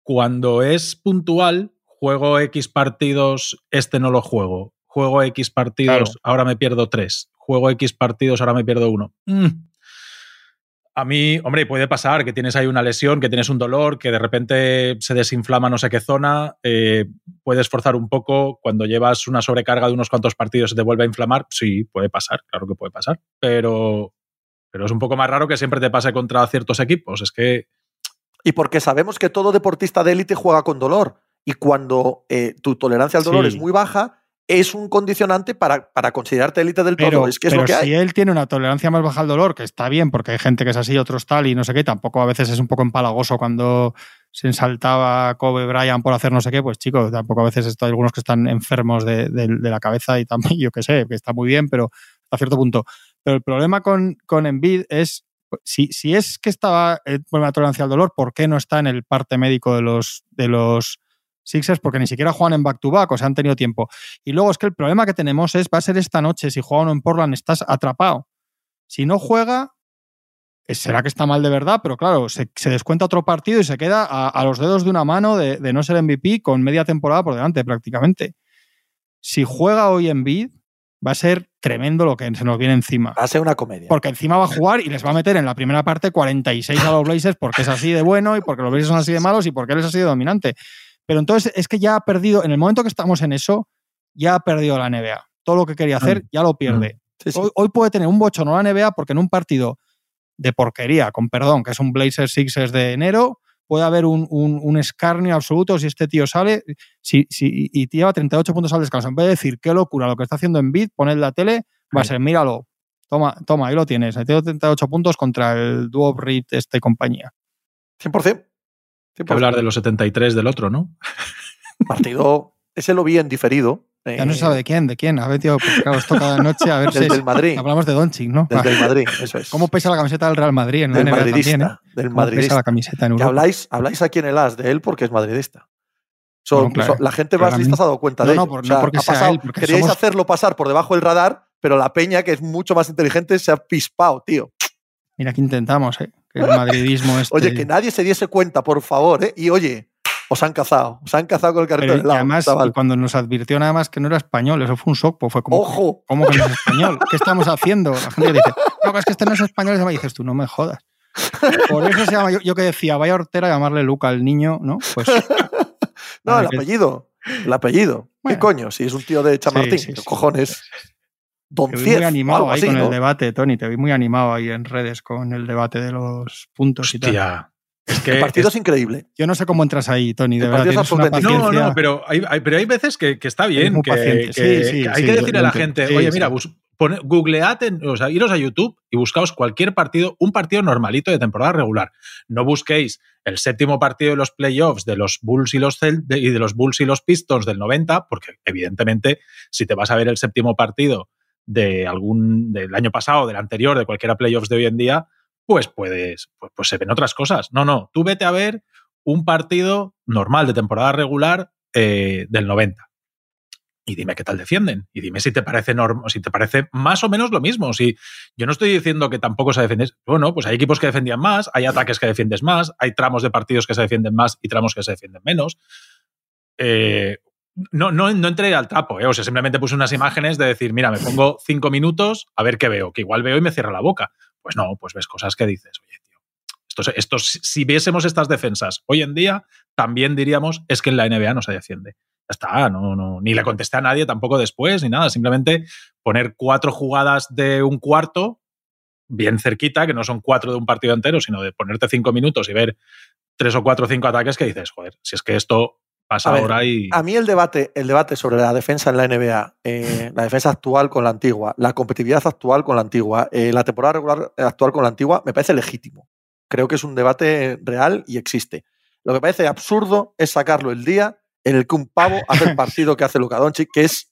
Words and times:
Cuando 0.03 0.63
es 0.63 0.95
puntual, 0.97 1.73
juego 1.85 2.39
X 2.39 2.69
partidos, 2.69 3.59
este 3.71 3.99
no 3.99 4.11
lo 4.11 4.23
juego. 4.23 4.75
Juego 4.87 5.23
X 5.25 5.51
partidos, 5.51 5.97
Claro. 5.97 6.21
ahora 6.23 6.45
me 6.45 6.57
pierdo 6.57 6.89
tres. 6.89 7.29
Juego 7.37 7.69
X 7.71 7.93
partidos, 7.93 8.41
ahora 8.41 8.55
me 8.55 8.65
pierdo 8.65 8.89
uno. 8.91 9.13
Mm. 9.27 9.47
A 10.99 11.05
mí, 11.05 11.39
hombre, 11.45 11.67
puede 11.67 11.89
pasar 11.89 12.25
que 12.25 12.33
tienes 12.33 12.57
ahí 12.57 12.67
una 12.67 12.81
lesión, 12.81 13.21
que 13.21 13.29
tienes 13.29 13.51
un 13.51 13.59
dolor, 13.59 13.99
que 13.99 14.11
de 14.11 14.19
repente 14.19 14.97
se 15.01 15.13
desinflama 15.13 15.69
no 15.69 15.77
sé 15.77 15.91
qué 15.91 16.01
zona, 16.01 16.57
eh, 16.63 17.05
puedes 17.43 17.69
forzar 17.69 17.95
un 17.97 18.09
poco, 18.09 18.59
cuando 18.63 18.87
llevas 18.87 19.29
una 19.29 19.43
sobrecarga 19.43 19.89
de 19.89 19.93
unos 19.93 20.09
cuantos 20.09 20.35
partidos 20.35 20.71
se 20.71 20.77
te 20.77 20.81
vuelve 20.81 21.03
a 21.03 21.07
inflamar, 21.07 21.47
sí, 21.51 21.85
puede 21.85 22.09
pasar, 22.09 22.41
claro 22.47 22.67
que 22.67 22.75
puede 22.75 22.91
pasar, 22.93 23.21
pero, 23.39 24.15
pero 24.73 24.87
es 24.87 24.91
un 24.91 24.99
poco 24.99 25.19
más 25.19 25.29
raro 25.29 25.47
que 25.47 25.59
siempre 25.59 25.81
te 25.81 25.91
pase 25.91 26.15
contra 26.15 26.47
ciertos 26.47 26.81
equipos, 26.81 27.21
es 27.21 27.31
que 27.31 27.67
Y 28.43 28.53
porque 28.53 28.81
sabemos 28.81 29.19
que 29.19 29.29
todo 29.29 29.53
deportista 29.53 30.03
de 30.03 30.13
élite 30.13 30.35
juega 30.35 30.63
con 30.63 30.79
dolor. 30.79 31.21
Y 31.45 31.53
cuando 31.55 32.25
eh, 32.31 32.55
tu 32.63 32.77
tolerancia 32.77 33.19
al 33.19 33.25
dolor 33.25 33.45
Sí. 33.45 33.49
es 33.49 33.61
muy 33.61 33.71
baja, 33.71 34.23
es 34.49 34.75
un 34.75 34.89
condicionante 34.89 35.55
para, 35.55 35.91
para 35.93 36.13
considerarte 36.13 36.61
élite 36.61 36.85
del 36.85 36.97
todo. 36.97 37.09
Pero, 37.09 37.27
es 37.29 37.39
que 37.39 37.49
es 37.49 37.53
pero 37.53 37.63
lo 37.63 37.67
que 37.67 37.73
si 37.75 37.79
hay. 37.79 37.95
él 37.95 38.15
tiene 38.15 38.31
una 38.31 38.47
tolerancia 38.47 38.91
más 38.91 39.03
baja 39.03 39.21
al 39.21 39.29
dolor, 39.29 39.55
que 39.55 39.65
está 39.65 39.89
bien, 39.89 40.11
porque 40.11 40.31
hay 40.33 40.39
gente 40.39 40.65
que 40.65 40.71
es 40.71 40.77
así, 40.77 40.97
otros 40.99 41.27
tal, 41.27 41.47
y 41.49 41.55
no 41.55 41.65
sé 41.65 41.75
qué, 41.75 41.83
tampoco 41.83 42.21
a 42.23 42.27
veces 42.27 42.49
es 42.51 42.59
un 42.61 42.69
poco 42.69 42.83
empalagoso 42.83 43.39
cuando 43.39 43.95
se 44.31 44.47
ensaltaba 44.47 45.35
Kobe 45.37 45.67
Bryant 45.67 46.03
por 46.03 46.13
hacer 46.13 46.31
no 46.31 46.41
sé 46.41 46.51
qué, 46.51 46.63
pues 46.63 46.79
chicos, 46.79 47.11
tampoco 47.11 47.41
a 47.41 47.45
veces 47.45 47.75
hay 47.81 47.89
algunos 47.89 48.13
que 48.13 48.21
están 48.21 48.47
enfermos 48.47 49.05
de, 49.05 49.29
de- 49.31 49.49
de 49.49 49.71
la 49.71 49.81
cabeza 49.81 50.21
y 50.21 50.27
también, 50.27 50.55
yo 50.61 50.71
qué 50.71 50.83
sé, 50.83 51.07
que 51.09 51.15
está 51.15 51.33
muy 51.33 51.49
bien, 51.49 51.69
pero 51.69 51.91
a 52.31 52.37
cierto 52.37 52.57
punto. 52.57 52.85
Pero 53.25 53.37
el 53.37 53.43
problema 53.43 53.81
con, 53.81 54.17
con 54.27 54.47
Embiid 54.47 54.83
es, 54.91 55.25
si, 55.65 55.89
si 55.89 56.15
es 56.15 56.39
que 56.39 56.51
estaba 56.51 57.01
eh, 57.05 57.19
con 57.31 57.41
una 57.41 57.51
tolerancia 57.53 57.83
al 57.85 57.91
dolor, 57.91 58.13
¿por 58.15 58.33
qué 58.33 58.47
no 58.47 58.57
está 58.57 58.79
en 58.79 58.87
el 58.87 59.03
parte 59.03 59.39
médico 59.39 59.75
de 59.75 59.83
los, 59.83 60.25
de 60.31 60.49
los 60.49 61.01
Sixers? 61.47 61.81
Porque 61.81 61.99
ni 61.99 62.07
siquiera 62.07 62.33
juegan 62.33 62.55
en 62.55 62.63
back-to-back, 62.63 63.11
o 63.13 63.17
sea, 63.17 63.27
han 63.27 63.35
tenido 63.35 63.57
tiempo. 63.57 63.89
Y 64.25 64.33
luego 64.33 64.51
es 64.51 64.59
que 64.59 64.67
el 64.67 64.75
problema 64.75 65.07
que 65.07 65.15
tenemos 65.15 65.55
es, 65.55 65.69
va 65.73 65.79
a 65.79 65.81
ser 65.81 65.97
esta 65.97 66.21
noche, 66.21 66.51
si 66.51 66.61
juega 66.61 66.83
uno 66.83 66.93
en 66.93 67.01
Portland, 67.01 67.33
estás 67.33 67.65
atrapado. 67.67 68.29
Si 68.89 69.07
no 69.07 69.19
juega, 69.19 69.73
eh, 70.67 70.75
será 70.75 71.03
que 71.03 71.09
está 71.09 71.27
mal 71.27 71.43
de 71.43 71.51
verdad, 71.51 71.81
pero 71.83 71.97
claro, 71.97 72.29
se, 72.29 72.51
se 72.55 72.71
descuenta 72.71 73.05
otro 73.05 73.25
partido 73.25 73.61
y 73.61 73.65
se 73.65 73.79
queda 73.79 74.05
a, 74.05 74.29
a 74.29 74.45
los 74.45 74.59
dedos 74.59 74.85
de 74.85 74.91
una 74.91 75.05
mano 75.05 75.37
de, 75.37 75.57
de 75.59 75.73
no 75.73 75.83
ser 75.83 76.03
MVP 76.03 76.43
con 76.43 76.63
media 76.63 76.85
temporada 76.85 77.23
por 77.23 77.35
delante 77.35 77.65
prácticamente. 77.65 78.35
Si 79.21 79.45
juega 79.45 79.91
hoy 79.91 80.09
en 80.09 80.25
Bid, 80.25 80.51
va 81.07 81.13
a 81.13 81.15
ser 81.15 81.49
tremendo 81.61 82.05
lo 82.05 82.17
que 82.17 82.33
se 82.35 82.45
nos 82.45 82.59
viene 82.59 82.75
encima. 82.75 83.13
Va 83.19 83.25
a 83.25 83.29
ser 83.29 83.41
una 83.41 83.55
comedia. 83.55 83.89
Porque 83.89 84.09
encima 84.09 84.37
va 84.37 84.45
a 84.45 84.49
jugar 84.49 84.81
y 84.81 84.85
les 84.85 85.05
va 85.05 85.11
a 85.11 85.15
meter 85.15 85.37
en 85.37 85.45
la 85.45 85.55
primera 85.55 85.83
parte 85.83 86.11
46 86.11 86.85
a 86.85 86.91
los 86.91 87.05
Blazers 87.05 87.37
porque 87.39 87.63
es 87.63 87.69
así 87.69 87.93
de 87.93 88.03
bueno 88.03 88.37
y 88.37 88.41
porque 88.41 88.63
los 88.63 88.71
Blazers 88.71 88.89
son 88.89 88.99
así 88.99 89.13
de 89.13 89.21
malos 89.21 89.47
y 89.47 89.53
porque 89.53 89.75
él 89.75 89.81
es 89.81 89.87
así 89.87 89.99
de 89.99 90.05
dominante. 90.05 90.55
Pero 91.07 91.21
entonces 91.21 91.53
es 91.57 91.69
que 91.69 91.79
ya 91.79 91.97
ha 91.97 92.01
perdido, 92.01 92.45
en 92.45 92.51
el 92.51 92.59
momento 92.59 92.83
que 92.83 92.89
estamos 92.89 93.23
en 93.23 93.33
eso, 93.33 93.69
ya 94.15 94.35
ha 94.35 94.41
perdido 94.41 94.79
la 94.79 94.89
NBA. 94.91 95.25
Todo 95.45 95.57
lo 95.57 95.67
que 95.67 95.75
quería 95.77 95.99
hacer 95.99 96.25
Mm. 96.25 96.29
ya 96.33 96.43
lo 96.43 96.55
pierde. 96.59 97.01
Sí, 97.23 97.33
sí. 97.33 97.39
Hoy, 97.41 97.51
hoy 97.55 97.69
puede 97.69 97.91
tener 97.91 98.09
un 98.09 98.19
bochorno 98.19 98.61
la 98.61 98.63
NBA 98.73 98.91
porque 98.93 99.13
en 99.13 99.19
un 99.19 99.29
partido 99.29 99.79
de 100.37 100.53
porquería, 100.53 101.11
con 101.13 101.29
perdón, 101.29 101.63
que 101.63 101.71
es 101.71 101.81
un 101.81 101.93
Blazers 101.93 102.33
Sixers 102.33 102.73
de 102.73 102.93
enero, 102.93 103.41
puede 103.69 103.85
haber 103.85 104.05
un, 104.05 104.27
un- 104.31 104.61
un 104.63 104.77
escarnio 104.77 105.35
absoluto 105.35 105.79
si 105.79 105.87
este 105.87 106.07
tío 106.09 106.27
sale 106.27 106.63
si, 107.01 107.27
si- 107.31 107.71
y 107.73 107.89
lleva 107.89 108.13
38 108.13 108.53
puntos 108.53 108.73
al 108.73 108.81
descanso. 108.81 109.09
En 109.09 109.15
vez 109.15 109.25
de 109.27 109.31
decir 109.31 109.59
qué 109.61 109.73
locura 109.73 110.07
lo 110.07 110.15
que 110.17 110.25
está 110.25 110.37
haciendo 110.37 110.59
en 110.59 110.73
bid, 110.73 110.89
poned 110.95 111.17
la 111.17 111.33
tele, 111.33 111.63
va 111.97 112.01
a 112.03 112.05
ser, 112.05 112.21
míralo, 112.21 112.67
toma, 113.09 113.35
toma, 113.47 113.69
ahí 113.69 113.75
lo 113.75 113.87
tienes. 113.87 114.17
Metido 114.17 114.43
38 114.43 114.89
puntos 114.89 115.17
contra 115.17 115.53
el 115.55 115.89
dúo 115.91 116.15
Reed, 116.17 116.45
este 116.51 116.81
compañía. 116.81 117.33
100%. 118.03 118.45
Hay 119.19 119.25
que 119.25 119.33
hablar 119.33 119.55
de 119.57 119.63
los 119.63 119.75
73 119.75 120.35
del 120.35 120.47
otro, 120.47 120.71
¿no? 120.71 120.91
Partido, 121.87 122.55
ese 122.75 122.95
lo 122.95 123.05
vi 123.05 123.19
en 123.19 123.29
diferido. 123.29 123.85
Ya 124.05 124.25
no 124.25 124.31
eh, 124.31 124.35
se 124.35 124.41
sabe 124.41 124.55
de 124.57 124.63
quién, 124.65 124.87
de 124.87 124.97
quién. 124.97 125.19
A 125.19 125.27
ver, 125.27 125.41
tío, 125.41 125.57
porque 125.59 125.83
claro, 125.83 125.99
esto 125.99 126.17
cada 126.17 126.39
noche, 126.39 126.71
a 126.71 126.79
ver 126.79 126.93
si 126.93 127.01
Del, 127.09 127.25
Madrid. 127.25 127.59
hablamos 127.59 127.85
de 127.87 127.93
Doncic, 127.93 128.31
¿no? 128.31 128.47
Del, 128.49 128.63
del 128.63 128.79
Madrid, 128.81 129.05
eso 129.21 129.39
es. 129.39 129.51
¿Cómo 129.51 129.67
pesa 129.69 129.91
la 129.91 129.97
camiseta 129.97 130.27
del 130.29 130.37
Real 130.37 130.53
Madrid 130.53 130.85
en 130.85 130.93
la 130.93 130.99
del 130.99 131.07
NBA 131.09 131.17
madridista. 131.17 131.51
también, 131.51 131.71
eh? 131.71 131.79
Del 131.97 132.07
¿Cómo 132.07 132.17
pesa 132.17 132.25
madridista. 132.27 132.55
la 132.55 132.63
camiseta 132.63 133.07
en 133.07 133.13
Europa? 133.13 133.29
habláis, 133.29 133.67
habláis 133.71 134.03
aquí 134.03 134.19
en 134.21 134.27
el 134.27 134.39
As 134.39 134.57
de 134.57 134.71
él 134.71 134.81
porque 134.81 135.05
es 135.07 135.11
madridista. 135.11 135.69
So- 136.45 136.59
Bueno, 136.61 136.73
claro, 136.75 136.97
so- 136.97 137.03
la 137.03 137.11
gente 137.11 137.37
más 137.39 137.59
lista 137.59 137.75
se 137.77 137.83
ha 137.83 137.87
dado 137.87 137.99
cuenta 137.99 138.23
No, 138.25 138.31
de 138.31 138.37
no, 138.37 138.43
ello. 138.43 138.51
por- 138.51 138.61
O 138.65 138.69
no 138.69 138.81
porque 138.81 138.99
ha 138.99 139.01
sea 139.01 139.15
pasado- 139.15 139.33
él, 139.33 139.41
porque 139.43 139.61
queríais 139.63 139.81
somos- 139.83 139.97
hacerlo 139.97 140.25
pasar 140.27 140.55
por 140.55 140.69
debajo 140.69 140.95
del 140.95 141.03
radar, 141.03 141.49
pero 141.61 141.77
la 141.77 141.93
peña, 141.93 142.23
que 142.23 142.31
es 142.33 142.41
mucho 142.41 142.77
más 142.77 142.89
inteligente, 142.89 143.37
se 143.41 143.51
ha 143.51 143.57
pispado, 143.57 144.23
tío. 144.25 144.53
Mira 145.17 145.33
que 145.33 145.41
intentamos, 145.41 146.01
¿eh? 146.01 146.13
El 146.37 146.47
madridismo 146.47 147.19
este... 147.19 147.35
Oye, 147.37 147.55
que 147.55 147.65
nadie 147.65 147.91
se 147.91 148.03
diese 148.03 148.27
cuenta, 148.29 148.63
por 148.63 148.83
favor, 148.83 149.25
¿eh? 149.25 149.33
Y 149.37 149.51
oye, 149.51 149.89
os 150.29 150.43
han 150.43 150.53
cazado. 150.53 151.01
Os 151.05 151.15
han 151.15 151.27
cazado 151.27 151.55
con 151.55 151.63
el 151.63 151.69
carrito 151.69 151.93
del 151.93 152.01
y 152.03 152.05
lado, 152.05 152.15
además, 152.17 152.45
chaval. 152.45 152.73
cuando 152.73 152.97
nos 152.97 153.15
advirtió 153.15 153.59
nada 153.59 153.73
más 153.73 153.89
que 153.89 154.01
no 154.01 154.09
era 154.09 154.17
español, 154.17 154.61
eso 154.63 154.77
fue 154.77 154.91
un 154.93 154.95
shock, 154.97 155.19
pues 155.19 155.33
fue 155.33 155.43
como, 155.43 155.59
¡Ojo! 155.61 156.05
¿cómo 156.07 156.27
que 156.27 156.39
no 156.39 156.45
es 156.47 156.53
español? 156.53 156.99
¿Qué 157.11 157.17
estamos 157.17 157.49
haciendo? 157.49 157.93
La 157.93 158.11
gente 158.11 158.33
dice, 158.33 158.53
no, 158.85 158.99
es 158.99 159.05
que 159.05 159.13
este 159.13 159.25
no 159.25 159.33
es 159.33 159.41
español, 159.41 159.77
y 159.91 159.93
dices 159.93 160.15
tú, 160.15 160.25
no 160.25 160.35
me 160.35 160.47
jodas. 160.47 160.79
Por 161.69 161.89
eso 161.89 162.05
se 162.05 162.13
llama, 162.13 162.31
yo, 162.31 162.41
yo 162.41 162.55
que 162.55 162.63
decía, 162.63 162.97
vaya 162.97 163.15
hortera 163.15 163.49
llamarle 163.49 163.83
Luca 163.83 164.09
al 164.09 164.25
niño, 164.25 164.59
¿no? 164.61 164.79
Pues 164.95 165.07
No, 166.25 166.41
el 166.41 166.47
apellido. 166.47 167.11
El 167.45 167.53
apellido. 167.53 168.09
¿Qué 168.09 168.19
Bueno. 168.23 168.39
coño? 168.41 168.71
Si 168.71 168.85
es 168.85 168.93
un 168.93 169.03
tío 169.03 169.23
de 169.23 169.39
Chamartín. 169.39 169.79
Sí, 169.79 169.87
sí, 169.87 169.93
¿qué 169.95 170.01
sí. 170.01 170.05
cojones? 170.05 170.63
Don 171.49 171.71
te 171.71 171.77
vi 171.77 171.83
Ciez, 171.85 171.97
muy 171.99 172.05
animado 172.05 172.51
ahí 172.51 172.59
así, 172.59 172.67
con 172.67 172.79
¿no? 172.79 172.85
el 172.87 172.91
debate, 172.91 173.33
Tony, 173.33 173.57
te 173.57 173.69
vi 173.69 173.77
muy 173.77 173.93
animado 173.93 174.35
ahí 174.35 174.51
en 174.51 174.65
redes 174.65 175.03
con 175.03 175.33
el 175.33 175.47
debate 175.47 175.81
de 175.81 175.93
los 175.93 176.49
puntos 176.55 176.95
y 176.95 176.99
tal. 177.01 177.47
Es 177.87 178.01
que 178.01 178.15
El 178.15 178.21
partido 178.21 178.49
es- 178.49 178.55
es 178.55 178.59
incrible. 178.59 179.07
Yo 179.17 179.29
no 179.29 179.35
sé 179.37 179.47
cómo 179.47 179.63
entras 179.63 179.89
ahí, 179.89 180.13
Tony, 180.13 180.39
de 180.41 180.47
El 180.47 180.51
verdad, 180.51 180.67
es 180.67 180.91
una 180.93 181.09
No, 181.21 181.53
no, 181.53 181.73
pero 181.75 182.03
hay, 182.09 182.21
hay- 182.29 182.41
pero 182.41 182.57
hay 182.57 182.65
veces 182.65 182.99
que, 182.99 183.19
que 183.21 183.29
está 183.29 183.47
bien. 183.47 183.81
Que, 183.81 183.91
que- 183.93 184.33
Sí, 184.33 184.65
sí, 184.65 184.83
que 184.83 184.89
hay 184.89 184.95
sí, 185.03 185.05
que 185.07 185.13
decirle 185.13 185.39
a 185.39 185.43
la 185.43 185.53
gente, 185.53 185.87
Sí, 185.87 185.95
oye, 185.95 186.11
sí. 186.11 186.17
mira, 186.17 186.31
pone- 186.77 186.99
googlead, 187.05 187.63
en- 187.63 187.87
o 187.87 187.97
sea, 187.97 188.11
iros 188.11 188.33
a 188.33 188.37
YouTube 188.37 188.77
y 188.91 188.97
buscaos 188.97 189.33
cualquier 189.33 189.73
partido, 189.73 190.17
un 190.19 190.33
partido 190.33 190.63
normalito 190.63 191.13
de 191.13 191.19
temporada 191.21 191.53
regular. 191.53 191.93
No 192.27 192.45
busquéis 192.45 192.99
el 193.25 193.39
séptimo 193.39 193.79
partido 193.79 194.11
de 194.11 194.17
los 194.17 194.33
playoffs 194.33 194.85
de 194.85 194.97
los 194.97 195.21
Bulls 195.23 195.55
y 195.55 195.59
los, 195.61 195.81
Cel- 195.81 196.03
de, 196.07 196.19
y 196.19 196.31
de 196.31 196.39
los 196.41 196.55
Bulls 196.55 196.81
y 196.81 196.87
los 196.87 197.03
Pistons 197.03 197.47
del 197.47 197.59
90, 197.59 198.09
porque 198.09 198.33
evidentemente 198.45 199.21
si 199.53 199.65
te 199.65 199.75
vas 199.77 199.93
a 199.93 199.97
ver 199.97 200.09
el 200.09 200.17
séptimo 200.17 200.57
partido 200.57 201.09
de 201.47 201.87
algún 201.87 202.53
del 202.53 202.75
año 202.75 202.91
pasado, 202.91 203.27
del 203.27 203.37
anterior, 203.37 203.79
de 203.79 203.87
cualquiera 203.87 204.17
playoffs 204.17 204.49
de 204.49 204.57
hoy 204.57 204.67
en 204.67 204.77
día, 204.77 205.07
pues 205.47 205.69
puedes, 205.69 206.31
pues, 206.39 206.53
pues 206.55 206.69
se 206.69 206.79
ven 206.79 206.91
otras 206.91 207.15
cosas. 207.15 207.53
No, 207.53 207.65
no, 207.65 207.91
tú 207.93 208.05
vete 208.05 208.25
a 208.25 208.31
ver 208.31 208.63
un 209.05 209.25
partido 209.25 209.95
normal 210.05 210.47
de 210.47 210.55
temporada 210.55 210.93
regular 210.93 211.53
eh, 211.73 212.27
del 212.29 212.47
90. 212.47 212.91
Y 213.89 213.95
dime 213.95 214.17
qué 214.17 214.25
tal 214.25 214.37
defienden. 214.37 214.89
Y 214.93 215.01
dime 215.01 215.21
si 215.21 215.31
te 215.31 215.45
parece 215.45 215.73
norm 215.73 216.03
si 216.09 216.21
te 216.21 216.33
parece 216.33 216.69
más 216.73 217.05
o 217.05 217.09
menos 217.09 217.31
lo 217.31 217.41
mismo. 217.41 217.73
Si 217.73 217.97
yo 218.37 218.45
no 218.45 218.53
estoy 218.53 218.73
diciendo 218.73 219.09
que 219.09 219.21
tampoco 219.21 219.53
se 219.53 219.61
defiende. 219.61 219.89
Bueno, 220.05 220.35
pues 220.35 220.47
hay 220.47 220.57
equipos 220.57 220.81
que 220.81 220.89
defendían 220.89 221.21
más, 221.21 221.49
hay 221.55 221.67
ataques 221.67 222.01
que 222.01 222.07
defiendes 222.07 222.43
más, 222.43 222.73
hay 222.81 222.95
tramos 222.95 223.23
de 223.23 223.31
partidos 223.31 223.65
que 223.65 223.75
se 223.75 223.83
defienden 223.83 224.17
más 224.17 224.39
y 224.43 224.49
tramos 224.49 224.75
que 224.75 224.83
se 224.83 224.91
defienden 224.91 225.23
menos. 225.25 225.57
Eh, 226.59 227.19
no, 227.73 227.91
no, 227.91 228.13
no 228.13 228.29
entré 228.29 228.55
al 228.55 228.69
trapo, 228.69 229.01
¿eh? 229.01 229.07
o 229.07 229.15
sea, 229.15 229.25
simplemente 229.25 229.59
puse 229.59 229.75
unas 229.75 229.93
imágenes 229.93 230.37
de 230.37 230.47
decir, 230.47 230.73
mira, 230.73 230.91
me 230.91 230.99
pongo 230.99 231.39
cinco 231.45 231.71
minutos 231.71 232.27
a 232.37 232.43
ver 232.43 232.59
qué 232.59 232.69
veo, 232.69 232.93
que 232.93 233.01
igual 233.01 233.23
veo 233.23 233.37
y 233.37 233.41
me 233.41 233.51
cierra 233.51 233.73
la 233.73 233.81
boca. 233.81 234.13
Pues 234.43 234.57
no, 234.57 234.77
pues 234.79 234.95
ves 234.95 235.07
cosas 235.07 235.35
que 235.35 235.47
dices, 235.47 235.73
oye, 235.83 235.99
tío, 236.09 236.19
estos, 236.69 236.89
estos, 236.97 237.41
si 237.43 237.65
viésemos 237.65 238.05
estas 238.05 238.29
defensas 238.29 238.83
hoy 238.87 239.03
en 239.03 239.15
día, 239.15 239.45
también 239.75 240.15
diríamos, 240.15 240.63
es 240.69 240.83
que 240.83 240.91
en 240.91 240.99
la 240.99 241.09
NBA 241.09 241.35
no 241.35 241.43
se 241.43 241.53
defiende. 241.53 241.97
Ya 242.29 242.33
está, 242.33 242.69
no, 242.69 242.95
no, 242.95 243.21
ni 243.21 243.35
le 243.35 243.43
contesté 243.43 243.79
a 243.79 243.81
nadie 243.81 244.05
tampoco 244.05 244.37
después, 244.37 244.83
ni 244.83 244.89
nada, 244.89 245.09
simplemente 245.11 245.65
poner 246.03 246.35
cuatro 246.37 246.73
jugadas 246.73 247.29
de 247.31 247.63
un 247.63 247.79
cuarto 247.79 248.41
bien 249.09 249.39
cerquita, 249.39 249.87
que 249.87 249.95
no 249.95 250.05
son 250.05 250.21
cuatro 250.21 250.51
de 250.53 250.59
un 250.59 250.67
partido 250.67 250.93
entero, 250.93 251.21
sino 251.21 251.41
de 251.41 251.53
ponerte 251.53 251.89
cinco 251.89 252.13
minutos 252.13 252.49
y 252.49 252.53
ver 252.53 252.77
tres 253.37 253.55
o 253.55 253.63
cuatro 253.63 253.87
o 253.87 253.89
cinco 253.89 254.09
ataques 254.09 254.37
que 254.37 254.45
dices, 254.45 254.71
joder, 254.71 254.95
si 255.03 255.15
es 255.15 255.23
que 255.23 255.37
esto 255.37 255.81
pasa 256.07 256.31
A 256.31 256.33
ver, 256.33 256.43
ahora 256.43 256.65
y... 256.65 256.89
A 256.93 257.03
mí 257.03 257.15
el 257.15 257.27
debate, 257.27 257.73
el 257.75 257.87
debate 257.87 258.17
sobre 258.17 258.37
la 258.37 258.53
defensa 258.53 258.91
en 258.91 258.97
la 258.97 259.09
NBA, 259.09 259.57
eh, 259.65 260.13
la 260.15 260.23
defensa 260.23 260.51
actual 260.51 260.91
con 260.91 261.05
la 261.05 261.11
antigua, 261.11 261.55
la 261.59 261.73
competitividad 261.73 262.27
actual 262.27 262.65
con 262.65 262.77
la 262.77 262.83
antigua, 262.83 263.29
eh, 263.33 263.53
la 263.53 263.65
temporada 263.65 263.95
regular 263.95 264.33
actual 264.37 264.73
con 264.73 264.83
la 264.83 264.89
antigua, 264.89 265.23
me 265.27 265.33
parece 265.33 265.55
legítimo. 265.55 266.09
Creo 266.49 266.69
que 266.69 266.77
es 266.77 266.85
un 266.85 266.95
debate 266.95 267.59
real 267.63 268.05
y 268.07 268.19
existe. 268.19 268.65
Lo 269.05 269.13
que 269.15 269.21
parece 269.21 269.47
absurdo 269.47 270.15
es 270.19 270.31
sacarlo 270.31 270.71
el 270.71 270.85
día 270.85 271.19
en 271.45 271.57
el 271.57 271.67
que 271.67 271.77
un 271.77 271.87
pavo 271.87 272.21
hace 272.29 272.45
el 272.45 272.57
partido 272.57 272.97
que 272.97 273.05
hace 273.05 273.19
Luka 273.19 273.39
Doncic, 273.39 273.69
que 273.73 273.85
es, 273.85 274.11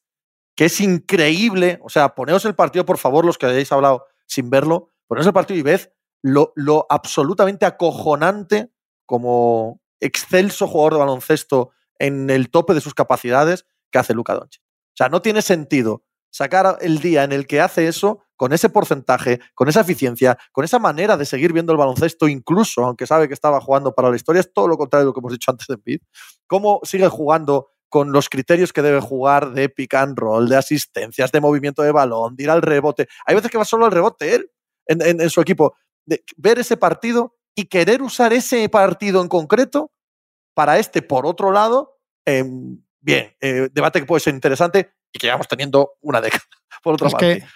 que 0.57 0.67
es 0.67 0.81
increíble. 0.81 1.81
O 1.83 1.89
sea, 1.89 2.15
poneos 2.15 2.45
el 2.45 2.55
partido, 2.55 2.85
por 2.85 2.99
favor, 2.99 3.25
los 3.25 3.39
que 3.39 3.47
hayáis 3.47 3.73
hablado 3.73 4.07
sin 4.27 4.51
verlo, 4.51 4.93
poneos 5.07 5.27
el 5.27 5.33
partido 5.33 5.59
y 5.59 5.63
ved 5.63 5.89
lo, 6.23 6.53
lo 6.57 6.87
absolutamente 6.89 7.67
acojonante 7.67 8.71
como 9.05 9.83
excelso 10.01 10.67
jugador 10.67 10.95
de 10.95 10.99
baloncesto 11.01 11.73
en 11.99 12.31
el 12.31 12.51
tope 12.51 12.75
de 12.75 12.81
sus 12.81 12.95
capacidades 12.95 13.67
que 13.91 13.99
hace 13.99 14.15
Luka 14.15 14.35
Doncic. 14.35 14.63
O 14.63 14.97
sea, 14.97 15.09
no 15.09 15.23
tiene 15.23 15.43
sentido 15.43 16.05
sacar 16.31 16.79
el 16.81 16.99
día 16.99 17.23
en 17.23 17.33
el 17.33 17.47
que 17.47 17.61
hace 17.61 17.87
eso 17.87 18.25
con 18.37 18.53
ese 18.53 18.69
porcentaje, 18.69 19.41
con 19.55 19.69
esa 19.69 19.83
eficiencia, 19.83 20.37
con 20.53 20.65
esa 20.65 20.81
manera 20.81 21.17
de 21.17 21.25
seguir 21.25 21.53
viendo 21.53 21.73
el 21.73 21.79
baloncesto, 21.79 22.27
incluso 22.27 22.85
aunque 22.85 23.07
sabe 23.07 23.29
que 23.29 23.35
estaba 23.35 23.61
jugando 23.61 23.95
para 23.95 24.11
la 24.11 24.17
historia, 24.17 24.41
es 24.41 24.53
todo 24.53 24.67
lo 24.67 24.77
contrario 24.77 25.05
de 25.05 25.09
lo 25.11 25.13
que 25.15 25.21
hemos 25.21 25.33
dicho 25.33 25.53
antes 25.53 25.69
de 25.69 25.79
Pete. 25.79 26.05
Cómo 26.49 26.81
sigue 26.83 27.09
jugando 27.09 27.69
con 27.89 28.11
los 28.11 28.29
criterios 28.29 28.73
que 28.73 28.83
debe 28.83 29.01
jugar 29.01 29.53
de 29.53 29.69
pick 29.69 29.95
and 29.95 30.19
roll, 30.19 30.49
de 30.49 30.57
asistencias, 30.57 31.31
de 31.31 31.41
movimiento 31.41 31.83
de 31.83 31.93
balón, 31.93 32.35
de 32.35 32.43
ir 32.43 32.51
al 32.51 32.63
rebote. 32.63 33.07
Hay 33.25 33.37
veces 33.37 33.53
que 33.53 33.59
va 33.59 33.65
solo 33.65 33.85
al 33.85 33.93
rebote 33.93 34.35
él 34.35 34.51
en, 34.87 35.01
en, 35.03 35.21
en 35.21 35.31
su 35.31 35.41
equipo. 35.41 35.77
De 36.05 36.25
ver 36.37 36.59
ese 36.59 36.77
partido 36.77 37.37
y 37.55 37.67
querer 37.67 38.03
usar 38.03 38.33
ese 38.33 38.69
partido 38.69 39.23
en 39.23 39.29
concreto 39.29 39.93
para 40.55 40.79
este, 40.79 41.03
por 41.03 41.27
otro 41.27 41.51
lado, 41.51 41.99
eh, 42.25 42.45
bien, 43.01 43.37
eh, 43.41 43.69
debate 43.73 44.01
que 44.01 44.07
puede 44.07 44.21
ser 44.21 44.35
interesante 44.35 44.93
y 45.13 45.19
que 45.19 45.27
llevamos 45.27 45.49
teniendo 45.49 45.93
una 46.01 46.21
década, 46.21 46.45
por 46.83 46.95
otra 46.95 47.09
es 47.09 47.13
parte. 47.13 47.41
que. 47.41 47.47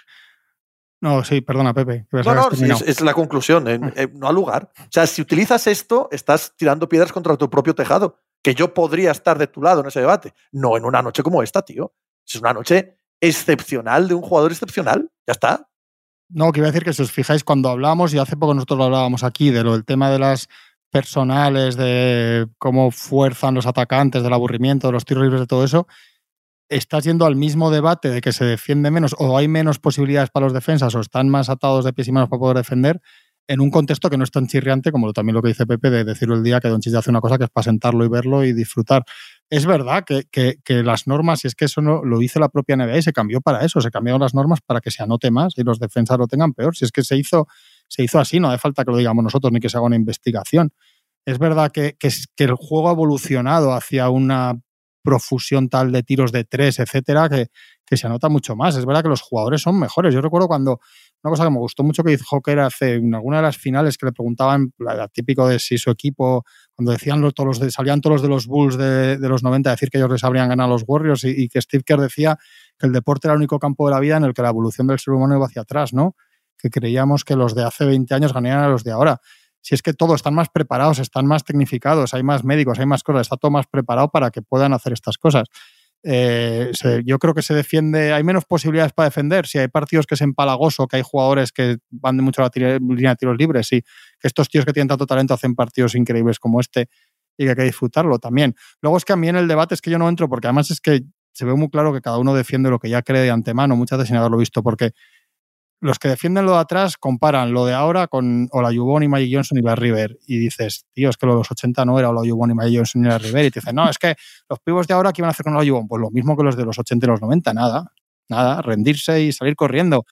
No, 1.00 1.22
sí, 1.24 1.40
perdona, 1.40 1.72
Pepe. 1.72 2.06
que 2.10 2.22
No, 2.24 2.34
no, 2.34 2.50
es, 2.50 2.82
es 2.82 3.00
la 3.00 3.14
conclusión, 3.14 3.68
eh, 3.68 3.80
eh, 3.94 4.08
no 4.12 4.28
al 4.28 4.34
lugar. 4.34 4.72
O 4.76 4.90
sea, 4.90 5.06
si 5.06 5.22
utilizas 5.22 5.66
esto, 5.68 6.08
estás 6.10 6.54
tirando 6.56 6.88
piedras 6.88 7.12
contra 7.12 7.36
tu 7.36 7.48
propio 7.48 7.74
tejado, 7.74 8.18
que 8.42 8.54
yo 8.54 8.74
podría 8.74 9.12
estar 9.12 9.38
de 9.38 9.46
tu 9.46 9.62
lado 9.62 9.80
en 9.80 9.86
ese 9.86 10.00
debate. 10.00 10.34
No 10.50 10.76
en 10.76 10.84
una 10.84 11.00
noche 11.00 11.22
como 11.22 11.42
esta, 11.42 11.62
tío. 11.62 11.94
Es 12.26 12.34
una 12.34 12.52
noche 12.52 12.98
excepcional 13.20 14.08
de 14.08 14.14
un 14.14 14.22
jugador 14.22 14.50
excepcional. 14.50 15.08
Ya 15.24 15.32
está. 15.32 15.68
No, 16.28 16.52
que 16.52 16.60
iba 16.60 16.68
a 16.68 16.72
decir 16.72 16.84
que 16.84 16.92
si 16.92 17.02
os 17.02 17.12
fijáis, 17.12 17.44
cuando 17.44 17.68
hablamos, 17.68 18.12
y 18.12 18.18
hace 18.18 18.36
poco 18.36 18.54
nosotros 18.54 18.78
lo 18.78 18.84
hablábamos 18.86 19.22
aquí, 19.22 19.50
de 19.50 19.62
lo 19.62 19.72
del 19.72 19.84
tema 19.84 20.10
de 20.10 20.18
las 20.18 20.48
personales, 20.90 21.76
de 21.76 22.46
cómo 22.58 22.90
fuerzan 22.90 23.54
los 23.54 23.66
atacantes, 23.66 24.22
del 24.22 24.32
aburrimiento, 24.32 24.88
de 24.88 24.92
los 24.92 25.04
tiros 25.04 25.24
libres, 25.24 25.40
de 25.40 25.46
todo 25.46 25.64
eso, 25.64 25.86
estás 26.68 27.04
yendo 27.04 27.26
al 27.26 27.36
mismo 27.36 27.70
debate 27.70 28.10
de 28.10 28.20
que 28.20 28.32
se 28.32 28.44
defiende 28.44 28.90
menos 28.90 29.14
o 29.18 29.36
hay 29.38 29.48
menos 29.48 29.78
posibilidades 29.78 30.30
para 30.30 30.46
los 30.46 30.52
defensas 30.52 30.94
o 30.94 31.00
están 31.00 31.28
más 31.28 31.48
atados 31.48 31.84
de 31.84 31.92
pies 31.92 32.08
y 32.08 32.12
manos 32.12 32.28
para 32.28 32.40
poder 32.40 32.56
defender 32.58 33.00
en 33.48 33.60
un 33.60 33.70
contexto 33.70 34.10
que 34.10 34.18
no 34.18 34.24
es 34.24 34.30
tan 34.30 34.46
chirriante 34.46 34.92
como 34.92 35.10
también 35.12 35.34
lo 35.34 35.42
que 35.42 35.48
dice 35.48 35.66
Pepe 35.66 35.88
de 35.88 36.04
decirlo 36.04 36.34
el 36.34 36.42
día 36.42 36.60
que 36.60 36.68
Don 36.68 36.80
hace 36.94 37.10
una 37.10 37.20
cosa 37.20 37.38
que 37.38 37.44
es 37.44 37.50
para 37.50 37.64
sentarlo 37.64 38.04
y 38.04 38.08
verlo 38.08 38.44
y 38.44 38.52
disfrutar. 38.52 39.04
Es 39.48 39.64
verdad 39.64 40.04
que, 40.04 40.24
que, 40.30 40.82
las 40.82 41.06
normas, 41.06 41.44
y 41.44 41.48
es 41.48 41.54
que 41.54 41.64
eso 41.64 41.80
no, 41.80 42.04
lo 42.04 42.18
dice 42.18 42.38
la 42.38 42.50
propia 42.50 42.76
NBA 42.76 42.98
y 42.98 43.02
se 43.02 43.14
cambió 43.14 43.40
para 43.40 43.64
eso, 43.64 43.80
se 43.80 43.90
cambiaron 43.90 44.20
las 44.20 44.34
normas 44.34 44.60
para 44.60 44.82
que 44.82 44.90
se 44.90 45.02
anote 45.02 45.30
más 45.30 45.54
y 45.56 45.62
los 45.62 45.78
defensas 45.78 46.18
lo 46.18 46.26
tengan 46.26 46.52
peor. 46.52 46.76
Si 46.76 46.84
es 46.84 46.92
que 46.92 47.02
se 47.02 47.16
hizo, 47.16 47.48
se 47.88 48.02
hizo 48.02 48.18
así, 48.18 48.38
no 48.40 48.48
hace 48.48 48.58
falta 48.58 48.84
que 48.84 48.90
lo 48.90 48.96
digamos 48.96 49.24
nosotros 49.24 49.52
ni 49.52 49.60
que 49.60 49.68
se 49.68 49.76
haga 49.76 49.86
una 49.86 49.96
investigación. 49.96 50.70
Es 51.24 51.38
verdad 51.38 51.70
que, 51.72 51.96
que, 51.98 52.10
que 52.36 52.44
el 52.44 52.54
juego 52.54 52.88
ha 52.88 52.92
evolucionado 52.92 53.72
hacia 53.72 54.08
una 54.08 54.60
profusión 55.02 55.70
tal 55.70 55.90
de 55.90 56.02
tiros 56.02 56.32
de 56.32 56.44
tres, 56.44 56.78
etcétera, 56.78 57.28
que, 57.30 57.46
que, 57.86 57.96
se 57.96 58.06
anota 58.06 58.28
mucho 58.28 58.56
más. 58.56 58.76
Es 58.76 58.84
verdad 58.84 59.02
que 59.02 59.08
los 59.08 59.22
jugadores 59.22 59.62
son 59.62 59.78
mejores. 59.78 60.12
Yo 60.12 60.20
recuerdo 60.20 60.48
cuando 60.48 60.80
una 61.22 61.30
cosa 61.30 61.44
que 61.44 61.50
me 61.50 61.58
gustó 61.58 61.82
mucho 61.82 62.04
que 62.04 62.18
que 62.44 62.50
era 62.52 62.66
hace 62.66 62.96
en 62.96 63.14
alguna 63.14 63.38
de 63.38 63.44
las 63.44 63.56
finales 63.56 63.96
que 63.96 64.06
le 64.06 64.12
preguntaban, 64.12 64.72
la, 64.78 65.08
típico 65.08 65.48
de 65.48 65.58
si 65.58 65.78
su 65.78 65.90
equipo, 65.90 66.44
cuando 66.74 66.92
decían 66.92 67.22
todos 67.32 67.46
los 67.46 67.58
de, 67.58 67.70
salían 67.70 68.00
todos 68.02 68.16
los 68.16 68.22
de 68.22 68.28
los 68.28 68.46
Bulls 68.46 68.76
de, 68.76 69.18
los 69.20 69.42
90 69.42 69.70
a 69.70 69.72
decir 69.72 69.88
que 69.88 69.98
ellos 69.98 70.10
les 70.10 70.24
habrían 70.24 70.50
ganado 70.50 70.68
los 70.68 70.84
Warriors 70.86 71.24
y, 71.24 71.48
que 71.48 71.62
Steve 71.62 71.84
Kerr 71.86 72.00
decía 72.00 72.38
que 72.78 72.86
el 72.86 72.92
deporte 72.92 73.28
era 73.28 73.32
el 73.32 73.38
único 73.38 73.58
campo 73.58 73.88
de 73.88 73.94
la 73.94 74.00
vida 74.00 74.18
en 74.18 74.24
el 74.24 74.34
que 74.34 74.42
la 74.42 74.50
evolución 74.50 74.86
del 74.86 74.98
ser 74.98 75.14
humano 75.14 75.36
iba 75.36 75.46
hacia 75.46 75.62
atrás, 75.62 75.94
¿no? 75.94 76.16
Que 76.58 76.70
creíamos 76.70 77.24
que 77.24 77.36
los 77.36 77.54
de 77.54 77.64
hace 77.64 77.84
20 77.84 78.12
años 78.14 78.32
ganarían 78.32 78.64
a 78.64 78.68
los 78.68 78.84
de 78.84 78.92
ahora. 78.92 79.20
Si 79.60 79.74
es 79.74 79.82
que 79.82 79.92
todos 79.92 80.16
están 80.16 80.34
más 80.34 80.48
preparados, 80.48 80.98
están 80.98 81.26
más 81.26 81.44
tecnificados, 81.44 82.14
hay 82.14 82.22
más 82.22 82.44
médicos, 82.44 82.78
hay 82.78 82.86
más 82.86 83.02
cosas, 83.02 83.22
está 83.22 83.36
todo 83.36 83.50
más 83.50 83.66
preparado 83.66 84.08
para 84.10 84.30
que 84.30 84.42
puedan 84.42 84.72
hacer 84.72 84.92
estas 84.92 85.18
cosas. 85.18 85.48
Eh, 86.04 86.70
yo 87.04 87.18
creo 87.18 87.34
que 87.34 87.42
se 87.42 87.54
defiende, 87.54 88.12
hay 88.12 88.22
menos 88.22 88.44
posibilidades 88.44 88.92
para 88.92 89.08
defender. 89.08 89.46
Si 89.46 89.58
hay 89.58 89.68
partidos 89.68 90.06
que 90.06 90.14
es 90.14 90.20
empalagoso, 90.20 90.86
que 90.86 90.96
hay 90.96 91.02
jugadores 91.04 91.52
que 91.52 91.78
van 91.90 92.16
de 92.16 92.22
mucho 92.22 92.42
a 92.42 92.50
la 92.54 92.78
línea 92.78 93.10
de 93.10 93.16
tiros 93.16 93.36
libres, 93.36 93.72
y 93.72 93.82
que 93.82 94.28
estos 94.28 94.48
tíos 94.48 94.64
que 94.64 94.72
tienen 94.72 94.88
tanto 94.88 95.06
talento 95.06 95.34
hacen 95.34 95.54
partidos 95.54 95.94
increíbles 95.94 96.38
como 96.38 96.60
este 96.60 96.88
y 97.36 97.44
que 97.44 97.50
hay 97.50 97.56
que 97.56 97.62
disfrutarlo 97.62 98.18
también. 98.18 98.54
Luego 98.80 98.96
es 98.96 99.04
que 99.04 99.12
a 99.12 99.16
mí 99.16 99.28
en 99.28 99.36
el 99.36 99.48
debate 99.48 99.74
es 99.74 99.80
que 99.80 99.90
yo 99.90 99.98
no 99.98 100.08
entro, 100.08 100.28
porque 100.28 100.48
además 100.48 100.70
es 100.70 100.80
que 100.80 101.02
se 101.32 101.44
ve 101.44 101.54
muy 101.54 101.68
claro 101.70 101.92
que 101.92 102.00
cada 102.00 102.18
uno 102.18 102.34
defiende 102.34 102.68
lo 102.68 102.80
que 102.80 102.90
ya 102.90 103.02
cree 103.02 103.22
de 103.22 103.30
antemano, 103.30 103.76
muchas 103.76 103.98
veces 103.98 104.08
sin 104.08 104.16
haberlo 104.16 104.38
visto, 104.38 104.62
porque 104.62 104.92
los 105.80 105.98
que 105.98 106.08
defienden 106.08 106.44
lo 106.44 106.52
de 106.52 106.58
atrás 106.58 106.96
comparan 106.96 107.52
lo 107.52 107.64
de 107.64 107.74
ahora 107.74 108.08
con 108.08 108.48
Olajuwon 108.50 109.02
y 109.04 109.08
Magic 109.08 109.30
Johnson 109.32 109.58
y 109.58 109.62
la 109.62 109.76
River 109.76 110.18
y 110.26 110.38
dices, 110.38 110.86
tío, 110.92 111.10
es 111.10 111.16
que 111.16 111.26
lo 111.26 111.32
de 111.32 111.38
los 111.38 111.50
80 111.50 111.84
no 111.84 111.98
era 111.98 112.10
Olajuwon 112.10 112.50
y 112.50 112.54
Magic 112.54 112.76
Johnson 112.78 113.04
y 113.04 113.08
la 113.08 113.18
River 113.18 113.44
y 113.46 113.50
te 113.50 113.60
dicen, 113.60 113.76
no, 113.76 113.88
es 113.88 113.98
que 113.98 114.14
los 114.48 114.58
pibos 114.60 114.86
de 114.86 114.94
ahora, 114.94 115.12
¿qué 115.12 115.20
iban 115.20 115.28
a 115.28 115.30
hacer 115.30 115.44
con 115.44 115.54
Olajuwon? 115.54 115.86
Pues 115.86 116.00
lo 116.00 116.10
mismo 116.10 116.36
que 116.36 116.42
los 116.42 116.56
de 116.56 116.64
los 116.64 116.78
80 116.78 117.06
y 117.06 117.08
los 117.08 117.20
90, 117.20 117.54
nada, 117.54 117.92
nada, 118.28 118.62
rendirse 118.62 119.22
y 119.22 119.32
salir 119.32 119.54
corriendo. 119.54 120.04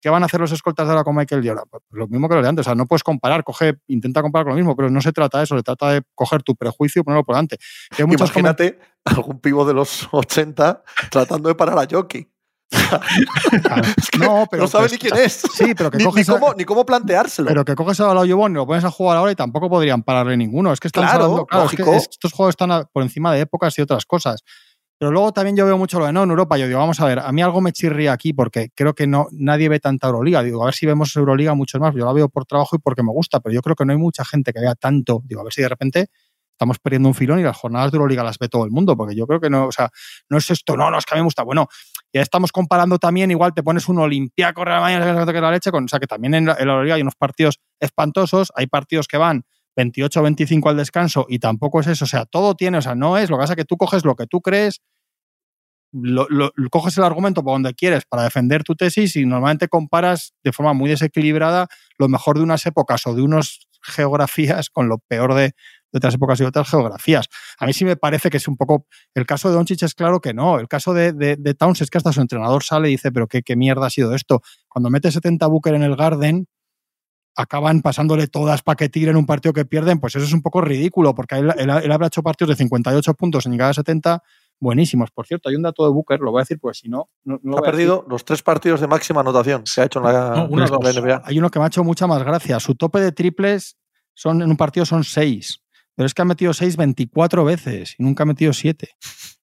¿Qué 0.00 0.08
van 0.08 0.22
a 0.22 0.26
hacer 0.26 0.40
los 0.40 0.52
escoltas 0.52 0.86
de 0.86 0.92
ahora 0.92 1.04
con 1.04 1.14
Michael 1.14 1.46
Jordan? 1.46 1.64
Pues 1.70 1.82
lo 1.90 2.08
mismo 2.08 2.28
que 2.28 2.34
los 2.34 2.42
de 2.42 2.48
antes, 2.48 2.66
o 2.66 2.68
sea, 2.68 2.74
no 2.74 2.86
puedes 2.86 3.02
comparar, 3.02 3.44
coge, 3.44 3.74
intenta 3.88 4.22
comparar 4.22 4.46
con 4.46 4.52
lo 4.52 4.56
mismo, 4.56 4.74
pero 4.74 4.88
no 4.90 5.00
se 5.02 5.12
trata 5.12 5.38
de 5.38 5.44
eso, 5.44 5.56
se 5.56 5.62
trata 5.62 5.90
de 5.90 6.02
coger 6.14 6.42
tu 6.42 6.56
prejuicio 6.56 7.00
y 7.00 7.04
ponerlo 7.04 7.24
por 7.24 7.34
delante. 7.34 7.58
Imagínate 7.98 8.78
algún 9.04 9.38
pivo 9.40 9.66
de 9.66 9.74
los 9.74 10.08
80 10.10 10.82
tratando 11.10 11.48
de 11.48 11.54
parar 11.54 11.78
a 11.78 11.86
Jockey. 11.90 12.35
no, 14.18 14.46
pero 14.50 14.62
no 14.62 14.68
sabe 14.68 14.88
ni 14.90 14.98
quién 14.98 15.16
es. 15.16 15.42
Sí, 15.54 15.74
pero 15.76 15.90
que 15.90 15.98
ni, 15.98 16.04
cómo, 16.24 16.54
ni, 16.54 16.64
cómo, 16.64 16.84
planteárselo. 16.84 17.48
Pero 17.48 17.64
que 17.64 17.74
coges 17.74 18.00
a 18.00 18.10
Olajuwon 18.10 18.52
y 18.52 18.54
lo 18.54 18.66
pones 18.66 18.84
a 18.84 18.90
jugar 18.90 19.18
ahora 19.18 19.32
y 19.32 19.36
tampoco 19.36 19.68
podrían 19.68 20.02
pararle 20.02 20.36
ninguno. 20.36 20.72
Es 20.72 20.80
que 20.80 20.88
están 20.88 21.04
claro, 21.04 21.46
claro 21.46 21.68
estos 21.94 22.32
juegos 22.32 22.52
están 22.52 22.88
por 22.92 23.02
encima 23.02 23.32
de 23.32 23.42
épocas 23.42 23.78
y 23.78 23.82
otras 23.82 24.04
cosas. 24.04 24.42
Pero 24.98 25.12
luego 25.12 25.30
también 25.32 25.56
yo 25.56 25.66
veo 25.66 25.76
mucho 25.76 25.98
lo 25.98 26.06
de 26.06 26.12
no 26.12 26.22
en 26.22 26.30
Europa. 26.30 26.56
Yo 26.56 26.66
digo, 26.66 26.78
vamos 26.78 26.98
a 27.00 27.04
ver, 27.04 27.18
a 27.18 27.30
mí 27.30 27.42
algo 27.42 27.60
me 27.60 27.72
chirría 27.72 28.12
aquí 28.12 28.32
porque 28.32 28.70
creo 28.74 28.94
que 28.94 29.06
no 29.06 29.26
nadie 29.30 29.68
ve 29.68 29.78
tanta 29.78 30.06
Euroliga. 30.06 30.42
Digo, 30.42 30.62
a 30.62 30.66
ver 30.66 30.74
si 30.74 30.86
vemos 30.86 31.14
Euroliga 31.14 31.54
mucho 31.54 31.78
más. 31.78 31.94
Yo 31.94 32.06
la 32.06 32.12
veo 32.12 32.28
por 32.30 32.46
trabajo 32.46 32.76
y 32.76 32.78
porque 32.78 33.02
me 33.02 33.12
gusta, 33.12 33.40
pero 33.40 33.54
yo 33.54 33.60
creo 33.60 33.76
que 33.76 33.84
no 33.84 33.92
hay 33.92 33.98
mucha 33.98 34.24
gente 34.24 34.52
que 34.52 34.60
vea 34.60 34.74
tanto. 34.74 35.22
Digo, 35.24 35.42
a 35.42 35.44
ver 35.44 35.52
si 35.52 35.60
de 35.60 35.68
repente 35.68 36.06
estamos 36.56 36.78
perdiendo 36.78 37.10
un 37.10 37.14
filón 37.14 37.38
y 37.38 37.42
las 37.42 37.56
jornadas 37.56 37.92
de 37.92 37.96
Euroliga 37.96 38.24
las 38.24 38.38
ve 38.38 38.48
todo 38.48 38.64
el 38.64 38.70
mundo, 38.70 38.96
porque 38.96 39.14
yo 39.14 39.26
creo 39.26 39.38
que 39.38 39.50
no, 39.50 39.66
o 39.66 39.72
sea, 39.72 39.90
no 40.30 40.38
es 40.38 40.50
esto, 40.50 40.74
no, 40.74 40.90
no, 40.90 40.96
es 40.96 41.04
que 41.04 41.14
a 41.14 41.16
mí 41.16 41.20
me 41.20 41.26
gusta. 41.26 41.42
Bueno, 41.42 41.68
ya 42.16 42.22
estamos 42.22 42.52
comparando 42.52 42.98
también, 42.98 43.30
igual 43.30 43.52
te 43.54 43.62
pones 43.62 43.88
un 43.88 43.98
Olimpiaco 43.98 44.64
Real 44.64 44.80
Madrid 44.80 45.32
que 45.32 45.40
la 45.40 45.50
leche, 45.50 45.70
con, 45.70 45.84
o 45.84 45.88
sea, 45.88 46.00
que 46.00 46.06
también 46.06 46.34
en 46.34 46.46
la, 46.46 46.54
Euroliga 46.54 46.96
hay 46.96 47.02
unos 47.02 47.14
partidos 47.14 47.60
espantosos, 47.80 48.52
hay 48.54 48.66
partidos 48.66 49.06
que 49.06 49.18
van 49.18 49.44
28-25 49.76 50.70
al 50.70 50.76
descanso 50.76 51.26
y 51.28 51.38
tampoco 51.38 51.80
es 51.80 51.86
eso, 51.88 52.04
o 52.04 52.08
sea, 52.08 52.24
todo 52.24 52.54
tiene, 52.54 52.78
o 52.78 52.82
sea, 52.82 52.94
no 52.94 53.18
es, 53.18 53.30
lo 53.30 53.36
que 53.36 53.42
pasa 53.42 53.52
es 53.52 53.56
que 53.58 53.64
tú 53.64 53.76
coges 53.76 54.04
lo 54.04 54.14
que 54.14 54.26
tú 54.26 54.40
crees, 54.40 54.80
lo, 55.92 56.50
coges 56.70 56.96
el 56.98 57.04
argumento 57.04 57.42
por 57.42 57.54
donde 57.54 57.74
quieres 57.74 58.04
para 58.08 58.24
defender 58.24 58.64
tu 58.64 58.74
tesis 58.74 59.16
y 59.16 59.24
normalmente 59.24 59.68
comparas 59.68 60.34
de 60.42 60.52
forma 60.52 60.72
muy 60.72 60.90
desequilibrada 60.90 61.68
lo 61.98 62.08
mejor 62.08 62.36
de 62.36 62.42
unas 62.42 62.66
épocas 62.66 63.06
o 63.06 63.14
de 63.14 63.22
unas 63.22 63.66
geografías 63.82 64.68
con 64.68 64.88
lo 64.88 64.98
peor 64.98 65.34
de, 65.34 65.52
de 65.96 65.98
otras 65.98 66.14
épocas 66.14 66.40
y 66.40 66.44
otras 66.44 66.68
geografías. 66.68 67.26
A 67.58 67.66
mí 67.66 67.72
sí 67.72 67.84
me 67.84 67.96
parece 67.96 68.30
que 68.30 68.36
es 68.36 68.48
un 68.48 68.56
poco. 68.56 68.86
El 69.14 69.26
caso 69.26 69.48
de 69.48 69.54
Doncic 69.54 69.82
es 69.82 69.94
claro 69.94 70.20
que 70.20 70.34
no. 70.34 70.58
El 70.58 70.68
caso 70.68 70.94
de, 70.94 71.12
de, 71.12 71.54
Towns 71.54 71.80
es 71.80 71.90
que 71.90 71.98
hasta 71.98 72.12
su 72.12 72.20
entrenador 72.20 72.62
sale 72.62 72.88
y 72.88 72.92
dice, 72.92 73.12
pero 73.12 73.26
qué, 73.26 73.42
qué 73.42 73.56
mierda 73.56 73.86
ha 73.86 73.90
sido 73.90 74.14
esto. 74.14 74.42
Cuando 74.68 74.90
mete 74.90 75.10
70 75.10 75.46
Booker 75.46 75.74
en 75.74 75.82
el 75.82 75.96
Garden, 75.96 76.46
acaban 77.36 77.82
pasándole 77.82 78.26
todas 78.26 78.62
para 78.62 78.76
que 78.76 78.88
tiren 78.88 79.16
un 79.16 79.26
partido 79.26 79.52
que 79.52 79.64
pierden, 79.64 80.00
pues 80.00 80.16
eso 80.16 80.24
es 80.24 80.32
un 80.32 80.42
poco 80.42 80.62
ridículo, 80.62 81.14
porque 81.14 81.36
él, 81.36 81.52
él, 81.58 81.92
habrá 81.92 82.06
hecho 82.06 82.22
partidos 82.22 82.56
de 82.56 82.56
58 82.56 83.14
puntos 83.14 83.46
en 83.46 83.52
llegar 83.52 83.70
a 83.70 83.74
70 83.74 84.22
buenísimos. 84.58 85.10
Por 85.10 85.26
cierto, 85.26 85.48
hay 85.48 85.56
un 85.56 85.62
dato 85.62 85.84
de 85.84 85.90
Booker, 85.90 86.18
lo 86.20 86.30
voy 86.30 86.40
a 86.40 86.42
decir, 86.42 86.58
pues 86.58 86.78
si 86.78 86.88
no. 86.88 87.10
no, 87.24 87.58
ha 87.58 87.62
perdido 87.62 88.04
los 88.08 88.24
tres 88.24 88.42
partidos 88.42 88.80
de 88.80 88.86
máxima 88.86 89.20
anotación 89.20 89.62
que 89.62 89.80
ha 89.80 89.84
hecho 89.84 89.98
en 89.98 90.04
la, 90.06 90.48
NBA. 90.48 91.22
Hay 91.24 91.38
uno 91.38 91.50
que 91.50 91.58
me 91.58 91.66
ha 91.66 91.68
hecho 91.68 91.84
mucha 91.84 92.06
más 92.06 92.22
gracia. 92.22 92.58
Su 92.58 92.74
tope 92.74 93.00
de 93.00 93.12
triples 93.12 93.76
son 94.14 94.40
en 94.40 94.50
un 94.50 94.56
partido 94.56 94.86
son 94.86 95.04
seis. 95.04 95.62
Pero 95.96 96.06
es 96.06 96.14
que 96.14 96.22
ha 96.22 96.26
metido 96.26 96.52
6 96.52 96.76
24 96.76 97.44
veces 97.44 97.96
y 97.98 98.02
nunca 98.02 98.22
ha 98.22 98.26
metido 98.26 98.52
7. 98.52 98.88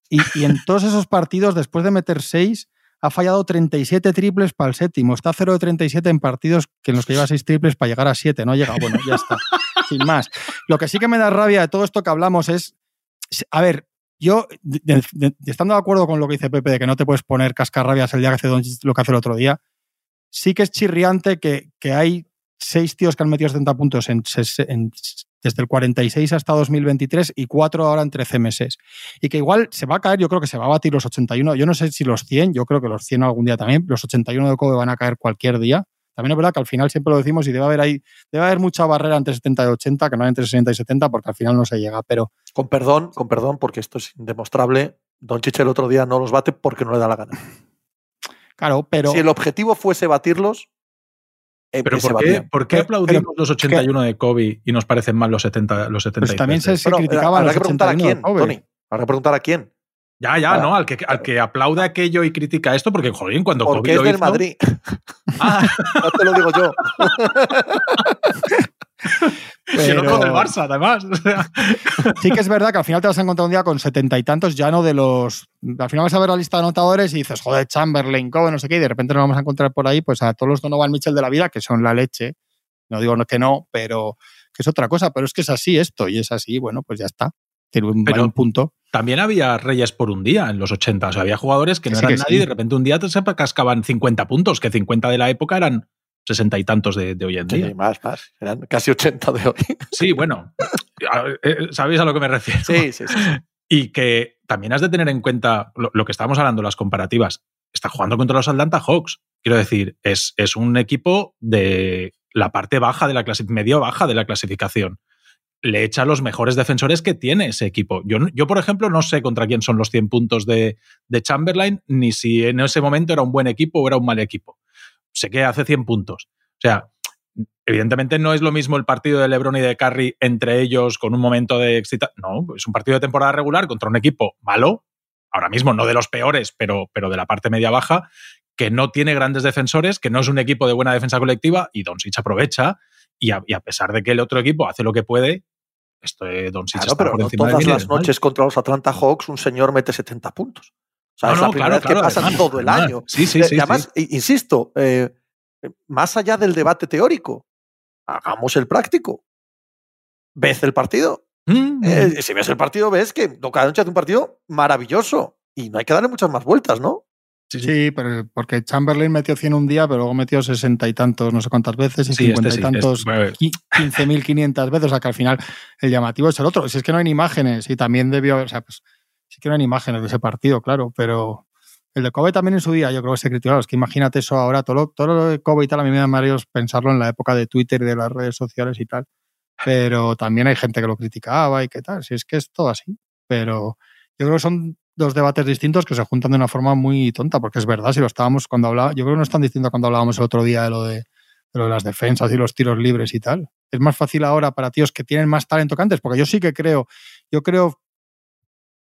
Y, 0.10 0.44
en 0.44 0.64
todos 0.66 0.84
esos 0.84 1.08
partidos, 1.08 1.56
después 1.56 1.84
de 1.84 1.90
meter 1.90 2.22
6, 2.22 2.70
ha 3.02 3.10
fallado 3.10 3.44
37 3.44 4.14
triples 4.14 4.54
para 4.54 4.70
el 4.70 4.76
séptimo. 4.76 5.16
Está 5.16 5.34
0 5.34 5.54
de 5.54 5.60
37 5.60 6.10
en 6.10 6.20
partidos 6.20 6.68
que 6.84 6.92
en 6.92 6.98
los 6.98 7.06
que 7.06 7.14
lleva 7.14 7.26
6 7.26 7.44
triples 7.44 7.76
para 7.76 7.90
llegar 7.90 8.08
a 8.08 8.16
7. 8.16 8.46
No 8.46 8.52
ha 8.52 8.56
llegado. 8.56 8.78
Bueno, 8.80 9.00
ya 9.08 9.16
está. 9.16 9.38
Sin 9.90 10.06
más. 10.06 10.30
Lo 10.68 10.78
que 10.78 10.88
sí 10.88 11.00
que 11.00 11.08
me 11.08 11.18
da 11.18 11.32
rabia 11.32 11.62
de 11.62 11.68
todo 11.68 11.84
esto 11.84 12.04
que 12.04 12.10
hablamos 12.12 12.48
es. 12.48 12.76
A 13.50 13.62
ver, 13.62 13.88
yo, 14.20 14.48
estando 15.46 15.74
de 15.74 15.80
acuerdo 15.80 16.06
con 16.06 16.20
lo 16.20 16.28
que 16.28 16.34
dice 16.34 16.52
Pepe 16.52 16.70
de 16.70 16.80
que 16.80 16.88
no 16.88 16.96
te 16.96 17.06
puedes 17.06 17.24
poner 17.24 17.56
cascarrabias 17.56 18.14
el 18.14 18.20
día 18.22 18.30
que 18.30 18.36
hace 18.36 18.78
lo 18.84 18.94
que 18.94 19.02
hace 19.02 19.12
el 19.12 19.18
otro 19.18 19.36
día, 19.36 19.60
sí 20.30 20.54
que 20.54 20.64
es 20.64 20.72
chirriante 20.72 21.40
que, 21.40 21.72
que 21.80 21.94
hay 21.94 22.28
seis 22.64 22.96
tíos 22.96 23.16
que 23.16 23.24
han 23.24 23.30
metido 23.30 23.50
70 23.50 23.74
puntos 23.76 24.10
en, 24.10 24.24
en 24.68 24.92
desde 25.44 25.62
el 25.62 25.68
46 25.68 26.34
hasta 26.34 26.54
2023 26.54 27.34
y 27.36 27.46
cuatro 27.46 27.86
ahora 27.86 28.02
en 28.02 28.10
13 28.10 28.40
meses. 28.40 28.78
Y 29.22 29.30
que 29.30 29.38
igual 29.38 29.68
se 29.72 29.86
va 29.86 29.98
a 29.98 30.00
caer, 30.00 30.20
yo 30.20 30.30
creo 30.30 30.42
que 30.42 30.48
se 30.48 30.58
va 30.58 30.66
a 30.66 30.70
batir 30.70 30.94
los 30.94 31.06
81, 31.06 31.56
yo 31.56 31.66
no 31.66 31.74
sé 31.74 31.92
si 31.92 32.04
los 32.04 32.24
100, 32.24 32.54
yo 32.54 32.66
creo 32.66 32.82
que 32.82 32.88
los 32.88 33.04
100 33.04 33.24
algún 33.24 33.46
día 33.46 33.58
también, 33.58 33.86
los 33.88 34.04
81 34.04 34.50
de 34.50 34.56
Kobe 34.56 34.78
van 34.78 34.90
a 34.90 34.96
caer 34.96 35.18
cualquier 35.18 35.60
día. 35.60 35.84
También 36.16 36.32
es 36.32 36.38
verdad 36.38 36.54
que 36.54 36.60
al 36.60 36.68
final 36.68 36.92
siempre 36.92 37.12
lo 37.12 37.18
decimos 37.18 37.48
y 37.48 37.52
debe 37.52 37.66
haber 37.66 37.82
ahí, 37.82 38.04
debe 38.32 38.46
haber 38.46 38.60
mucha 38.60 38.86
barrera 38.86 39.18
entre 39.18 39.34
70 39.34 39.64
y 39.64 39.68
80, 39.68 40.10
que 40.10 40.18
no 40.18 40.24
hay 40.24 40.30
entre 40.30 40.46
60 40.46 40.72
y 40.72 40.76
70, 40.76 41.10
porque 41.10 41.30
al 41.30 41.36
final 41.36 41.58
no 41.58 41.66
se 41.66 41.80
llega, 41.80 42.04
pero... 42.04 42.32
Con 42.54 42.68
perdón, 42.68 43.12
con 43.16 43.28
perdón, 43.28 43.58
porque 43.58 43.80
esto 43.80 43.98
es 43.98 44.16
indemostrable, 44.18 45.00
Don 45.20 45.42
Chiche 45.42 45.64
el 45.64 45.70
otro 45.70 45.88
día 45.88 46.06
no 46.06 46.20
los 46.20 46.32
bate 46.32 46.52
porque 46.52 46.86
no 46.86 46.92
le 46.92 47.00
da 47.00 47.08
la 47.08 47.16
gana. 47.16 47.40
Claro, 48.56 48.88
pero... 48.88 49.12
Si 49.12 49.18
el 49.18 49.28
objetivo 49.28 49.74
fuese 49.74 50.06
batirlos, 50.06 50.70
pero 51.82 51.98
¿por 52.52 52.68
qué, 52.68 52.78
aplaudimos 52.78 53.34
los 53.36 53.50
81 53.50 54.02
de 54.02 54.16
Kobe 54.16 54.62
y 54.64 54.72
nos 54.72 54.86
parecen 54.86 55.16
mal 55.16 55.32
los 55.32 55.42
70 55.42 55.90
los 55.90 56.04
70 56.04 56.28
pues 56.28 56.38
también 56.38 56.62
se, 56.62 56.78
criticaban 56.78 57.46
los 57.46 57.54
que 57.54 57.60
preguntar 57.60 57.90
a 57.90 57.96
quién, 57.96 58.22
Tony. 58.22 58.64
Habrá 58.90 59.04
que 59.04 59.08
preguntar 59.08 59.34
a 59.34 59.40
quién. 59.40 59.74
Ya, 60.20 60.38
ya, 60.38 60.58
¿no? 60.58 60.76
Al 60.76 60.86
que, 60.86 60.98
al 61.08 61.22
que 61.22 61.40
aplaude 61.40 61.84
aquello 61.84 62.24
y 62.24 62.32
critica 62.32 62.76
esto, 62.76 62.92
porque, 62.92 63.10
joder, 63.10 63.44
cuando 63.44 63.66
porque 63.66 63.96
Kobe 63.96 64.10
es 64.10 64.14
del 64.14 64.22
Madrid. 64.22 64.56
Ah. 65.40 65.68
no 66.04 66.12
te 66.12 66.26
lo 66.26 66.34
digo 66.34 66.52
yo. 66.56 66.72
Pero... 69.76 70.04
no 70.04 70.18
del 70.18 70.32
Barça, 70.32 70.68
además. 70.70 71.06
sí 72.22 72.32
que 72.32 72.40
es 72.40 72.48
verdad 72.48 72.72
que 72.72 72.78
al 72.78 72.84
final 72.84 73.02
te 73.02 73.08
vas 73.08 73.18
a 73.18 73.22
encontrar 73.22 73.46
un 73.46 73.52
día 73.52 73.64
con 73.64 73.80
setenta 73.80 74.18
y 74.18 74.24
tantos 74.24 74.56
ya 74.56 74.72
no 74.72 74.84
de 74.84 74.94
los... 74.94 75.48
Al 75.80 75.90
final 75.90 76.04
vas 76.04 76.14
a 76.14 76.20
ver 76.20 76.30
la 76.30 76.38
lista 76.38 76.58
de 76.58 76.64
anotadores 76.64 77.14
y 77.14 77.18
dices, 77.18 77.42
joder, 77.42 77.68
Chamberlain, 77.68 78.30
Kobe, 78.30 78.52
no 78.52 78.60
sé 78.60 78.68
qué, 78.68 78.78
y 78.78 78.80
de 78.80 78.88
repente 78.88 79.14
nos 79.14 79.24
vamos 79.24 79.38
a 79.38 79.42
encontrar 79.42 79.74
por 79.74 79.88
ahí 79.88 80.02
pues 80.02 80.22
a 80.22 80.34
todos 80.34 80.50
los 80.50 80.62
Donovan 80.62 80.92
Mitchell 80.92 81.16
de 81.16 81.22
la 81.22 81.30
vida, 81.30 81.50
que 81.50 81.62
son 81.62 81.84
la 81.84 81.94
leche. 81.94 82.34
No 82.90 83.00
digo 83.00 83.16
que 83.26 83.40
no, 83.40 83.68
pero 83.72 84.18
que 84.54 84.62
es 84.62 84.68
otra 84.68 84.88
cosa. 84.88 85.12
Pero 85.12 85.26
es 85.26 85.34
que 85.34 85.42
es 85.42 85.50
así 85.50 85.78
esto, 85.78 86.08
y 86.08 86.20
es 86.20 86.32
así, 86.32 86.60
bueno, 86.60 86.84
pues 86.84 87.00
ya 87.00 87.06
está. 87.06 87.32
Tiene 87.70 87.88
un, 87.88 88.06
un 88.08 88.32
punto. 88.32 88.74
También 88.92 89.20
había 89.20 89.58
reyes 89.58 89.92
por 89.92 90.12
un 90.12 90.24
día 90.24 90.52
en 90.52 90.60
los 90.60 90.72
80. 90.72 91.08
O 91.08 91.12
sea, 91.12 91.24
había 91.24 91.38
jugadores 91.38 91.80
que 91.80 91.90
no 91.90 91.98
eran 91.98 92.14
nadie 92.14 92.36
y 92.36 92.40
de 92.40 92.46
repente 92.46 92.76
un 92.76 92.84
día 92.84 93.00
se 93.02 93.24
cascaban 93.36 93.84
50 93.84 94.28
puntos, 94.28 94.60
que 94.60 94.70
50 94.70 95.10
de 95.10 95.18
la 95.18 95.32
época 95.32 95.58
eran 95.58 95.90
sesenta 96.26 96.58
y 96.58 96.64
tantos 96.64 96.96
de, 96.96 97.18
hoy 97.24 97.38
en 97.38 97.48
día. 97.48 97.68
Sí, 97.68 97.74
más, 97.74 98.04
más. 98.04 98.34
Eran 98.40 98.62
casi 98.62 98.92
80 98.92 99.32
de 99.32 99.48
hoy. 99.48 99.54
Sí, 99.92 100.12
bueno, 100.12 100.54
eh, 101.44 101.68
sabéis 101.72 102.00
a 102.00 102.06
lo 102.06 102.14
que 102.14 102.20
me 102.20 102.28
refiero. 102.28 102.62
Sí, 102.66 102.92
sí, 102.92 103.06
sí. 103.08 103.16
Y 103.70 103.92
que 103.92 104.38
también 104.48 104.74
has 104.74 104.82
de 104.82 104.90
tener 104.90 105.10
en 105.10 105.22
cuenta 105.22 105.72
lo, 105.76 106.06
que 106.06 106.12
estábamos 106.12 106.40
hablando, 106.40 106.62
las 106.62 106.76
comparativas. 106.76 107.44
Está 107.74 107.90
jugando 107.90 108.18
contra 108.18 108.38
los 108.38 108.48
Atlanta 108.48 108.80
Hawks. 108.80 109.22
Quiero 109.42 109.58
decir, 109.58 109.98
es, 110.04 110.34
es 110.38 110.56
un 110.56 110.78
equipo 110.78 111.36
de 111.40 112.14
la 112.34 112.52
parte 112.52 112.80
baja 112.80 113.08
de 113.08 113.14
la 113.14 113.24
clasificación, 113.24 113.56
medio 113.56 113.80
baja 113.80 114.08
de 114.08 114.14
la 114.14 114.26
clasificación. 114.26 115.00
Le 115.62 115.84
echa 115.84 116.06
los 116.06 116.22
mejores 116.22 116.56
defensores 116.56 117.02
que 117.02 117.14
tiene 117.14 117.48
ese 117.48 117.66
equipo. 117.66 118.02
Yo, 118.06 118.18
yo, 118.34 118.48
por 118.48 118.58
ejemplo, 118.58 118.90
no 118.90 119.02
sé 119.02 119.22
contra 119.22 119.48
quién 119.48 119.62
son 119.62 119.78
los 119.78 119.90
100 119.92 120.10
puntos 120.10 120.46
de, 120.46 120.78
de 121.08 121.22
Chamberlain, 121.22 121.82
ni 121.88 122.12
si 122.12 122.46
en 122.46 122.60
ese 122.60 122.82
momento 122.82 123.14
era 123.14 123.22
un 123.22 123.32
buen 123.32 123.48
equipo 123.48 123.82
o 123.82 123.88
era 123.88 123.98
un 123.98 124.06
mal 124.06 124.20
equipo 124.20 124.58
sé 125.14 125.30
que 125.30 125.44
hace 125.44 125.66
100 125.66 125.86
puntos. 125.86 126.28
O 126.30 126.62
sea, 126.62 126.90
evidentemente 127.66 128.20
no 128.20 128.34
es 128.34 128.42
lo 128.42 128.52
mismo 128.52 128.78
el 128.78 128.86
partido 128.86 129.20
de 129.20 129.28
LeBron 129.28 129.56
y 129.56 129.62
de 129.62 129.76
Curry 129.76 130.18
entre 130.20 130.62
ellos 130.62 130.98
con 130.98 131.14
un 131.14 131.22
momento 131.22 131.60
de 131.60 131.78
excitación. 131.78 132.16
No, 132.22 132.56
es 132.56 132.68
un 132.68 132.74
partido 132.74 132.96
de 132.96 133.02
temporada 133.02 133.32
regular 133.32 133.68
contra 133.68 133.90
un 133.90 133.96
equipo 133.96 134.36
malo, 134.42 134.84
ahora 135.32 135.50
mismo 135.50 135.74
no 135.74 135.86
de 135.86 135.94
los 135.94 136.08
peores, 136.08 136.54
pero, 136.58 136.90
pero 136.94 137.10
de 137.10 137.18
la 137.18 137.26
parte 137.26 137.50
media-baja, 137.50 138.10
que 138.56 138.70
no 138.70 138.92
tiene 138.92 139.14
grandes 139.14 139.44
defensores, 139.44 140.00
que 140.00 140.10
no 140.10 140.20
es 140.20 140.28
un 140.28 140.38
equipo 140.38 140.68
de 140.68 140.74
buena 140.74 140.94
defensa 140.94 141.20
colectiva 141.20 141.70
y 141.74 141.84
Doncic 141.84 142.18
aprovecha 142.20 142.78
y 143.18 143.32
a, 143.32 143.42
y 143.48 143.54
a 143.54 143.60
pesar 143.60 143.92
de 143.94 144.04
que 144.04 144.12
el 144.12 144.20
otro 144.20 144.40
equipo 144.40 144.68
hace 144.68 144.84
lo 144.84 144.94
que 144.94 145.04
puede, 145.04 145.44
Esto 146.02 146.26
Doncic 146.52 146.82
Claro, 146.82 146.92
está 146.92 146.98
pero 146.98 147.12
por 147.12 147.20
no 147.20 147.26
encima 147.26 147.50
todas 147.50 147.66
las 147.66 147.88
noches 147.88 148.20
contra 148.20 148.46
los 148.46 148.58
Atlanta 148.58 148.94
Hawks 148.94 149.30
un 149.30 149.38
señor 149.38 149.72
mete 149.74 149.94
70 149.94 150.32
puntos. 150.32 150.74
O 151.16 151.20
sea, 151.20 151.30
No, 151.30 151.36
es 151.36 151.42
no, 151.42 151.48
la 151.48 151.52
primera 151.52 151.68
claro, 151.68 151.74
vez 151.76 151.82
que 151.82 151.94
claro, 151.94 152.02
pasa 152.08 152.20
además, 152.22 152.38
todo 152.38 152.60
el 152.60 152.70
además. 152.70 152.88
año. 152.90 153.04
Sí, 153.08 153.28
sí, 153.28 153.40
Eh, 153.40 153.44
sí. 153.44 153.56
y 153.56 153.60
además, 153.60 153.90
sí. 153.96 154.08
insisto, 154.12 154.72
eh, 154.76 155.14
más 155.88 156.18
allá 156.18 156.38
del 156.38 156.54
debate 156.54 156.88
teórico, 156.88 157.46
hagamos 158.08 158.56
el 158.56 158.68
práctico. 158.68 159.24
¿Ves 160.36 160.64
el 160.64 160.74
partido? 160.74 161.26
Mm, 161.46 161.84
Eh, 161.84 162.22
si 162.22 162.34
ves 162.34 162.50
el 162.50 162.58
partido, 162.58 162.90
ves 162.90 163.14
que 163.14 163.40
cada 163.52 163.66
noche 163.68 163.82
hace 163.82 163.90
un 163.90 163.94
partido 163.94 164.42
maravilloso. 164.48 165.38
Y 165.56 165.70
no 165.70 165.78
hay 165.78 165.86
que 165.86 165.94
darle 165.94 166.10
muchas 166.10 166.30
más 166.30 166.44
vueltas, 166.44 166.80
¿no? 166.80 167.06
sí, 167.50 167.60
sí. 167.60 167.66
Sí, 167.68 167.92
pero 167.92 168.28
porque 168.34 168.64
Chamberlain 168.64 169.12
metió 169.12 169.36
100 169.36 169.54
un 169.54 169.68
día, 169.68 169.88
pero 169.88 169.98
luego 170.00 170.16
metió 170.16 170.42
60 170.42 170.88
y 170.88 170.94
tantos, 170.96 171.32
no 171.32 171.40
sé 171.40 171.50
cuántas 171.50 171.76
veces, 171.76 172.10
y 172.10 172.14
Sí, 172.16 172.24
este 172.32 172.36
50 172.50 172.50
sí, 172.52 172.58
y 172.58 172.62
tantos, 172.64 173.00
este- 173.00 173.12
bueno, 173.12 173.32
qui- 173.34 173.52
15.500 173.70 174.72
veces. 174.72 174.86
O 174.88 174.90
sea 174.90 175.00
que 175.00 175.08
al 175.10 175.14
final 175.14 175.38
el 175.80 175.92
llamativo 175.92 176.30
es 176.30 176.40
el 176.40 176.48
otro. 176.48 176.68
Si 176.68 176.78
es 176.78 176.84
que 176.84 176.92
no 176.92 176.98
hay 176.98 177.04
ni 177.04 177.12
imágenes, 177.12 177.70
y 177.70 177.76
también 177.76 178.10
debió, 178.10 178.38
o 178.38 178.48
sea, 178.48 178.62
pues 178.62 178.82
sí 179.34 179.40
que 179.42 179.50
ni 179.58 179.64
imágenes 179.64 180.02
de 180.02 180.08
ese 180.08 180.20
partido, 180.20 180.62
claro, 180.62 180.94
pero 180.96 181.48
el 181.96 182.04
de 182.04 182.12
Kobe 182.12 182.32
también 182.32 182.54
en 182.56 182.62
su 182.62 182.72
día, 182.72 182.92
yo 182.92 183.02
creo 183.02 183.14
que 183.14 183.20
se 183.20 183.30
criticó. 183.30 183.58
Es 183.58 183.66
que 183.66 183.76
imagínate 183.76 184.20
eso 184.20 184.36
ahora, 184.36 184.62
todo 184.62 184.76
lo, 184.76 184.88
todo 184.90 185.30
de 185.30 185.42
Kobe 185.42 185.66
y 185.66 185.68
tal, 185.68 185.80
a 185.80 185.84
mí 185.84 185.90
me 185.90 185.98
da 185.98 186.08
mareos 186.08 186.46
pensarlo 186.46 186.92
en 186.92 187.00
la 187.00 187.10
época 187.10 187.34
de 187.34 187.48
Twitter 187.48 187.82
y 187.82 187.86
de 187.86 187.96
las 187.96 188.12
redes 188.12 188.36
sociales 188.36 188.80
y 188.80 188.86
tal. 188.86 189.06
Pero 189.66 190.16
también 190.16 190.48
hay 190.48 190.56
gente 190.56 190.82
que 190.82 190.88
lo 190.88 190.98
criticaba 190.98 191.64
y 191.64 191.68
qué 191.68 191.82
tal. 191.82 192.04
Si 192.04 192.14
es 192.14 192.26
que 192.26 192.38
es 192.38 192.52
todo 192.52 192.70
así. 192.70 192.98
Pero 193.28 193.78
yo 194.20 194.26
creo 194.28 194.34
que 194.34 194.40
son 194.40 194.78
dos 194.96 195.16
debates 195.16 195.46
distintos 195.46 195.86
que 195.86 195.96
se 195.96 196.04
juntan 196.04 196.32
de 196.32 196.38
una 196.38 196.48
forma 196.48 196.76
muy 196.76 197.12
tonta, 197.12 197.40
porque 197.40 197.60
es 197.60 197.66
verdad, 197.66 197.92
si 197.92 198.00
lo 198.00 198.08
estábamos 198.08 198.48
cuando 198.48 198.68
hablaba, 198.68 198.92
yo 198.94 199.04
creo 199.04 199.16
que 199.16 199.18
no 199.18 199.24
es 199.24 199.30
tan 199.30 199.42
distinto 199.42 199.72
cuando 199.72 199.88
hablábamos 199.88 200.18
el 200.20 200.24
otro 200.24 200.44
día 200.44 200.64
de 200.64 200.70
lo 200.70 200.84
de, 200.84 200.96
de 200.96 201.04
lo 201.54 201.66
de 201.66 201.70
las 201.72 201.84
defensas 201.84 202.32
y 202.32 202.38
los 202.38 202.54
tiros 202.54 202.78
libres 202.78 203.16
y 203.16 203.20
tal. 203.20 203.50
Es 203.72 203.80
más 203.80 203.98
fácil 203.98 204.24
ahora 204.24 204.52
para 204.52 204.70
tíos 204.70 204.92
que 204.92 205.04
tienen 205.04 205.28
más 205.28 205.48
talento 205.48 205.76
que 205.76 205.82
antes, 205.82 206.02
porque 206.02 206.20
yo 206.20 206.26
sí 206.26 206.40
que 206.40 206.54
creo, 206.54 206.88
yo 207.32 207.42
creo 207.42 207.80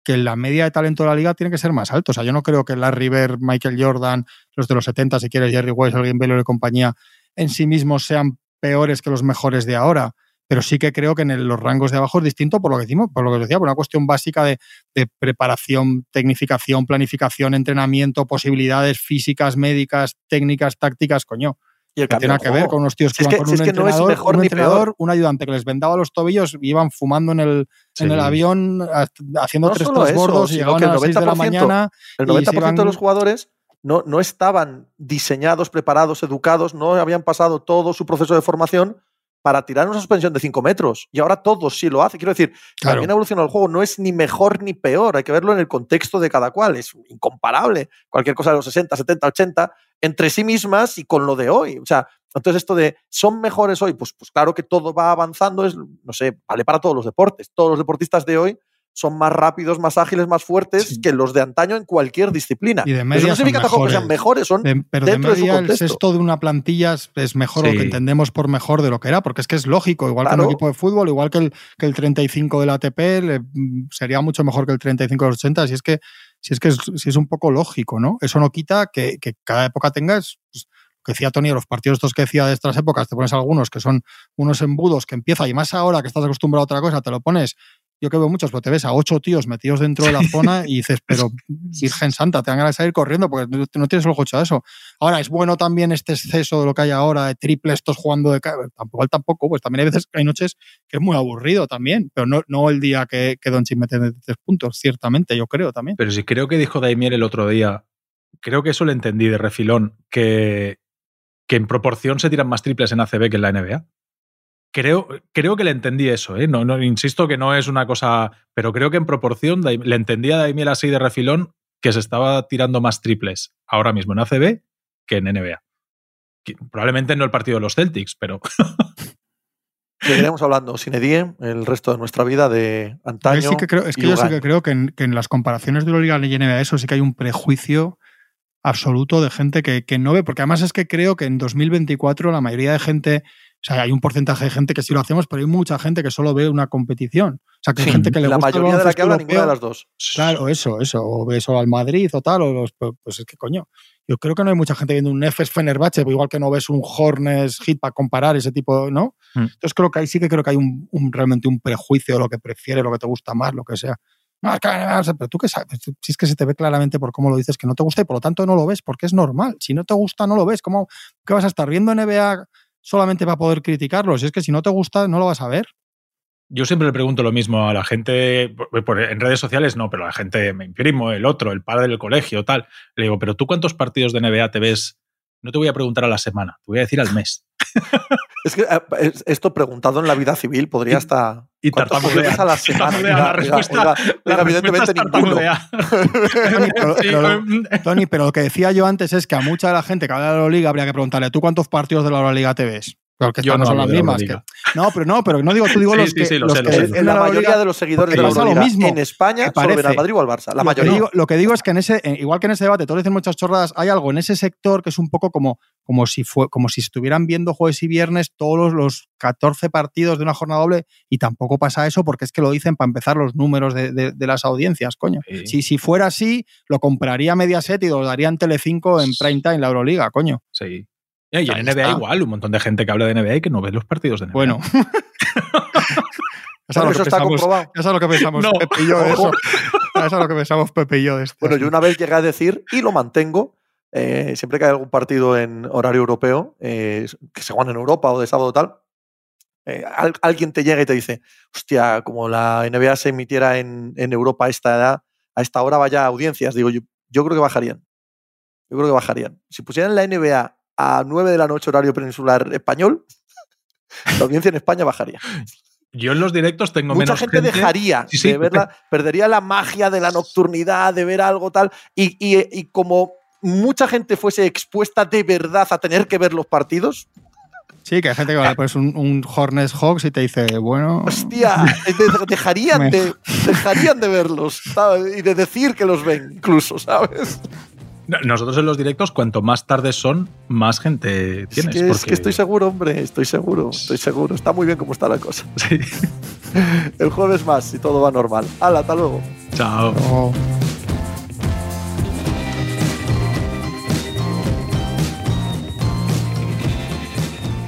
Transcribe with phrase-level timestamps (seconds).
[0.07, 2.11] que la media de talento de la liga tiene que ser más alto.
[2.11, 5.27] O sea, yo no creo que Larry Bird, Michael Jordan, los de los 70, si
[5.27, 6.93] quieres, Jerry West, alguien Baylor y compañía,
[7.35, 10.11] en sí mismos sean peores que los mejores de ahora.
[10.47, 12.83] Pero sí que creo que en los rangos de abajo es distinto por lo que
[12.83, 14.59] decimos, por lo que decía, por una cuestión básica de,
[14.95, 21.57] de preparación, tecnificación, planificación, entrenamiento, posibilidades físicas, médicas, técnicas, tácticas, coño.
[21.97, 23.53] Y el Que tiene de que ver con unos tíos Si que que- con si
[23.53, 24.95] un es que no es entrenador, mejor un, ni entrenador, peor.
[24.99, 27.67] un ayudante que les vendaba los tobillos y iban fumando en el,
[27.99, 28.25] en el Sí.
[28.25, 29.07] avión, ha-
[29.41, 31.37] haciendo No tres solo eso, transbordos y llegaban a el las 6 de la 90%
[31.67, 31.89] mañana.
[32.19, 33.49] El y se 90% de iban- los jugadores
[33.81, 38.97] no, no estaban diseñados, preparados, educados, no habían pasado todo su proceso de formación
[39.41, 41.07] para tirar una suspensión de 5 metros.
[41.11, 42.17] Y ahora todos sí lo hacen.
[42.19, 42.95] Quiero decir, Claro.
[42.95, 43.67] también ha evolucionado el juego.
[43.67, 45.15] No es ni mejor ni peor.
[45.17, 46.75] Hay que verlo en el contexto de cada cual.
[46.75, 47.89] Es incomparable.
[48.09, 49.71] Cualquier cosa de los 60, 70, 80,
[50.01, 51.77] entre sí mismas y con lo de hoy.
[51.79, 55.65] O sea, entonces esto de son mejores hoy, pues, pues claro que todo va avanzando.
[55.65, 57.51] Es, no sé, vale para todos los deportes.
[57.53, 58.59] Todos los deportistas de hoy
[58.97, 61.01] son más rápidos, más ágiles, más fuertes Sí.
[61.01, 62.81] que los de antaño en cualquier disciplina.
[62.85, 65.11] Y de Eso media no significa son tampoco que sean mejores, son De- pero de
[65.11, 67.77] dentro de su media el sexto de una plantilla es- mejor o lo Sí.
[67.77, 70.33] que entendemos por mejor de lo que era, porque es que es lógico, igual que
[70.33, 74.19] un equipo de fútbol, igual que el, que el 35 del ATP, le- mm, sería
[74.21, 75.99] mucho mejor que el 35 de los 80, si es que,
[76.41, 78.17] si es, que es, si es un poco lógico, ¿no?
[78.21, 81.65] Eso no quita que, que cada época tengas, pues, lo que decía Tony, de los
[81.67, 84.01] partidos estos que decía de estas épocas, te pones algunos que son
[84.35, 87.21] unos embudos que empieza, y más ahora que estás acostumbrado a otra cosa, te lo
[87.21, 87.55] pones
[87.99, 90.63] yo que veo muchos, pero te ves a ocho tíos metidos dentro de la zona
[90.67, 94.11] y dices, pero Virgen Santa, te dan ganas de salir corriendo porque no, tienes el
[94.11, 94.63] ojo hecho a eso.
[94.99, 98.31] Ahora, ¿es bueno también este exceso de lo que hay ahora, de triple estos jugando
[98.31, 98.39] de...
[98.39, 102.27] Tampoco, tampoco, pues también hay veces que hay noches que es muy aburrido también, pero
[102.27, 105.97] no, no el día que, que Doncic mete tres puntos, ciertamente, yo creo también.
[105.97, 107.85] Pero sí creo que dijo Daimiel el otro día,
[108.39, 110.79] creo que eso lo entendí de refilón, que,
[111.47, 113.85] que en proporción se tiran más triples en ACB que en la NBA.
[114.73, 116.47] Creo, creo que le entendí eso, ¿eh?
[116.47, 120.35] no, no, insisto que no es una cosa, pero creo que en proporción le entendía
[120.35, 124.61] a Daimiel así de refilón que se estaba tirando más triples ahora mismo en ACB
[125.07, 125.63] que en NBA.
[126.71, 128.39] Probablemente no el partido de los Celtics, pero
[129.99, 133.41] Seguiremos hablando sin Edie el resto de nuestra vida de antaño.
[133.41, 135.15] Yo sí que creo, es y que yo sí que creo que en, que en
[135.15, 137.97] las comparaciones de Euroliga y NBA eso sí que hay un prejuicio
[138.63, 142.31] absoluto de gente que, que no ve, porque además es que creo que en 2024
[142.31, 143.23] la mayoría de gente,
[143.57, 146.03] o sea, hay un porcentaje de gente que sí lo hacemos, pero hay mucha gente
[146.03, 147.41] que solo ve una competición.
[147.43, 149.01] O sea, que hay Sí, gente que le la gusta el mayoría de la que
[149.01, 149.87] habla, ninguna de las dos.
[150.15, 151.01] Claro, eso, eso.
[151.03, 153.67] O ve solo al Madrid o tal, o los, pues pues es que coño.
[154.07, 156.69] Yo creo que no hay mucha gente viendo un Nefes Fenerbahce, igual que no ves
[156.69, 159.15] un Hornets Hit para comparar ese tipo, ¿no?
[159.35, 159.39] Mm.
[159.41, 162.19] Entonces creo que ahí sí que creo que hay un, un- realmente un prejuicio de
[162.19, 163.95] lo que prefieres, lo que te gusta más, lo que sea.
[164.39, 166.53] No, es que, no sé, pero tú qué sabes, si es que se te ve
[166.53, 168.67] claramente por cómo lo dices que no te gusta y por lo tanto no lo
[168.67, 169.57] ves, porque es normal.
[169.59, 170.61] Si no te gusta, no lo ves.
[170.61, 170.87] ¿Cómo
[171.25, 172.45] qué vas a estar viendo NBA
[172.87, 174.17] solamente para poder criticarlo?
[174.17, 175.65] Si es que si no te gusta, no lo vas a ver.
[176.49, 180.07] Yo siempre le pregunto lo mismo a la gente, en redes sociales no, pero a
[180.07, 182.67] la gente, mi primo, el otro, el padre del colegio, tal.
[182.95, 184.97] Le digo, pero tú cuántos partidos de NBA te ves?
[185.41, 187.45] No te voy a preguntar a la semana, te voy a decir al mes.
[188.43, 188.65] Es que
[188.99, 191.43] es- esto preguntado en la vida civil podría Y- estar.
[191.61, 192.35] Y ¿Cuántos tartamudea.
[192.35, 192.57] juegos a la
[192.99, 192.99] semana?
[193.01, 195.35] La respuesta, la evidentemente es ninguno.
[195.35, 195.69] tartamudea.
[196.75, 199.67] pero- Sí, pero- em, Tony, pero lo que decía yo antes es que a mucha
[199.67, 202.11] de la gente que habla de la Euroliga habría que preguntarle, ¿tú cuántos partidos de
[202.11, 202.97] la Euroliga te ves?
[203.19, 204.21] Yo estas no son las la mismas.
[204.21, 204.37] Que-
[204.75, 206.57] no, pero no, pero no digo, tú digo Sí, los sí, que, sí, lo los
[206.57, 208.87] sé, lo que ven la la mayoría de los seguidores porque de la Euroliga mismo,
[208.87, 209.87] en España que solo ven parece.
[209.89, 210.47] al Madrid o al Barça.
[210.47, 210.91] La lo que, mayoría.
[210.93, 212.99] digo, lo que digo es que en ese, eh, igual que en ese debate, todos
[212.99, 216.23] dicen muchas chorradas, hay algo en ese sector que es un poco como, como, si,
[216.23, 220.35] fue, como si estuvieran viendo jueves y viernes todos los, los 14 partidos de una
[220.35, 223.73] jornada doble y tampoco pasa eso porque es que lo dicen para empezar los números
[223.73, 225.21] de, de- de las audiencias, coño.
[225.27, 225.47] Sí.
[225.47, 229.57] Si, si fuera así, lo compraría Mediaset y lo daría en Telecinco en prime time
[229.57, 230.43] la Euroliga, coño.
[230.51, 230.85] Sí.
[231.41, 231.89] Y en Ahí NBA está.
[231.91, 234.19] igual, un montón de gente que habla de NBA y que no ve los partidos
[234.19, 234.33] de NBA.
[234.33, 234.59] Bueno,
[236.69, 237.41] Ya sabes lo eso que pensamos-
[237.75, 238.51] ya sabes lo que pensamos No.
[238.51, 239.21] Pepe y yo de eso.
[239.23, 239.31] Ojo.
[239.95, 241.37] Ya sabes lo que pensamos Pepe y yo de esto.
[241.39, 243.55] Bueno, yo una vez llegué a decir, y lo mantengo,
[243.93, 248.11] eh, siempre que hay algún partido en horario europeo, eh, que se juegan en Europa
[248.11, 248.75] o de sábado o tal,
[249.65, 251.21] eh, al- alguien te llega y te dice,
[251.55, 255.03] hostia, como la NBA se emitiera en, en Europa a esta edad,
[255.35, 256.53] a esta hora vaya audiencias.
[256.53, 257.81] Digo, yo, yo creo que bajarían.
[258.69, 259.41] Yo creo que bajarían.
[259.49, 263.05] Si pusieran la NBA a 9 de la noche horario peninsular español,
[264.19, 265.19] la audiencia en España bajaría.
[265.93, 269.41] Yo en los directos tengo Mucha menos gente, dejaría Sí, sí, de verla, perdería la
[269.41, 271.71] magia de la nocturnidad, de ver algo tal.
[271.95, 276.45] Y, y- y como mucha gente fuese expuesta de verdad a tener que ver los
[276.45, 277.07] partidos,
[277.83, 281.05] Sí, que hay gente que le pones un, un Hornets Hawks y te dice, bueno.
[281.07, 281.55] hostia,
[281.87, 283.13] de- dejarían, de,
[283.45, 285.17] dejarían de verlos ¿sabes?
[285.17, 287.39] y de decir que los ven, incluso, ¿sabes?
[288.07, 291.75] No, Nosotros en los directos, cuanto más tarde son, más gente Es tienes.
[291.75, 294.33] que, es porque- que estoy seguro, hombre, estoy seguro, estoy seguro.
[294.35, 295.43] Está muy bien como está la cosa.
[295.57, 295.77] Sí.
[296.99, 298.45] El jueves más, si todo va normal.
[298.61, 299.21] Hala, hasta luego.
[299.53, 299.91] Chao.
[299.93, 300.66] no.